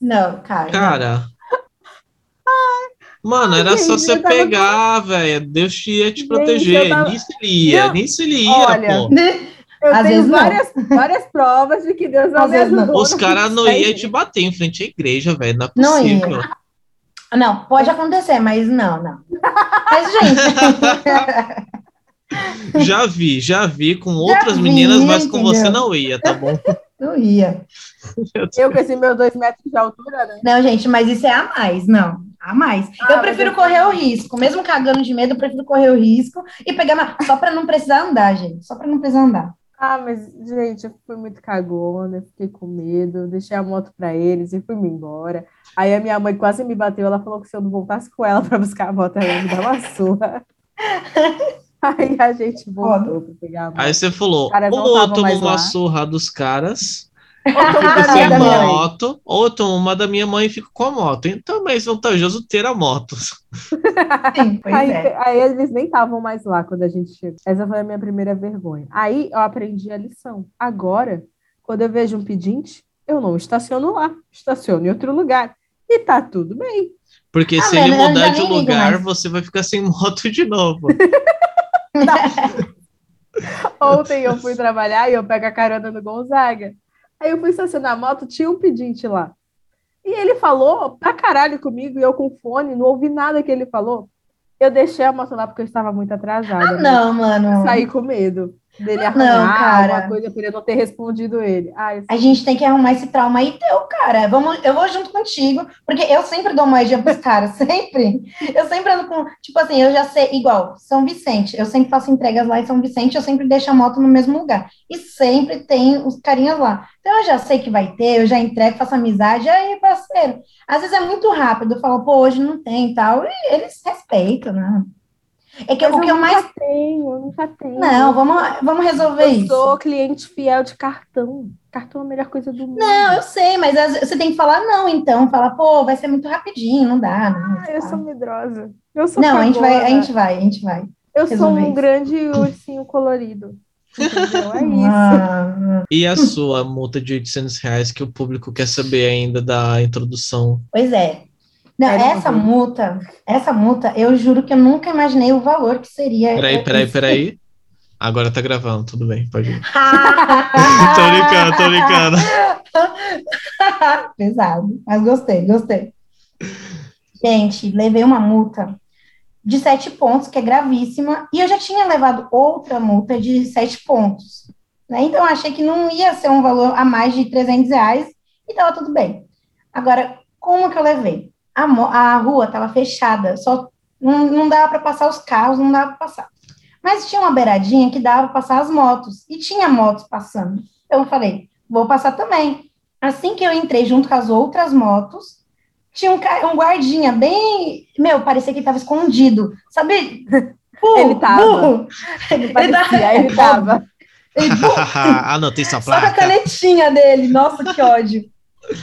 Não, 0.00 0.40
cara. 0.42 0.70
Cara. 0.70 1.22
Mano, 3.22 3.56
era 3.56 3.76
só 3.76 3.96
gente, 3.96 4.00
você 4.06 4.12
eu 4.12 4.22
tava- 4.22 4.34
pegar, 4.34 5.00
velho. 5.00 5.46
Deus 5.46 5.74
te 5.74 5.90
ia 5.90 6.12
te 6.12 6.20
Gente, 6.20 6.28
proteger. 6.28 6.82
eu 6.84 6.88
tava- 6.88 7.10
Nisso 7.10 7.26
ele 7.40 7.52
ia, 7.70 7.86
Não, 7.86 7.92
nisso 7.94 8.22
ele 8.22 8.36
ia, 8.44 8.50
olha, 8.52 8.88
pô. 8.88 9.10
Eu 9.80 9.94
Às 9.94 10.06
tenho 10.08 10.22
não. 10.22 10.30
várias, 10.38 10.72
várias 10.88 11.24
provas 11.30 11.84
de 11.84 11.94
que 11.94 12.08
Deus 12.08 12.32
não 12.32 12.42
Às 12.44 12.50
me 12.50 12.58
vezes 12.58 12.72
não. 12.72 12.94
Os 12.94 13.14
caras 13.14 13.52
não 13.52 13.68
iam 13.68 13.94
te 13.94 14.08
bater 14.08 14.40
em 14.42 14.52
frente 14.52 14.82
à 14.82 14.86
igreja, 14.86 15.36
velho. 15.36 15.58
Não 15.58 15.66
é 15.66 15.70
Não 15.76 16.06
ia. 16.06 16.20
possível. 16.20 16.42
Não, 17.36 17.64
pode 17.66 17.90
acontecer, 17.90 18.40
mas 18.40 18.66
não, 18.66 19.02
não. 19.02 19.18
Mas, 19.90 20.12
gente, 20.12 20.40
Já 22.76 23.06
vi, 23.06 23.40
já 23.40 23.66
vi 23.66 23.94
com 23.96 24.10
outras 24.14 24.56
vi, 24.56 24.62
meninas, 24.62 25.02
mas 25.02 25.26
com 25.26 25.38
entendeu? 25.38 25.54
você 25.54 25.70
não 25.70 25.94
ia, 25.94 26.20
tá 26.20 26.34
bom? 26.34 26.58
não 27.00 27.16
ia. 27.16 27.64
Eu 28.56 28.70
com 28.70 28.78
esses 28.78 28.98
meus 28.98 29.16
dois 29.16 29.34
metros 29.34 29.64
de 29.64 29.76
altura, 29.76 30.26
né? 30.26 30.40
Não, 30.44 30.62
gente, 30.62 30.88
mas 30.88 31.08
isso 31.08 31.26
é 31.26 31.32
a 31.32 31.50
mais, 31.56 31.86
não. 31.86 32.22
A 32.40 32.54
mais. 32.54 32.88
Ah, 33.02 33.14
eu 33.14 33.20
prefiro 33.20 33.50
eu- 33.50 33.54
correr 33.54 33.82
o 33.86 33.90
risco, 33.90 34.38
mesmo 34.38 34.62
cagando 34.62 35.02
de 35.02 35.12
medo, 35.12 35.32
eu 35.32 35.38
prefiro 35.38 35.64
correr 35.64 35.90
o 35.90 35.98
risco 35.98 36.42
e 36.66 36.72
pegar 36.72 36.94
uma... 36.94 37.16
só 37.26 37.36
para 37.36 37.50
não 37.50 37.66
precisar 37.66 38.02
andar, 38.02 38.36
gente, 38.36 38.64
só 38.64 38.76
para 38.76 38.86
não 38.86 39.00
precisar 39.00 39.24
andar. 39.24 39.54
Ah, 39.76 39.98
mas, 39.98 40.26
gente, 40.48 40.84
eu 40.84 40.94
fui 41.06 41.16
muito 41.16 41.40
cagona, 41.40 42.22
fiquei 42.22 42.48
com 42.48 42.66
medo, 42.66 43.28
deixei 43.28 43.56
a 43.56 43.62
moto 43.62 43.92
pra 43.96 44.14
eles 44.14 44.52
e 44.52 44.60
fui 44.60 44.74
me 44.74 44.88
embora. 44.88 45.46
Aí 45.76 45.94
a 45.94 46.00
minha 46.00 46.18
mãe 46.18 46.36
quase 46.36 46.64
me 46.64 46.74
bateu, 46.74 47.06
ela 47.06 47.22
falou 47.22 47.40
que 47.40 47.48
se 47.48 47.56
eu 47.56 47.60
não 47.60 47.70
voltasse 47.70 48.10
com 48.10 48.24
ela 48.24 48.42
pra 48.42 48.58
buscar 48.58 48.88
a 48.88 48.92
moto, 48.92 49.16
ela 49.16 49.26
ia 49.26 49.42
me 49.42 49.48
dar 49.48 49.60
uma 49.60 49.80
surra. 49.80 50.44
Aí 51.80 52.16
a 52.18 52.32
gente 52.32 52.70
voltou 52.70 53.20
pra 53.20 53.34
pegar 53.40 53.66
a 53.66 53.70
moto. 53.70 53.80
Aí 53.80 53.94
você 53.94 54.10
falou, 54.10 54.50
ou 54.72 54.98
eu 54.98 55.12
tomo 55.12 55.32
uma 55.32 55.50
lá. 55.52 55.58
surra 55.58 56.04
dos 56.04 56.28
caras, 56.28 57.08
Ou 57.46 57.54
tomo 57.54 58.04
sem 58.12 58.24
a 58.24 58.66
moto, 58.66 59.20
ou 59.24 59.44
eu 59.44 59.50
tomo 59.50 59.74
uma 59.76 59.94
da 59.96 60.06
minha 60.06 60.26
mãe 60.26 60.46
e 60.46 60.50
fico 60.50 60.68
com 60.72 60.84
a 60.84 60.90
moto. 60.90 61.26
Então 61.26 61.60
é 61.60 61.62
mais 61.62 61.84
vantajoso 61.84 62.46
ter 62.46 62.66
a 62.66 62.74
moto. 62.74 63.14
Sim, 64.36 64.60
Aí, 64.64 64.90
é. 64.90 65.16
aí 65.24 65.40
eles 65.40 65.70
nem 65.70 65.86
estavam 65.86 66.20
mais 66.20 66.44
lá 66.44 66.62
quando 66.64 66.82
a 66.82 66.88
gente 66.88 67.14
chegou. 67.14 67.36
Essa 67.46 67.66
foi 67.66 67.78
a 67.80 67.84
minha 67.84 67.98
primeira 67.98 68.34
vergonha. 68.34 68.86
Aí 68.90 69.30
eu 69.32 69.38
aprendi 69.38 69.90
a 69.90 69.96
lição. 69.96 70.46
Agora, 70.58 71.22
quando 71.62 71.82
eu 71.82 71.88
vejo 71.88 72.16
um 72.18 72.24
pedinte, 72.24 72.82
eu 73.06 73.20
não 73.20 73.36
estaciono 73.36 73.92
lá, 73.94 74.10
estaciono 74.30 74.84
em 74.84 74.90
outro 74.90 75.14
lugar. 75.14 75.54
E 75.88 76.00
tá 76.00 76.20
tudo 76.20 76.54
bem. 76.54 76.90
Porque 77.32 77.56
Ah, 77.56 77.62
se 77.62 77.78
ele 77.78 77.96
mudar 77.96 78.28
de 78.28 78.42
lugar, 78.42 78.92
mais. 78.92 79.02
você 79.02 79.28
vai 79.28 79.40
ficar 79.42 79.62
sem 79.62 79.80
moto 79.80 80.30
de 80.30 80.44
novo. 80.44 80.88
Ontem 83.80 84.22
eu 84.22 84.36
fui 84.36 84.54
trabalhar 84.54 85.10
e 85.10 85.14
eu 85.14 85.24
pego 85.24 85.46
a 85.46 85.52
carona 85.52 85.90
no 85.90 86.02
Gonzaga. 86.02 86.74
Aí 87.20 87.30
eu 87.30 87.38
fui 87.38 87.50
estacionar 87.50 87.92
a 87.92 87.96
moto, 87.96 88.26
tinha 88.26 88.50
um 88.50 88.58
pedinte 88.58 89.06
lá. 89.06 89.32
E 90.04 90.10
ele 90.10 90.36
falou 90.36 90.96
pra 90.96 91.12
caralho 91.12 91.58
comigo, 91.58 91.98
e 91.98 92.02
eu 92.02 92.14
com 92.14 92.30
fone, 92.42 92.74
não 92.74 92.86
ouvi 92.86 93.08
nada 93.08 93.42
que 93.42 93.50
ele 93.50 93.66
falou. 93.66 94.08
Eu 94.58 94.70
deixei 94.70 95.04
a 95.04 95.12
moto 95.12 95.34
lá 95.34 95.46
porque 95.46 95.62
eu 95.62 95.66
estava 95.66 95.92
muito 95.92 96.12
atrasada. 96.12 96.64
Ah, 96.64 96.72
né? 96.72 96.82
não, 96.82 97.12
mano. 97.12 97.62
Saí 97.62 97.86
com 97.86 98.00
medo 98.00 98.54
dele 98.78 99.02
Não, 99.02 99.06
arranhar 99.06 99.58
cara. 99.58 99.94
alguma 99.96 100.08
coisa 100.08 100.30
por 100.30 100.44
eu 100.44 100.52
não 100.52 100.62
ter 100.62 100.74
respondido 100.74 101.42
ele. 101.42 101.72
Ai, 101.76 102.02
A 102.08 102.16
gente 102.16 102.44
tem 102.44 102.56
que 102.56 102.64
arrumar 102.64 102.92
esse 102.92 103.06
trauma 103.08 103.38
aí 103.38 103.58
teu, 103.58 103.80
cara. 103.82 104.26
Vamos, 104.28 104.58
eu 104.64 104.74
vou 104.74 104.88
junto 104.88 105.10
contigo, 105.10 105.66
porque 105.86 106.02
eu 106.02 106.22
sempre 106.22 106.54
dou 106.54 106.66
moedinha 106.66 107.02
pros 107.02 107.18
caras, 107.18 107.52
sempre. 107.56 108.22
Eu 108.54 108.66
sempre 108.68 108.92
ando 108.92 109.08
com, 109.08 109.24
tipo 109.42 109.58
assim, 109.58 109.82
eu 109.82 109.92
já 109.92 110.04
sei, 110.04 110.30
igual, 110.32 110.76
São 110.78 111.04
Vicente, 111.04 111.56
eu 111.58 111.66
sempre 111.66 111.90
faço 111.90 112.10
entregas 112.10 112.46
lá 112.46 112.60
em 112.60 112.66
São 112.66 112.80
Vicente, 112.80 113.16
eu 113.16 113.22
sempre 113.22 113.46
deixo 113.48 113.70
a 113.70 113.74
moto 113.74 114.00
no 114.00 114.08
mesmo 114.08 114.38
lugar. 114.38 114.68
E 114.90 114.96
sempre 114.98 115.60
tem 115.60 115.98
os 116.06 116.20
carinhas 116.20 116.58
lá. 116.58 116.86
Então 117.00 117.18
eu 117.18 117.24
já 117.24 117.38
sei 117.38 117.58
que 117.58 117.70
vai 117.70 117.92
ter, 117.96 118.20
eu 118.20 118.26
já 118.26 118.38
entrego, 118.38 118.78
faço 118.78 118.94
amizade, 118.94 119.48
aí, 119.48 119.76
parceiro. 119.80 120.40
Às 120.66 120.80
vezes 120.82 120.96
é 120.96 121.00
muito 121.00 121.30
rápido, 121.30 121.74
eu 121.74 121.80
falo, 121.80 122.04
pô, 122.04 122.16
hoje 122.18 122.40
não 122.40 122.62
tem 122.62 122.90
e 122.90 122.94
tal, 122.94 123.24
e 123.24 123.54
eles 123.54 123.80
respeitam, 123.84 124.52
né? 124.52 124.82
É 125.66 125.74
que 125.76 125.88
Mas 125.88 125.96
o 125.96 126.00
que 126.00 126.10
eu 126.10 126.14
nunca 126.14 126.26
mais. 126.32 126.46
tenho, 126.58 127.12
eu 127.12 127.18
nunca 127.20 127.48
tenho. 127.48 127.80
Não, 127.80 128.14
vamos, 128.14 128.42
vamos 128.62 128.84
resolver 128.84 129.24
eu 129.24 129.30
isso. 129.30 129.46
sou 129.48 129.76
cliente 129.78 130.28
fiel 130.28 130.62
de 130.62 130.76
cartão. 130.76 131.50
Cartão 131.70 132.02
é 132.02 132.04
a 132.04 132.08
melhor 132.08 132.26
coisa 132.26 132.52
do 132.52 132.66
mundo. 132.66 132.78
Não, 132.78 133.14
eu 133.14 133.22
sei, 133.22 133.58
mas 133.58 133.74
você 134.00 134.16
tem 134.16 134.30
que 134.30 134.36
falar 134.36 134.60
não, 134.60 134.88
então. 134.88 135.28
Fala, 135.30 135.50
pô, 135.50 135.84
vai 135.84 135.96
ser 135.96 136.08
muito 136.08 136.28
rapidinho, 136.28 136.88
não 136.88 137.00
dá, 137.00 137.30
não. 137.30 137.58
Ah, 137.58 137.64
eu 137.70 137.82
sou 137.82 137.98
medrosa. 137.98 138.70
Eu 138.94 139.08
sou 139.08 139.22
Não, 139.22 139.38
a 139.38 139.44
gente 139.46 139.58
vai, 139.58 139.76
a 139.84 139.88
gente 139.88 140.12
vai, 140.12 140.36
a 140.36 140.40
gente 140.40 140.60
vai. 140.62 140.84
Eu 141.14 141.26
sou 141.26 141.50
um 141.50 141.60
isso. 141.60 141.72
grande 141.72 142.16
ursinho 142.28 142.84
colorido. 142.84 143.56
Entendeu? 143.98 144.52
É 144.54 144.62
isso. 144.64 144.86
Ah, 144.86 145.82
E 145.90 146.06
a 146.06 146.16
sua 146.16 146.62
multa 146.64 147.00
de 147.00 147.14
800 147.14 147.58
reais 147.58 147.90
que 147.92 148.02
o 148.02 148.12
público 148.12 148.52
quer 148.52 148.66
saber 148.68 149.08
ainda 149.08 149.42
da 149.42 149.82
introdução? 149.82 150.60
pois 150.72 150.92
é. 150.92 151.24
Não, 151.78 151.88
essa 151.88 152.32
multa, 152.32 152.98
essa 153.24 153.52
multa, 153.52 153.92
eu 153.96 154.16
juro 154.16 154.42
que 154.42 154.52
eu 154.52 154.56
nunca 154.56 154.90
imaginei 154.90 155.32
o 155.32 155.40
valor 155.40 155.78
que 155.78 155.86
seria. 155.86 156.34
Peraí, 156.34 156.64
peraí, 156.64 156.86
peraí. 156.88 157.38
Agora 158.00 158.32
tá 158.32 158.40
gravando, 158.40 158.84
tudo 158.84 159.06
bem, 159.06 159.28
pode 159.30 159.50
ir. 159.50 159.60
tô 160.96 161.10
brincando, 161.10 161.56
tô 161.56 161.68
brincando. 161.68 162.16
Pesado, 164.16 164.82
mas 164.86 165.02
gostei, 165.02 165.46
gostei. 165.46 165.92
Gente, 167.22 167.70
levei 167.70 168.02
uma 168.02 168.20
multa 168.20 168.76
de 169.44 169.58
sete 169.58 169.90
pontos, 169.90 170.28
que 170.28 170.38
é 170.38 170.42
gravíssima, 170.42 171.28
e 171.32 171.40
eu 171.40 171.48
já 171.48 171.58
tinha 171.58 171.86
levado 171.86 172.28
outra 172.30 172.78
multa 172.78 173.20
de 173.20 173.44
sete 173.46 173.82
pontos. 173.84 174.50
Né? 174.88 175.02
Então, 175.02 175.20
eu 175.20 175.32
achei 175.32 175.52
que 175.52 175.62
não 175.62 175.90
ia 175.90 176.14
ser 176.14 176.30
um 176.30 176.42
valor 176.42 176.74
a 176.76 176.84
mais 176.84 177.14
de 177.14 177.30
300 177.30 177.70
reais 177.70 178.08
e 178.48 178.54
tava 178.54 178.72
tudo 178.72 178.92
bem. 178.92 179.26
Agora, 179.72 180.18
como 180.38 180.70
que 180.70 180.78
eu 180.78 180.82
levei? 180.82 181.32
A, 181.64 182.14
a 182.14 182.16
rua 182.18 182.44
estava 182.44 182.68
fechada, 182.68 183.36
só 183.36 183.68
não, 184.00 184.26
não 184.26 184.48
dava 184.48 184.68
para 184.68 184.78
passar 184.80 185.08
os 185.08 185.18
carros, 185.18 185.58
não 185.58 185.72
dava 185.72 185.88
para 185.88 186.06
passar. 186.06 186.28
Mas 186.82 187.08
tinha 187.08 187.20
uma 187.20 187.32
beiradinha 187.32 187.90
que 187.90 187.98
dava 187.98 188.28
para 188.28 188.40
passar 188.40 188.60
as 188.60 188.70
motos, 188.70 189.24
e 189.28 189.38
tinha 189.38 189.68
motos 189.68 190.04
passando. 190.04 190.62
Então, 190.86 191.00
eu 191.00 191.06
falei, 191.06 191.48
vou 191.68 191.86
passar 191.86 192.12
também. 192.12 192.70
Assim 193.00 193.34
que 193.34 193.44
eu 193.44 193.52
entrei 193.52 193.84
junto 193.86 194.08
com 194.08 194.14
as 194.14 194.30
outras 194.30 194.72
motos, 194.72 195.38
tinha 195.92 196.12
um, 196.12 196.16
um 196.52 196.56
guardinha 196.56 197.12
bem. 197.12 197.88
Meu, 197.98 198.20
parecia 198.20 198.52
que 198.52 198.58
ele 198.58 198.60
estava 198.60 198.78
escondido. 198.78 199.52
Sabe? 199.70 200.24
Burro, 200.80 200.98
Ele 200.98 201.14
tava. 201.16 201.42
burro. 201.42 201.88
Ele 202.30 202.52
parecia, 202.52 203.14
ele 203.16 203.34
tava. 203.34 203.84
Ele, 204.36 204.48
ah, 204.94 205.36
não, 205.40 205.52
tem 205.52 205.64
sua 205.64 205.80
só 205.80 205.90
com 205.90 205.96
a 205.96 206.00
placa. 206.02 206.20
canetinha 206.20 206.90
dele. 206.92 207.26
Nossa, 207.26 207.64
que 207.74 207.82
ódio. 207.82 208.30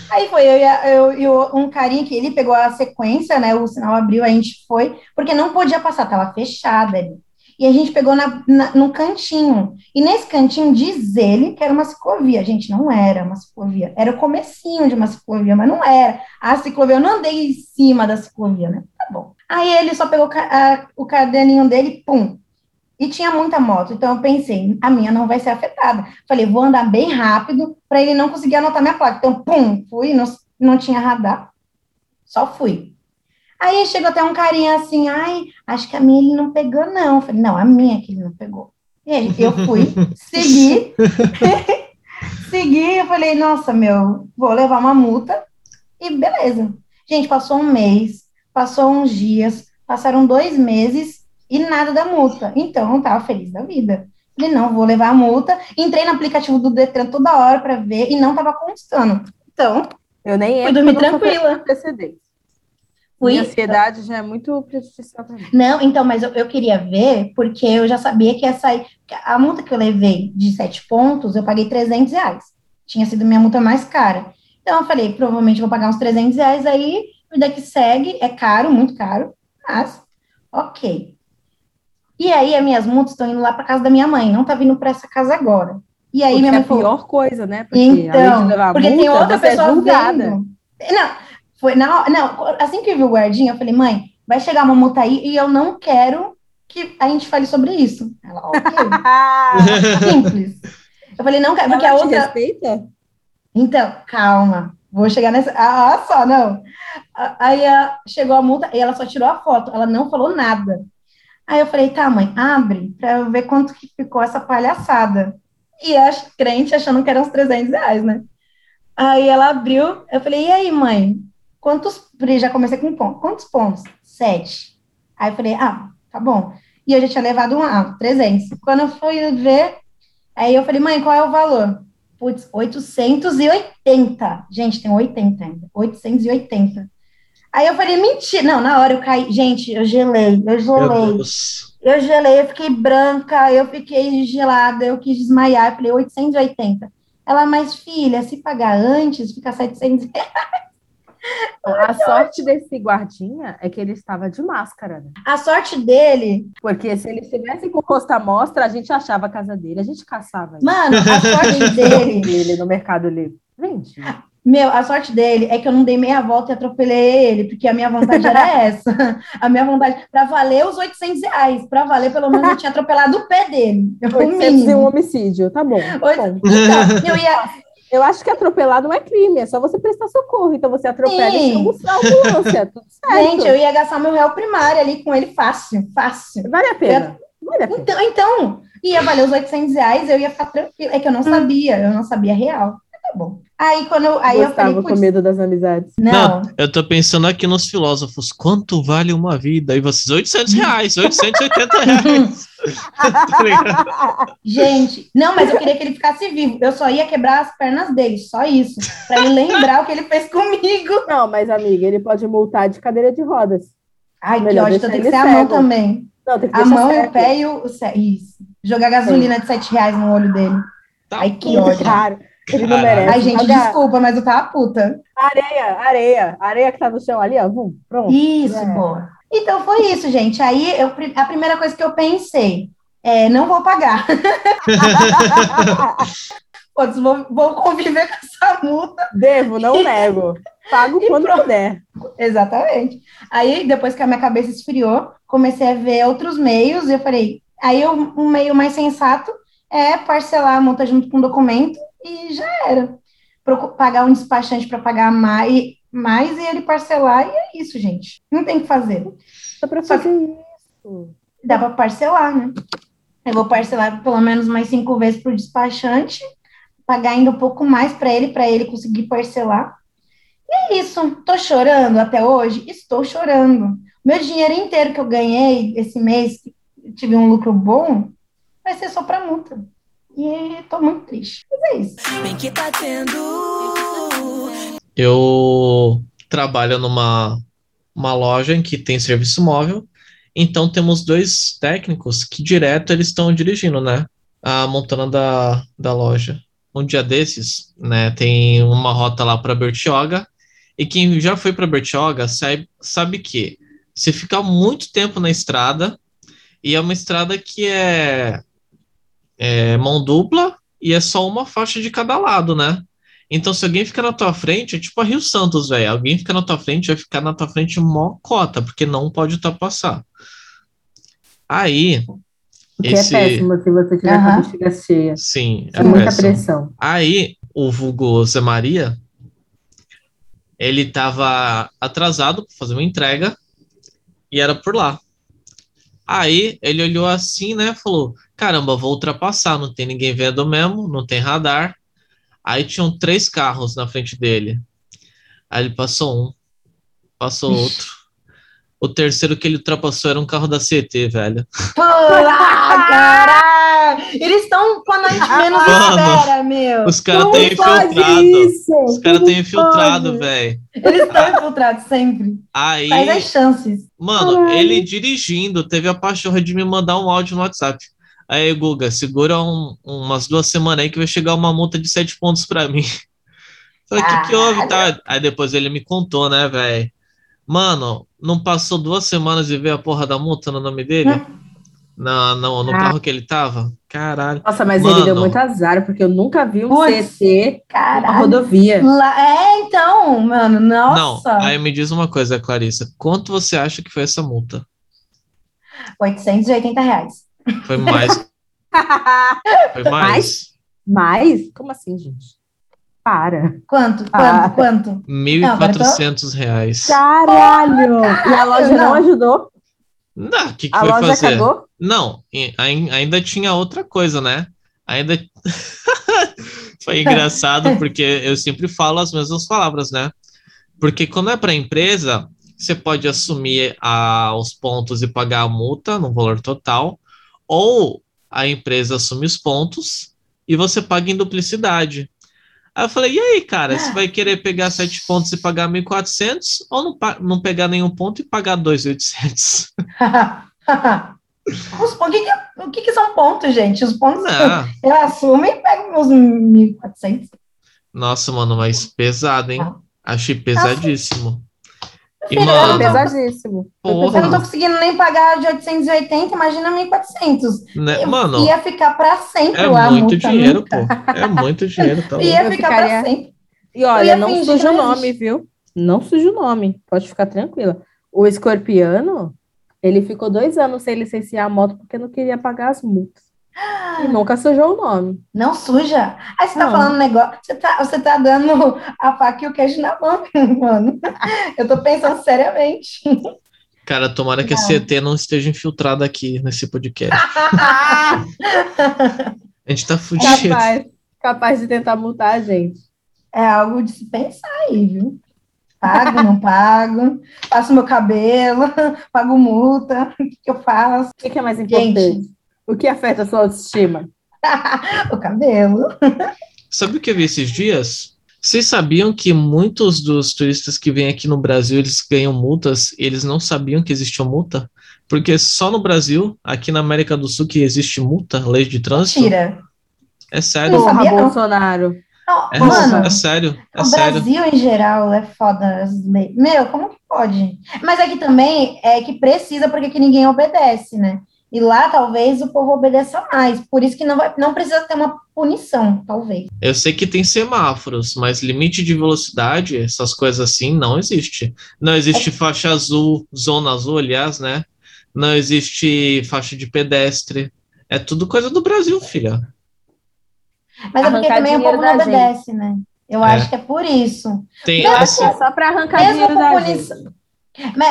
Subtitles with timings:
[0.09, 3.55] Aí foi eu e, um carinha que ele pegou a sequência, né?
[3.55, 7.17] O sinal abriu, a gente foi, porque não podia passar, tava fechada ali.
[7.57, 9.75] E a gente pegou na, na, cantinho.
[9.93, 12.43] E nesse cantinho diz ele que era uma ciclovia.
[12.43, 13.93] Gente, não era uma ciclovia.
[13.95, 16.19] Era o comecinho de uma ciclovia, mas não era.
[16.41, 18.83] A ciclovia, eu não andei em cima da ciclovia, né?
[18.97, 19.33] Tá bom.
[19.47, 22.37] Aí ele só pegou a- o caderninho dele, pum.
[22.99, 26.07] E tinha muita moto, então eu pensei, a minha não vai ser afetada.
[26.27, 29.17] Falei, vou andar bem rápido para ele não conseguir anotar minha placa.
[29.17, 30.25] Então, pum, fui, não,
[30.57, 31.51] não tinha radar,
[32.23, 32.93] só fui.
[33.59, 37.15] Aí chegou até um carinha assim, ai, acho que a minha ele não pegou, não.
[37.15, 38.71] Eu falei, não, a minha que ele não pegou.
[39.05, 40.93] E aí eu fui, segui,
[42.49, 45.43] segui, eu falei, nossa, meu, vou levar uma multa
[45.99, 46.73] e beleza.
[47.07, 48.23] Gente, passou um mês,
[48.53, 52.51] passou uns dias, passaram dois meses e nada da multa.
[52.55, 54.07] Então, eu tava feliz da vida.
[54.37, 55.57] Falei, não, vou levar a multa.
[55.77, 59.23] Entrei no aplicativo do Detran toda hora para ver e não tava constando.
[59.51, 59.87] Então,
[60.23, 61.53] Eu nem Fui dormir tranquila.
[61.53, 62.19] antecedentes.
[63.17, 63.31] fui.
[63.33, 65.45] Minha ansiedade já é muito prejudicial pra mim.
[65.53, 68.85] Não, então, mas eu, eu queria ver, porque eu já sabia que ia sair.
[69.07, 72.43] que A multa que eu levei de sete pontos, eu paguei 300 reais.
[72.85, 74.33] Tinha sido minha multa mais cara.
[74.61, 78.71] Então, eu falei, provavelmente vou pagar uns 300 reais aí, vida que segue, é caro,
[78.71, 79.33] muito caro,
[79.67, 80.01] mas
[80.51, 81.14] ok.
[82.17, 84.55] E aí, as minhas multas estão indo lá para casa da minha mãe, não tá
[84.55, 85.79] vindo para essa casa agora.
[86.13, 87.63] E aí, Porque minha é mãe a falou, pior coisa, né?
[87.65, 90.17] Porque Então, porque multa, tem outra é pessoa julgada.
[90.17, 90.45] vendo.
[90.91, 91.09] Não,
[91.59, 94.75] foi na não, assim que eu vi o guardinha, eu falei, mãe, vai chegar uma
[94.75, 96.35] multa aí e eu não quero
[96.69, 98.11] que a gente fale sobre isso.
[98.23, 98.61] Ela, ok,
[100.09, 100.59] simples.
[101.17, 102.21] Eu falei, não quero, porque a Ela te outra.
[102.21, 102.83] respeita?
[103.53, 105.53] Então, calma, vou chegar nessa.
[105.55, 106.61] Ah, só, não.
[107.13, 110.35] A- Aí ah, chegou a multa e ela só tirou a foto, ela não falou
[110.35, 110.81] nada.
[111.47, 115.39] Aí eu falei, tá, mãe, abre pra eu ver quanto que ficou essa palhaçada.
[115.83, 118.23] E a crente achando que eram uns 300 reais, né?
[118.95, 121.19] Aí ela abriu, eu falei, e aí, mãe,
[121.59, 122.09] quantos.
[122.39, 122.95] Já comecei com.
[123.15, 123.83] Quantos pontos?
[124.01, 124.79] Sete.
[125.17, 126.53] Aí eu falei, ah, tá bom.
[126.87, 128.57] E eu já tinha levado um, ah, 300.
[128.61, 129.77] Quando eu fui ver,
[130.35, 131.83] aí eu falei, mãe, qual é o valor?
[132.17, 134.47] Putz, 880.
[134.49, 135.67] Gente, tem 80 ainda.
[135.73, 136.89] 880.
[137.55, 138.43] Aí eu falei, mentira.
[138.43, 139.31] Não, na hora eu caí.
[139.31, 141.13] Gente, eu gelei, eu Meu gelei.
[141.13, 141.73] Deus.
[141.81, 145.71] Eu gelei, eu fiquei branca, eu fiquei gelada, eu quis desmaiar.
[145.71, 146.91] Eu falei, 880.
[147.25, 150.65] Ela, mas filha, se pagar antes, fica 700 reais.
[151.63, 155.09] A sorte desse guardinha é que ele estava de máscara, né?
[155.25, 159.25] A sorte dele, Porque se ele estivesse com o rosto à mostra, a gente achava
[159.25, 160.65] a casa dele, a gente caçava ele.
[160.65, 163.39] mano, a sorte dele, Ele no Mercado Livre.
[163.57, 163.99] Gente,
[164.45, 167.67] meu, a sorte dele é que eu não dei meia volta e atropelei ele, porque
[167.67, 169.19] a minha vontade era essa.
[169.41, 173.17] A minha vontade, pra valer os 800 reais, pra valer, pelo menos eu tinha atropelado
[173.17, 173.87] o pé dele.
[174.03, 174.87] 801 mínimo.
[174.87, 175.79] homicídio, tá bom.
[175.79, 176.37] tá bom.
[176.37, 177.49] Então, eu ia,
[177.91, 180.53] Eu acho que atropelar não é crime, é só você prestar socorro.
[180.53, 181.67] Então você atropela Sim.
[181.67, 182.65] e chama a ambulância.
[182.67, 183.21] Tudo certo.
[183.31, 186.43] gente, eu ia gastar meu réu primário ali com ele fácil, fácil.
[186.51, 187.17] Vale a pena.
[187.41, 187.81] Vale a pena.
[187.81, 190.93] Então, então, ia valer os 800 reais, eu ia ficar tranquila.
[190.93, 192.75] É que eu não sabia, eu não sabia real.
[193.07, 193.39] Tá bom.
[193.57, 195.93] Aí, quando eu, aí eu Gustavo falei, com putz, medo das amizades.
[195.97, 199.73] não, Eu tô pensando aqui nos filósofos, quanto vale uma vida?
[199.75, 202.47] E vocês, 800 reais, 880 reais.
[202.97, 206.57] Tá gente, não, mas eu queria que ele ficasse vivo.
[206.61, 208.75] Eu só ia quebrar as pernas dele, só isso.
[209.07, 211.05] Pra ele lembrar o que ele fez comigo.
[211.07, 213.65] Não, mas amiga, ele pode multar de cadeira de rodas.
[214.21, 215.49] Ai, que Melhor ódio, deixar então tem que ser a mão cego.
[215.49, 216.07] também.
[216.27, 217.11] Não, tem que A mão o cego.
[217.13, 217.63] pé e o,
[217.95, 218.35] Isso.
[218.63, 220.55] Jogar gasolina de 7 reais no olho dele.
[221.07, 221.85] Tá Ai, que Que ódio.
[221.85, 222.19] Cara,
[222.53, 223.09] ele não merece.
[223.13, 224.99] Ai, gente, desculpa, mas eu tava puta.
[225.15, 226.37] Areia, areia.
[226.39, 227.47] Areia que tá no chão ali, ó.
[227.49, 228.11] Vum, pronto.
[228.11, 228.65] Isso, É.
[228.65, 229.09] boa.
[229.33, 230.41] Então foi isso, gente.
[230.41, 232.69] Aí eu, a primeira coisa que eu pensei
[233.03, 234.05] é: não vou pagar.
[236.75, 239.07] Putz, vou, vou conviver com essa multa.
[239.13, 240.33] Devo, não nego.
[240.69, 241.81] Pago quando puder.
[242.17, 242.99] Exatamente.
[243.31, 246.89] Aí, depois que a minha cabeça esfriou, comecei a ver outros meios.
[246.89, 249.31] E eu falei: aí eu- um meio mais sensato
[249.71, 252.97] é parcelar a multa junto com o documento e já era.
[253.43, 258.21] Procu- pagar um despachante para pagar mais, mais e ele parcelar, e é isso, gente.
[258.31, 259.05] Não tem o que fazer.
[259.59, 261.09] Só que- fazer isso.
[261.43, 262.53] dá para parcelar, né?
[263.25, 266.23] Eu vou parcelar pelo menos mais cinco vezes para o despachante,
[266.85, 269.75] pagar ainda um pouco mais para ele, para ele conseguir parcelar.
[270.49, 271.15] E é isso.
[271.25, 272.63] Tô chorando até hoje?
[272.69, 273.77] Estou chorando.
[274.03, 276.39] Meu dinheiro inteiro que eu ganhei esse mês,
[276.95, 278.09] tive um lucro bom,
[278.63, 279.63] vai ser só para multa.
[280.17, 281.45] E tô muito triste.
[281.51, 281.95] Mas é isso.
[282.23, 283.11] Bem que tá tendo.
[284.95, 287.37] Eu trabalho numa
[287.93, 289.87] uma loja em que tem serviço móvel,
[290.35, 294.05] então temos dois técnicos que direto eles estão dirigindo, né?
[294.43, 296.41] A montana da, da loja.
[296.73, 300.27] Um dia desses, né, tem uma rota lá para Bertioga,
[300.77, 303.57] e quem já foi para Bertioga sabe, sabe que
[303.95, 305.97] se ficar muito tempo na estrada,
[306.61, 308.43] e é uma estrada que é,
[309.37, 312.81] é mão dupla e é só uma faixa de cada lado, né?
[313.29, 315.89] Então, se alguém fica na tua frente, é tipo a Rio Santos, velho.
[315.91, 319.35] Alguém fica na tua frente, vai ficar na tua frente mó cota, porque não pode
[319.35, 320.05] ultrapassar.
[321.49, 322.03] Aí,
[322.77, 325.13] O que Esse- é péssimo se você tiver com a bexiga cheia.
[325.15, 326.21] sim, É muita péssimo.
[326.27, 326.73] pressão.
[326.77, 328.97] Aí, o vulgo Zé Maria,
[330.59, 333.35] ele tava atrasado para fazer uma entrega
[334.31, 334.99] e era por lá.
[336.05, 341.05] Aí, ele olhou assim, né, falou, caramba, vou ultrapassar, não tem ninguém vendo mesmo, não
[341.05, 341.75] tem radar.
[342.43, 344.59] Aí tinham três carros na frente dele.
[345.49, 346.33] Aí ele passou um,
[347.17, 347.87] passou outro.
[348.79, 351.47] O terceiro que ele ultrapassou era um carro da CT, velho.
[351.77, 353.97] Ah!
[354.13, 356.85] Eles estão quando a gente menos Mano, espera, meu.
[356.85, 358.21] Os caras têm pode infiltrado.
[358.21, 358.83] isso?
[358.85, 360.17] Os caras têm infiltrado, pode?
[360.19, 360.59] velho.
[360.73, 362.35] Eles estão infiltrados sempre.
[362.53, 362.89] Aí.
[362.89, 363.85] Faz as chances.
[363.97, 364.53] Mano, Caralho.
[364.53, 367.77] ele dirigindo, teve a pachorra de me mandar um áudio no WhatsApp.
[368.27, 372.17] Aí, Guga, segura um- umas duas semanas aí que vai chegar uma multa de sete
[372.19, 372.83] pontos pra mim.
[373.87, 374.99] Falei, o que que houve, tá?
[375.05, 376.91] Aí depois ele me contou, né, velho?
[377.45, 381.21] Mano, não passou duas semanas e veio a porra da multa no nome dele?
[381.95, 382.77] Na, no, no Ah.
[382.79, 383.71] carro que ele tava?
[383.87, 384.41] Caralho.
[384.43, 384.97] Nossa, mas Mano.
[384.97, 388.17] ele deu muito azar, porque eu nunca vi um Putz, CT na Caralho.
[388.21, 388.83] rodovia.
[388.83, 391.37] Lá- é, então, mano, Não, nossa.
[391.37, 392.91] aí me diz uma coisa, Clarissa.
[392.97, 394.65] Quanto você acha que foi essa multa?
[395.99, 397.24] 880 reais.
[397.65, 398.29] Foi mais.
[399.73, 400.53] Foi mais?
[400.85, 402.25] Mas, como assim, gente?
[403.03, 403.59] Para.
[403.67, 404.03] Quanto?
[404.09, 404.11] Quanto?
[404.13, 404.49] Ah.
[404.49, 405.03] Quanto?
[405.07, 406.85] 1.400 reais.
[406.85, 408.01] Caralho!
[408.03, 408.93] e a loja não, não.
[408.95, 409.51] ajudou?
[410.15, 411.31] Não, o que, que A foi loja fazer?
[411.37, 411.65] cagou?
[411.79, 412.23] Não,
[412.57, 414.47] ai- ainda tinha outra coisa, né?
[414.87, 415.19] Ainda
[416.83, 420.09] foi engraçado porque eu sempre falo as mesmas palavras, né?
[420.79, 422.27] Porque quando é para empresa,
[422.57, 426.99] você pode assumir a, os pontos e pagar a multa no valor total,
[427.47, 430.13] ou a empresa assume os pontos
[430.47, 432.09] e você paga em duplicidade.
[432.73, 436.65] Aí eu falei, e aí, cara, você vai querer pegar sete pontos e pagar 1.400
[436.69, 439.69] ou não, não pegar nenhum ponto e pagar 2.800?
[441.47, 442.31] Os, o que, que,
[442.63, 443.85] o que, que são pontos, gente?
[443.85, 444.67] Os pontos Não.
[444.83, 447.29] eu assumo e pego meus 1.400.
[447.93, 449.61] Nossa, mano, mas pesado, hein?
[450.03, 451.44] Achei pesadíssimo.
[452.31, 453.67] E, mano, tô- pesadíssimo.
[453.83, 454.17] Porra.
[454.19, 457.65] Eu não tô conseguindo nem pagar de 880, imagina 1.400.
[457.75, 460.87] né, Eu mano, Ia ficar pra sempre é lá a muito multa, dinheiro, nunca.
[460.87, 461.11] pô.
[461.11, 462.23] É muito dinheiro, tá louco.
[462.23, 463.35] Ia Eu ficar ficaria- pra sempre.
[463.75, 465.47] E olha, não suja o nome, viu?
[465.75, 466.81] Não suja o nome.
[466.89, 467.81] Pode ficar tranquila.
[468.11, 469.33] O escorpiano,
[469.83, 473.24] ele ficou dois anos sem licenciar a moto porque não queria pagar as multas.
[474.03, 475.23] E nunca sujou o nome.
[475.33, 476.17] Não suja.
[476.37, 476.71] Aí você tá Não.
[476.71, 480.23] falando um negócio, você tá, você tá dando a faca e o queijo na mão,
[480.59, 480.99] mano.
[481.57, 483.01] Eu tô pensando seriamente.
[483.85, 487.15] Cara, tomara que esse ET não esteja infiltrado aqui nesse podcast.
[489.67, 490.49] A gente tá fudido.
[490.49, 490.85] Capaz,
[491.21, 492.79] capaz de tentar multar a gente.
[493.33, 495.19] É algo de se pensar aí, viu?
[495.79, 498.65] Pago, não pago, faço meu cabelo,
[499.11, 501.09] pago multa, o que, que eu faço?
[501.09, 502.29] O que que é mais importante?
[502.67, 504.09] O que afeta a sua autoestima?
[505.11, 505.87] O cabelo.
[506.69, 508.15] Sabe o que eu vi esses dias?
[508.39, 513.03] Vocês sabiam que muitos dos turistas que vêm aqui no Brasil, eles ganham multas, e
[513.05, 514.69] eles não sabiam que existia multa?
[515.09, 519.23] Porque só no Brasil, aqui na América do Sul, que existe multa, lei de trânsito.
[519.23, 519.59] Tira.
[520.31, 520.77] É sério.
[520.77, 521.23] Porra, sabia não.
[521.23, 521.95] Bolsonaro.
[522.27, 523.57] Não, É, mano, é sério.
[523.73, 524.21] É o sério.
[524.21, 525.87] Brasil em geral é foda.
[526.35, 527.57] Meu, como que pode?
[527.83, 531.19] Mas aqui também é que precisa, porque aqui ninguém obedece, né?
[531.51, 533.61] E lá talvez o povo obedeça mais.
[533.69, 536.47] Por isso que não, vai, não precisa ter uma punição, talvez.
[536.61, 541.53] Eu sei que tem semáforos, mas limite de velocidade, essas coisas assim, não existe.
[541.79, 544.65] Não existe faixa azul, zona azul, aliás, né?
[545.13, 547.53] Não existe faixa de pedestre.
[547.89, 549.41] É tudo coisa do Brasil, filha.
[550.93, 552.15] Mas é porque também o povo não da gente.
[552.15, 552.75] obedece, né?
[553.07, 553.35] Eu É.
[553.35, 554.43] acho que é por isso.
[554.65, 557.13] Tem Não, assim, É só pra arrancar Mesmo dinheiro com da punição.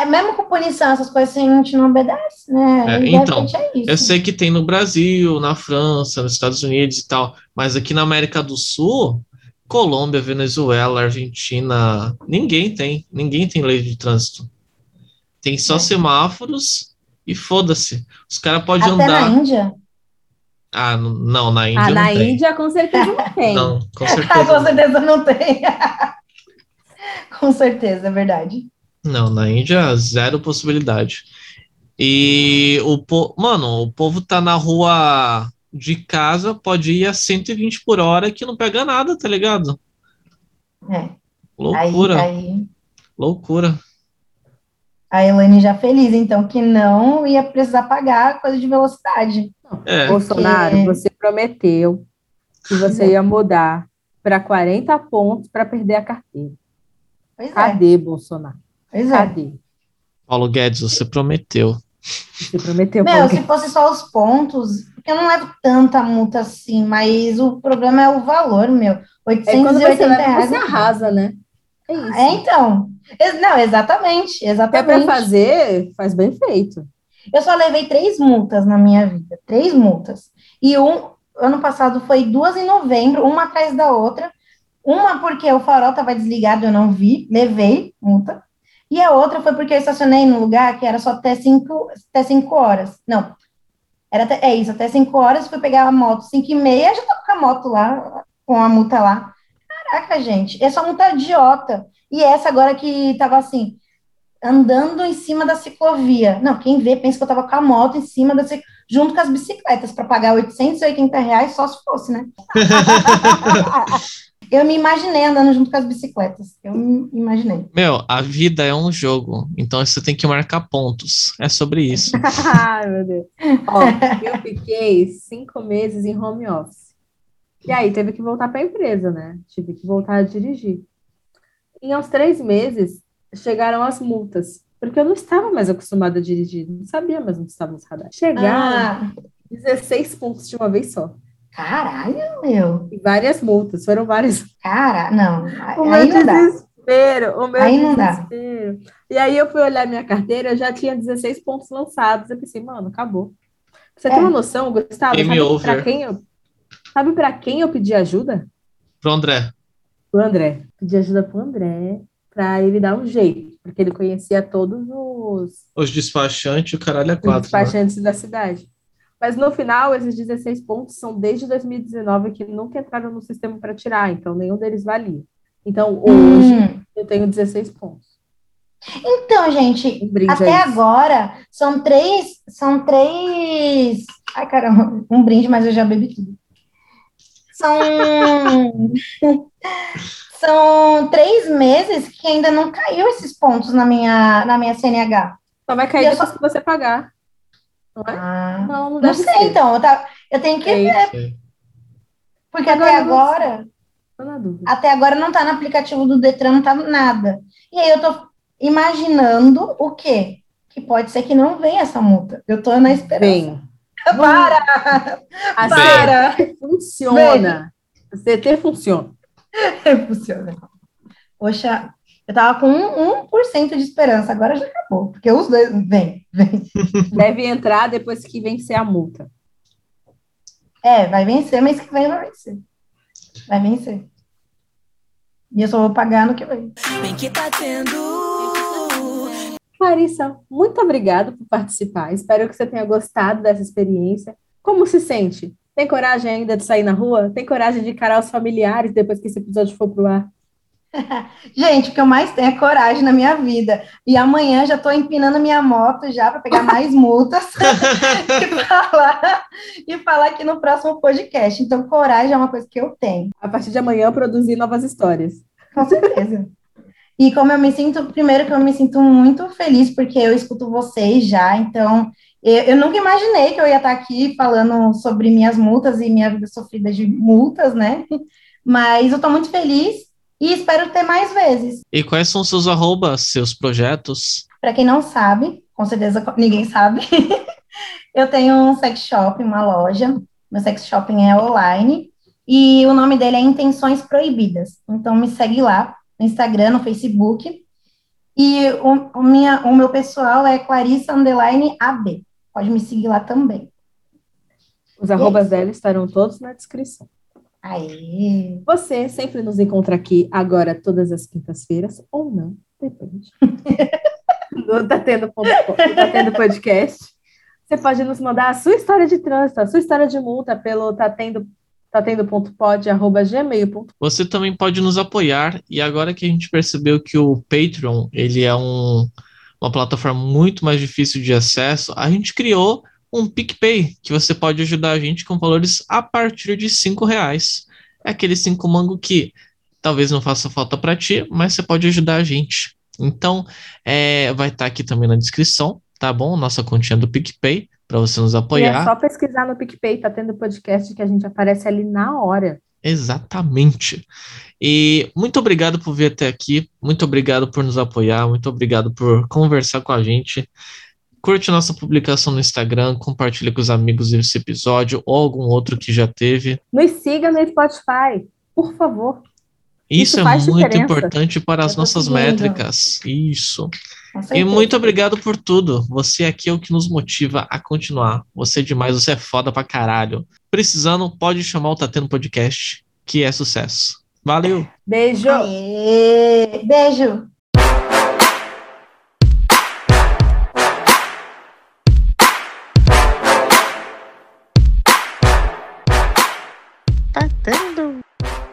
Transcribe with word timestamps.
Mesmo 0.07 0.35
com 0.35 0.45
punição, 0.45 0.91
essas 0.93 1.09
coisas 1.11 1.31
assim, 1.31 1.49
a 1.49 1.57
gente 1.57 1.77
não 1.77 1.89
obedece, 1.91 2.53
né? 2.53 2.85
É, 3.03 3.07
então, 3.09 3.47
é 3.55 3.79
isso. 3.79 3.91
Eu 3.91 3.97
sei 3.97 4.21
que 4.21 4.33
tem 4.33 4.51
no 4.51 4.65
Brasil, 4.65 5.41
na 5.41 5.55
França, 5.55 6.23
nos 6.23 6.33
Estados 6.35 6.63
Unidos 6.63 6.99
e 6.99 7.09
tal, 7.09 7.35
mas 7.55 7.75
aqui 7.75 7.95
na 7.95 8.03
América 8.03 8.43
do 8.43 8.57
Sul, 8.59 9.23
Colômbia, 9.67 10.21
Venezuela, 10.21 11.03
Argentina, 11.05 12.15
ninguém 12.29 12.75
tem, 12.75 13.07
ninguém 13.11 13.49
tem 13.49 13.63
lei 13.63 13.81
de 13.83 13.97
trânsito. 13.97 14.49
Tem 15.41 15.57
só 15.57 15.77
É. 15.77 15.79
semáforos 15.79 16.95
e 17.27 17.35
foda-se. 17.35 18.05
Os 18.31 18.39
caras 18.39 18.65
podem 18.65 18.87
Até 18.93 18.97
na 18.97 19.05
andar. 19.05 19.31
Índia. 19.39 19.73
Ah, 20.71 20.97
não, 20.97 21.51
na 21.53 21.71
Índia 21.71 21.83
Ah, 21.83 21.89
não 21.89 21.95
na 21.95 22.07
tem. 22.09 22.31
Índia 22.33 22.53
com 22.55 22.69
certeza 22.69 23.07
não 23.07 23.31
tem. 23.33 23.55
Não, 23.55 23.79
com 23.97 24.05
Ah, 24.05 24.09
certeza. 24.09 24.45
com 24.45 24.53
não. 24.53 24.63
certeza 24.65 25.01
não 25.01 25.25
tem. 25.25 25.63
com 27.41 27.53
certeza, 27.53 28.09
é 28.09 28.11
verdade. 28.11 28.67
Não, 29.05 29.29
na 29.31 29.51
Índia, 29.51 29.95
zero 29.97 30.41
possibilidade. 30.41 31.25
E 31.99 32.81
o 32.85 32.99
po... 32.99 33.35
mano, 33.39 33.83
o 33.83 33.93
povo 33.93 34.21
tá 34.21 34.41
na 34.41 34.55
rua 34.55 35.49
de 35.73 35.97
casa, 35.97 36.55
pode 36.55 36.93
ir 36.93 37.07
a 37.07 37.13
120 37.15 37.85
por 37.85 38.01
hora 38.01 38.31
que 38.31 38.47
não 38.47 38.57
pega 38.57 38.85
nada, 38.85 39.17
tá 39.19 39.29
ligado? 39.29 39.79
É. 40.91 41.11
Loucura, 41.59 42.21
Aí, 42.21 42.37
aí 42.37 42.67
loucura. 43.17 43.79
a 45.11 45.25
Elaine 45.25 45.61
já 45.61 45.75
feliz, 45.75 46.13
então, 46.13 46.49
que 46.49 46.61
não 46.61 47.25
ia 47.27 47.43
precisar 47.45 47.85
pagar 47.85 48.41
coisa 48.41 48.59
de 48.59 48.67
velocidade. 48.67 49.53
É, 49.87 50.09
Bolsonaro, 50.09 50.77
Porque- 50.77 50.87
você 50.87 51.11
prometeu 51.11 52.05
que 52.67 52.75
você 52.75 53.11
ia 53.13 53.23
mudar 53.23 53.87
para 54.23 54.41
40 54.41 54.99
pontos 54.99 55.49
para 55.49 55.65
perder 55.65 55.97
a 55.97 56.03
carteira. 56.05 56.53
Pois 57.37 57.51
é, 57.51 57.53
Cadê, 57.53 57.97
Bolsonaro? 57.99 58.57
Pois 58.95 59.11
é. 59.11 59.17
Cadê? 59.17 59.53
Paulo 60.27 60.49
Guedes, 60.49 60.81
você 60.81 61.05
prometeu. 61.05 61.77
Você 62.03 62.59
prometeu 62.59 63.05
Meu, 63.05 63.15
Paulo 63.15 63.31
se 63.31 63.43
fosse 63.43 63.71
só 63.71 63.91
os 63.91 64.03
pontos, 64.03 64.85
porque 64.95 65.11
eu 65.11 65.17
não 65.17 65.27
levo 65.27 65.51
tanta 65.63 66.03
multa 66.03 66.41
assim, 66.41 66.85
mas 66.85 67.39
o 67.41 67.61
problema 67.61 68.03
é 68.03 68.09
o 68.09 68.25
valor, 68.25 68.69
meu. 68.69 68.93
É 68.93 69.37
quando 69.63 69.79
você 69.79 69.87
880 69.87 70.07
leva, 70.07 70.23
reais. 70.23 70.49
você 70.49 70.57
arrasa, 70.57 71.11
né? 71.11 71.33
É 71.89 71.95
isso. 71.95 72.15
É, 72.15 72.31
então. 72.35 72.91
Não, 73.41 73.59
exatamente, 73.59 74.33
Se 74.33 74.47
é 74.47 74.51
exatamente. 74.51 75.05
para 75.05 75.15
fazer, 75.15 75.93
faz 75.97 76.15
bem 76.15 76.33
feito. 76.33 76.87
Eu 77.33 77.43
só 77.43 77.55
levei 77.55 77.87
três 77.87 78.19
multas 78.19 78.67
na 78.67 78.77
minha 78.79 79.07
vida, 79.07 79.39
três 79.47 79.73
multas. 79.73 80.31
E 80.61 80.77
um, 80.79 81.11
ano 81.39 81.61
passado 81.61 82.01
foi 82.07 82.25
duas 82.25 82.57
em 82.57 82.67
novembro, 82.67 83.27
uma 83.27 83.45
atrás 83.45 83.77
da 83.77 83.93
outra. 83.93 84.33
Uma 84.83 85.19
porque 85.19 85.51
o 85.51 85.61
farol 85.61 85.91
estava 85.91 86.15
desligado, 86.15 86.67
eu 86.67 86.73
não 86.73 86.93
vi, 86.93 87.27
levei 87.31 87.95
multa. 88.01 88.43
E 88.91 89.01
a 89.01 89.11
outra 89.11 89.41
foi 89.41 89.55
porque 89.55 89.75
eu 89.75 89.79
estacionei 89.79 90.27
num 90.27 90.41
lugar 90.41 90.79
que 90.79 90.87
era 90.87 90.99
só 90.99 91.11
até 91.11 91.35
cinco, 91.35 91.89
até 92.11 92.23
cinco 92.23 92.55
horas. 92.55 92.99
Não, 93.07 93.35
era 94.13 94.25
até, 94.25 94.39
é 94.47 94.55
isso, 94.55 94.71
até 94.71 94.89
cinco 94.89 95.19
horas, 95.19 95.49
fui 95.49 95.59
pegar 95.59 95.89
a 95.89 95.93
moto, 95.93 96.23
cinco 96.23 96.51
e 96.51 96.55
meia, 96.55 96.95
já 96.95 97.03
tava 97.03 97.23
com 97.27 97.33
a 97.33 97.41
moto 97.41 97.69
lá, 97.69 98.25
com 98.47 98.57
a 98.57 98.69
multa 98.69 99.01
lá. 99.01 99.33
Caraca, 99.69 100.21
gente, 100.21 100.63
essa 100.63 100.83
multa 100.83 101.11
idiota. 101.11 101.87
E 102.11 102.23
essa 102.23 102.49
agora 102.49 102.75
que 102.75 103.17
tava 103.19 103.37
assim, 103.37 103.77
andando 104.43 105.05
em 105.05 105.15
cima 105.15 105.45
da 105.45 105.57
ciclovia. 105.57 106.39
Não, 106.43 106.59
quem 106.59 106.79
vê 106.79 106.95
pensa 106.95 107.19
que 107.19 107.25
eu 107.25 107.29
tava 107.29 107.49
com 107.49 107.57
a 107.57 107.61
moto 107.61 107.99
em 107.99 108.07
cima 108.07 108.35
da 108.35 108.43
ciclovia, 108.43 108.65
junto 108.89 109.15
com 109.15 109.21
as 109.21 109.31
bicicletas, 109.31 109.91
para 109.91 110.05
pagar 110.05 110.35
880 110.35 111.19
reais 111.19 111.53
só 111.57 111.67
se 111.67 111.83
fosse, 111.83 112.13
né? 112.13 112.27
eu 114.51 114.65
me 114.65 114.75
imaginei 114.75 115.25
andando 115.25 115.53
junto 115.55 115.71
com 115.71 115.77
as 115.77 115.85
bicicletas. 115.85 116.57
Eu 116.63 116.75
me 116.75 117.09
imaginei. 117.13 117.67
Meu, 117.75 118.03
a 118.09 118.21
vida 118.21 118.63
é 118.65 118.75
um 118.75 118.91
jogo, 118.93 119.49
então 119.57 119.85
você 119.85 120.03
tem 120.03 120.15
que 120.17 120.27
marcar 120.27 120.69
pontos. 120.69 121.35
É 121.41 121.49
sobre 121.49 121.83
isso. 121.83 122.13
Ai, 122.55 122.89
meu 122.91 123.05
Deus. 123.07 123.27
Ó, 123.67 123.83
eu 124.27 124.39
fiquei 124.43 125.09
cinco 125.09 125.61
meses 125.63 126.05
em 126.05 126.17
home 126.19 126.47
office. 126.49 126.95
E 127.67 127.73
aí 127.73 127.91
teve 127.93 128.13
que 128.13 128.21
voltar 128.23 128.49
para 128.49 128.61
a 128.61 128.65
empresa, 128.65 129.11
né? 129.11 129.39
Tive 129.49 129.73
que 129.73 129.87
voltar 129.87 130.17
a 130.17 130.23
dirigir. 130.23 130.83
Em 131.83 131.97
uns 131.97 132.09
três 132.09 132.41
meses, 132.41 133.01
chegaram 133.35 133.83
as 133.83 134.01
multas. 134.01 134.63
Porque 134.79 135.01
eu 135.01 135.05
não 135.05 135.15
estava 135.15 135.51
mais 135.51 135.71
acostumada 135.71 136.19
a 136.19 136.23
dirigir. 136.23 136.67
Não 136.69 136.85
sabia 136.85 137.21
mais 137.21 137.39
onde 137.39 137.51
estavam 137.51 137.77
os 137.77 137.85
radares. 137.85 138.15
Chegaram 138.15 138.47
Ah, 138.49 139.13
16 139.51 140.15
pontos 140.17 140.47
de 140.49 140.57
uma 140.57 140.69
vez 140.69 140.93
só. 140.93 141.15
Caralho, 141.55 142.17
meu. 142.43 142.89
E 142.91 142.99
várias 142.99 143.41
multas. 143.43 143.85
Foram 143.85 144.05
várias. 144.05 144.45
Cara, 144.63 145.11
não. 145.11 145.45
O 145.85 145.93
Aí 145.93 146.09
meu 146.09 146.17
não 146.19 146.27
dá. 146.27 146.33
desespero. 146.47 147.39
O 147.41 147.49
meu 147.49 147.63
Aí 147.63 147.83
não 147.83 147.95
dá. 147.95 148.11
desespero. 148.13 148.81
E 149.11 149.17
aí 149.19 149.37
eu 149.39 149.51
fui 149.51 149.61
olhar 149.63 149.87
minha 149.87 150.05
carteira, 150.05 150.51
eu 150.53 150.57
já 150.57 150.73
tinha 150.73 150.97
16 150.97 151.41
pontos 151.45 151.71
lançados. 151.71 152.31
Eu 152.31 152.39
pensei, 152.39 152.63
mano, 152.63 152.89
acabou. 152.89 153.33
Você 153.97 154.09
É. 154.09 154.11
ter 154.11 154.21
uma 154.21 154.31
noção, 154.31 154.73
Gustavo, 154.73 155.15
Game 155.17 155.29
sabe 155.29 155.41
over. 155.41 155.73
pra 155.75 155.83
quem 155.83 156.03
eu, 156.03 156.23
sabe 156.93 157.13
pra 157.13 157.33
quem 157.33 157.61
eu 157.61 157.69
pedi 157.69 157.95
ajuda? 157.95 158.47
Pro 159.01 159.13
André. 159.13 159.51
Pro 160.11 160.25
André. 160.25 160.63
Pedi 160.81 160.97
ajuda 160.97 161.23
pro 161.23 161.41
André 161.41 162.01
pra 162.31 162.61
ele 162.61 162.81
dar 162.81 162.97
um 162.99 163.07
jeito, 163.07 163.57
porque 163.63 163.81
ele 163.81 163.93
conhecia 163.93 164.43
todos 164.43 164.85
os, 164.89 165.53
Os 165.77 165.91
despachantes, 165.93 166.73
o 166.73 166.79
caralho 166.85 167.13
é 167.13 167.15
os 167.15 167.21
quatro. 167.21 167.33
né? 167.35 167.41
despachantes 167.43 168.03
da 168.03 168.13
cidade. 168.13 168.69
Mas 169.25 169.37
no 169.37 169.51
final, 169.51 169.95
esses 169.95 170.15
16 170.15 170.61
pontos 170.61 170.97
são 170.97 171.19
desde 171.19 171.47
2019 171.47 172.33
que 172.33 172.45
nunca 172.45 172.79
entraram 172.79 173.11
no 173.11 173.23
sistema 173.23 173.57
para 173.59 173.75
tirar, 173.75 174.13
então 174.13 174.35
nenhum 174.35 174.59
deles 174.59 174.85
valia. 174.85 175.23
Então 175.65 175.99
hoje 175.99 176.53
Hum, 176.53 176.83
eu 176.95 177.07
tenho 177.07 177.27
16 177.27 177.71
pontos. 177.71 178.07
Então, 179.03 179.51
gente, 179.51 180.05
Um 180.05 180.31
até 180.31 180.53
agora 180.57 181.39
são 181.51 181.81
três, 181.81 182.43
são 182.47 182.85
três. 182.85 184.05
Ai, 184.37 184.47
caramba, 184.47 185.07
um 185.11 185.25
brinde, 185.25 185.49
mas 185.49 185.65
eu 185.65 185.73
já 185.73 185.87
bebi 185.87 186.15
tudo. 186.15 186.35
São. 187.55 187.81
São 190.39 191.09
três 191.09 191.49
meses 191.49 192.09
que 192.09 192.27
ainda 192.27 192.51
não 192.51 192.71
caiu 192.71 193.09
esses 193.09 193.33
pontos 193.33 193.73
na 193.73 193.87
minha, 193.87 194.45
na 194.45 194.59
minha 194.59 194.75
CNH. 194.75 195.39
Só 195.65 195.75
vai 195.75 195.89
cair 195.89 196.11
depois 196.11 196.33
que 196.33 196.41
você 196.41 196.61
pagar. 196.61 197.14
Não 197.95 198.03
é? 198.09 198.17
Ah, 198.19 198.65
Não, 198.69 198.91
não 198.91 199.01
não 199.01 199.15
sei, 199.15 199.25
ser. 199.25 199.45
então. 199.45 199.75
Eu, 199.75 199.81
tá- 199.81 200.09
eu 200.31 200.41
tenho 200.41 200.59
que 200.59 200.65
Sei. 200.65 200.85
ver, 200.85 201.37
porque 202.51 202.71
Agora 202.71 202.89
até 202.91 202.97
agora. 202.99 203.69
Tô 204.17 204.25
na 204.25 204.39
dúvida. 204.39 204.71
Até 204.71 204.91
agora 204.93 205.17
não 205.17 205.33
tá 205.33 205.45
no 205.45 205.51
aplicativo 205.51 206.07
do 206.07 206.21
Detran, 206.21 206.53
não 206.53 206.63
tá 206.63 206.75
nada. 206.75 207.41
E 207.73 207.79
aí 207.79 207.91
eu 207.91 208.01
tô 208.01 208.29
imaginando 208.61 209.75
o 209.79 209.91
quê? 209.93 210.39
Que 210.69 210.81
pode 210.81 211.11
ser 211.11 211.23
que 211.23 211.35
não 211.35 211.59
venha 211.59 211.83
essa 211.83 212.01
multa. 212.01 212.43
Eu 212.47 212.63
tô 212.63 212.79
na 212.79 212.93
esperança. 212.93 213.21
Vem. 213.33 213.61
Para! 214.17 214.59
A 215.57 215.69
Para! 215.69 216.33
CT 216.37 216.57
funciona. 216.61 217.73
A 218.13 218.17
CT 218.17 218.57
funciona. 218.59 219.11
Funciona. 220.09 220.57
Poxa, 221.39 221.93
eu 222.27 222.35
tava 222.35 222.59
com 222.59 222.67
um, 222.69 223.27
1% 223.27 223.77
de 223.77 223.83
esperança, 223.83 224.33
agora 224.33 224.57
já 224.57 224.67
acabou. 224.67 225.13
Porque 225.13 225.31
os 225.31 225.49
dois. 225.49 225.71
Vem, 225.87 226.27
vem. 226.33 226.63
Deve 227.13 227.47
entrar 227.47 227.89
depois 227.89 228.25
que 228.25 228.41
vencer 228.41 228.77
a 228.77 228.85
multa. 228.85 229.31
É, 230.83 231.07
vai 231.07 231.25
vencer, 231.25 231.63
mês 231.63 231.81
que 231.81 231.93
vem 231.93 232.09
vai 232.09 232.27
vencer. 232.27 232.59
Vai 233.49 233.61
vencer. 233.61 234.05
E 235.53 235.63
eu 235.63 235.69
só 235.69 235.79
vou 235.79 235.95
pagar 235.95 236.27
no 236.27 236.35
que 236.35 236.45
vem. 236.45 236.73
Bem 237.01 237.15
que 237.15 237.31
tá 237.31 237.51
tendo. 237.51 237.91
Clarissa, 239.79 240.39
muito 240.51 240.81
obrigada 240.81 241.33
por 241.33 241.47
participar. 241.47 242.13
Espero 242.13 242.49
que 242.49 242.57
você 242.57 242.67
tenha 242.67 242.85
gostado 242.85 243.43
dessa 243.43 243.61
experiência. 243.61 244.35
Como 244.63 244.87
se 244.87 244.99
sente? 244.99 245.55
Tem 245.77 245.87
coragem 245.87 246.31
ainda 246.31 246.57
de 246.57 246.65
sair 246.65 246.83
na 246.83 246.93
rua? 246.93 247.31
Tem 247.35 247.45
coragem 247.45 247.83
de 247.83 247.91
encarar 247.91 248.21
os 248.21 248.31
familiares 248.31 248.93
depois 248.93 249.21
que 249.21 249.27
esse 249.27 249.39
episódio 249.39 249.77
for 249.77 249.89
pro 249.89 250.07
ar? 250.07 250.34
Gente, 251.55 251.91
o 251.91 251.95
que 251.95 252.01
eu 252.01 252.07
mais 252.07 252.33
tenho 252.33 252.49
é 252.49 252.59
coragem 252.59 253.03
na 253.03 253.13
minha 253.13 253.37
vida. 253.37 253.85
E 254.07 254.17
amanhã 254.17 254.67
já 254.67 254.79
tô 254.79 254.91
empinando 254.91 255.39
minha 255.39 255.61
moto 255.63 256.11
já 256.13 256.31
para 256.31 256.41
pegar 256.41 256.63
mais 256.63 256.93
multas 256.95 257.45
e 258.41 258.65
falar, 258.65 259.45
e 259.89 259.99
falar 259.99 260.27
aqui 260.27 260.45
no 260.45 260.61
próximo 260.61 261.01
podcast. 261.01 261.63
Então, 261.63 261.89
coragem 261.89 262.33
é 262.33 262.37
uma 262.37 262.49
coisa 262.49 262.67
que 262.71 262.81
eu 262.81 262.97
tenho, 262.99 263.31
A 263.41 263.49
partir 263.49 263.71
de 263.71 263.79
amanhã, 263.79 264.11
produzir 264.13 264.57
novas 264.57 264.85
histórias. 264.85 265.35
com 265.75 265.85
certeza. 265.89 266.49
E 267.19 267.33
como 267.33 267.53
eu 267.53 267.59
me 267.59 267.71
sinto, 267.71 268.07
primeiro 268.07 268.45
que 268.45 268.53
eu 268.53 268.59
me 268.59 268.73
sinto 268.73 269.01
muito 269.01 269.49
feliz 269.51 269.95
porque 269.95 270.19
eu 270.19 270.35
escuto 270.35 270.69
vocês 270.69 271.25
já, 271.29 271.57
então 271.57 272.11
eu, 272.43 272.65
eu 272.65 272.77
nunca 272.77 272.99
imaginei 272.99 273.53
que 273.53 273.61
eu 273.61 273.67
ia 273.69 273.77
estar 273.77 273.93
aqui 273.93 274.35
falando 274.37 274.93
sobre 274.95 275.31
minhas 275.31 275.57
multas 275.57 276.01
e 276.01 276.11
minha 276.11 276.29
vida 276.29 276.49
sofrida 276.49 276.93
de 276.93 277.07
multas, 277.07 277.73
né? 277.73 278.05
Mas 278.65 279.13
eu 279.13 279.21
tô 279.21 279.31
muito 279.31 279.49
feliz 279.49 280.13
e 280.45 280.53
espero 280.53 280.91
ter 280.91 281.03
mais 281.03 281.33
vezes. 281.33 281.81
E 281.91 282.05
quais 282.05 282.29
são 282.29 282.45
seus 282.45 282.69
arrobas, 282.69 283.29
seus 283.29 283.55
projetos? 283.55 284.47
Para 284.61 284.75
quem 284.75 284.85
não 284.85 285.01
sabe, 285.01 285.65
com 285.73 285.87
certeza 285.87 286.23
ninguém 286.37 286.67
sabe, 286.67 287.01
eu 288.15 288.29
tenho 288.29 288.55
um 288.55 288.77
sex 288.77 289.01
shop, 289.01 289.43
uma 289.43 289.65
loja. 289.65 290.21
Meu 290.53 290.61
sex 290.61 290.87
shopping 290.87 291.25
é 291.25 291.35
online 291.35 292.11
e 292.47 292.85
o 292.87 292.93
nome 292.93 293.17
dele 293.17 293.37
é 293.37 293.41
Intenções 293.41 294.03
Proibidas. 294.03 294.79
Então 294.87 295.17
me 295.17 295.29
segue 295.29 295.63
lá 295.63 295.97
no 296.21 296.27
Instagram, 296.27 296.71
no 296.71 296.81
Facebook. 296.81 297.65
E 298.37 298.71
o, 298.83 299.19
o 299.19 299.23
minha, 299.23 299.63
o 299.63 299.75
meu 299.75 299.89
pessoal 299.89 300.47
é 300.47 300.59
Clarissa 300.59 301.15
Underline 301.15 301.75
AB. 301.81 302.23
Pode 302.53 302.69
me 302.69 302.81
seguir 302.81 303.09
lá 303.09 303.21
também. 303.21 303.73
Os 305.01 305.11
arrobas 305.11 305.49
dela 305.49 305.71
estarão 305.71 306.07
todos 306.07 306.39
na 306.39 306.53
descrição. 306.53 307.09
Aê! 307.65 308.61
Você 308.67 309.09
sempre 309.09 309.43
nos 309.43 309.59
encontra 309.59 309.95
aqui 309.95 310.29
agora 310.31 310.75
todas 310.75 311.11
as 311.11 311.27
quintas-feiras, 311.27 312.03
ou 312.13 312.31
não, 312.31 312.55
depende. 312.79 313.31
No 314.53 314.85
Tá 314.87 315.01
Tendo, 315.01 315.33
tá 315.33 316.11
tendo 316.13 316.33
podcast. 316.33 317.07
Você 317.67 317.79
pode 317.79 318.05
nos 318.05 318.21
mandar 318.21 318.51
a 318.51 318.55
sua 318.55 318.75
história 318.75 319.07
de 319.07 319.19
trânsito, 319.19 319.63
a 319.63 319.67
sua 319.67 319.79
história 319.79 320.07
de 320.07 320.21
multa 320.21 320.55
pelo 320.55 320.93
tá 320.93 321.09
tendo, 321.09 321.47
tá. 321.91 322.05
Você 323.99 324.27
também 324.27 324.55
pode 324.55 324.83
nos 324.83 324.99
apoiar 324.99 325.63
e 325.69 325.81
agora 325.81 326.13
que 326.13 326.27
a 326.27 326.29
gente 326.29 326.51
percebeu 326.51 327.01
que 327.01 327.17
o 327.17 327.43
Patreon 327.49 328.09
ele 328.13 328.43
é 328.43 328.55
um, 328.55 329.09
uma 329.59 329.73
plataforma 329.73 330.21
muito 330.21 330.67
mais 330.67 330.79
difícil 330.79 331.23
de 331.23 331.33
acesso, 331.33 331.95
a 331.97 332.11
gente 332.11 332.35
criou 332.35 332.85
um 333.15 333.29
PicPay 333.29 333.97
que 334.03 334.13
você 334.13 334.35
pode 334.35 334.61
ajudar 334.63 334.91
a 334.91 334.99
gente 334.99 335.25
com 335.25 335.39
valores 335.39 335.85
a 335.89 336.03
partir 336.03 336.57
de 336.57 336.69
cinco 336.69 337.05
reais. 337.05 337.65
É 338.05 338.11
aquele 338.11 338.35
cinco 338.35 338.67
mango 338.67 338.99
que 338.99 339.33
talvez 339.81 340.11
não 340.11 340.21
faça 340.21 340.51
falta 340.51 340.77
para 340.77 340.97
ti, 340.97 341.25
mas 341.31 341.55
você 341.55 341.63
pode 341.63 341.87
ajudar 341.87 342.17
a 342.17 342.25
gente. 342.25 342.75
Então, 342.99 343.47
é, 343.85 344.33
vai 344.35 344.49
estar 344.49 344.67
aqui 344.67 344.83
também 344.83 345.09
na 345.09 345.15
descrição, 345.17 345.81
tá 345.99 346.13
bom? 346.13 346.37
Nossa 346.37 346.65
continha 346.65 346.97
do 346.97 347.07
PicPay 347.07 347.69
para 347.87 348.01
você 348.01 348.21
nos 348.21 348.35
E 348.35 348.37
é 348.37 348.39
apoiar. 348.41 348.85
só 348.85 348.97
pesquisar 348.97 349.47
no 349.47 349.57
PicPay, 349.57 349.99
tá 349.99 350.11
tendo 350.11 350.35
podcast 350.35 350.93
que 350.93 351.03
a 351.03 351.07
gente 351.07 351.25
aparece 351.25 351.69
ali 351.69 351.85
na 351.85 352.21
hora. 352.21 352.61
Exatamente. 352.83 354.07
E 354.61 355.11
muito 355.17 355.39
obrigado 355.39 355.79
por 355.79 355.95
vir 355.95 356.13
até 356.13 356.27
aqui, 356.27 356.69
muito 356.83 357.05
obrigado 357.05 357.51
por 357.51 357.63
nos 357.63 357.79
apoiar, 357.79 358.29
muito 358.29 358.49
obrigado 358.49 358.93
por 358.93 359.29
conversar 359.29 359.81
com 359.83 359.93
a 359.93 360.03
gente. 360.03 360.49
Curte 361.25 361.51
nossa 361.51 361.73
publicação 361.73 362.35
no 362.35 362.39
Instagram, 362.39 362.97
compartilha 362.97 363.51
com 363.51 363.59
os 363.59 363.71
amigos 363.71 364.13
esse 364.13 364.37
episódio 364.37 365.03
ou 365.07 365.17
algum 365.17 365.45
outro 365.45 365.79
que 365.79 365.91
já 365.91 366.07
teve. 366.07 366.61
Nos 366.71 366.91
siga 367.03 367.33
no 367.33 367.39
Spotify, 367.49 368.29
por 368.55 368.77
favor. 368.77 369.23
Isso, 369.89 370.19
Isso 370.19 370.21
é 370.21 370.25
muito 370.25 370.55
diferença. 370.55 370.77
importante 370.77 371.41
para 371.41 371.65
as 371.65 371.73
Eu 371.73 371.77
tô 371.77 371.81
nossas 371.81 372.09
métricas. 372.09 373.01
Isso. 373.07 373.71
E 374.35 374.45
muito 374.45 374.77
obrigado 374.77 375.17
por 375.17 375.35
tudo. 375.35 375.87
Você 375.89 376.27
aqui 376.27 376.51
é 376.51 376.53
o 376.53 376.59
que 376.59 376.71
nos 376.71 376.91
motiva 376.91 377.47
a 377.51 377.59
continuar. 377.59 378.23
Você 378.35 378.61
é 378.61 378.63
demais, 378.63 378.95
você 378.95 379.13
é 379.13 379.17
foda 379.17 379.51
pra 379.51 379.65
caralho. 379.65 380.29
Precisando, 380.51 381.11
pode 381.11 381.43
chamar 381.43 381.71
o 381.71 381.75
Tendo 381.75 382.07
Podcast, 382.07 382.85
que 383.07 383.23
é 383.23 383.33
sucesso. 383.33 384.05
Valeu! 384.23 384.69
Beijo! 384.87 385.31
Aê! 385.31 386.61
Beijo! 386.67 387.34
Tá 397.15 397.29
dando. 397.45 397.64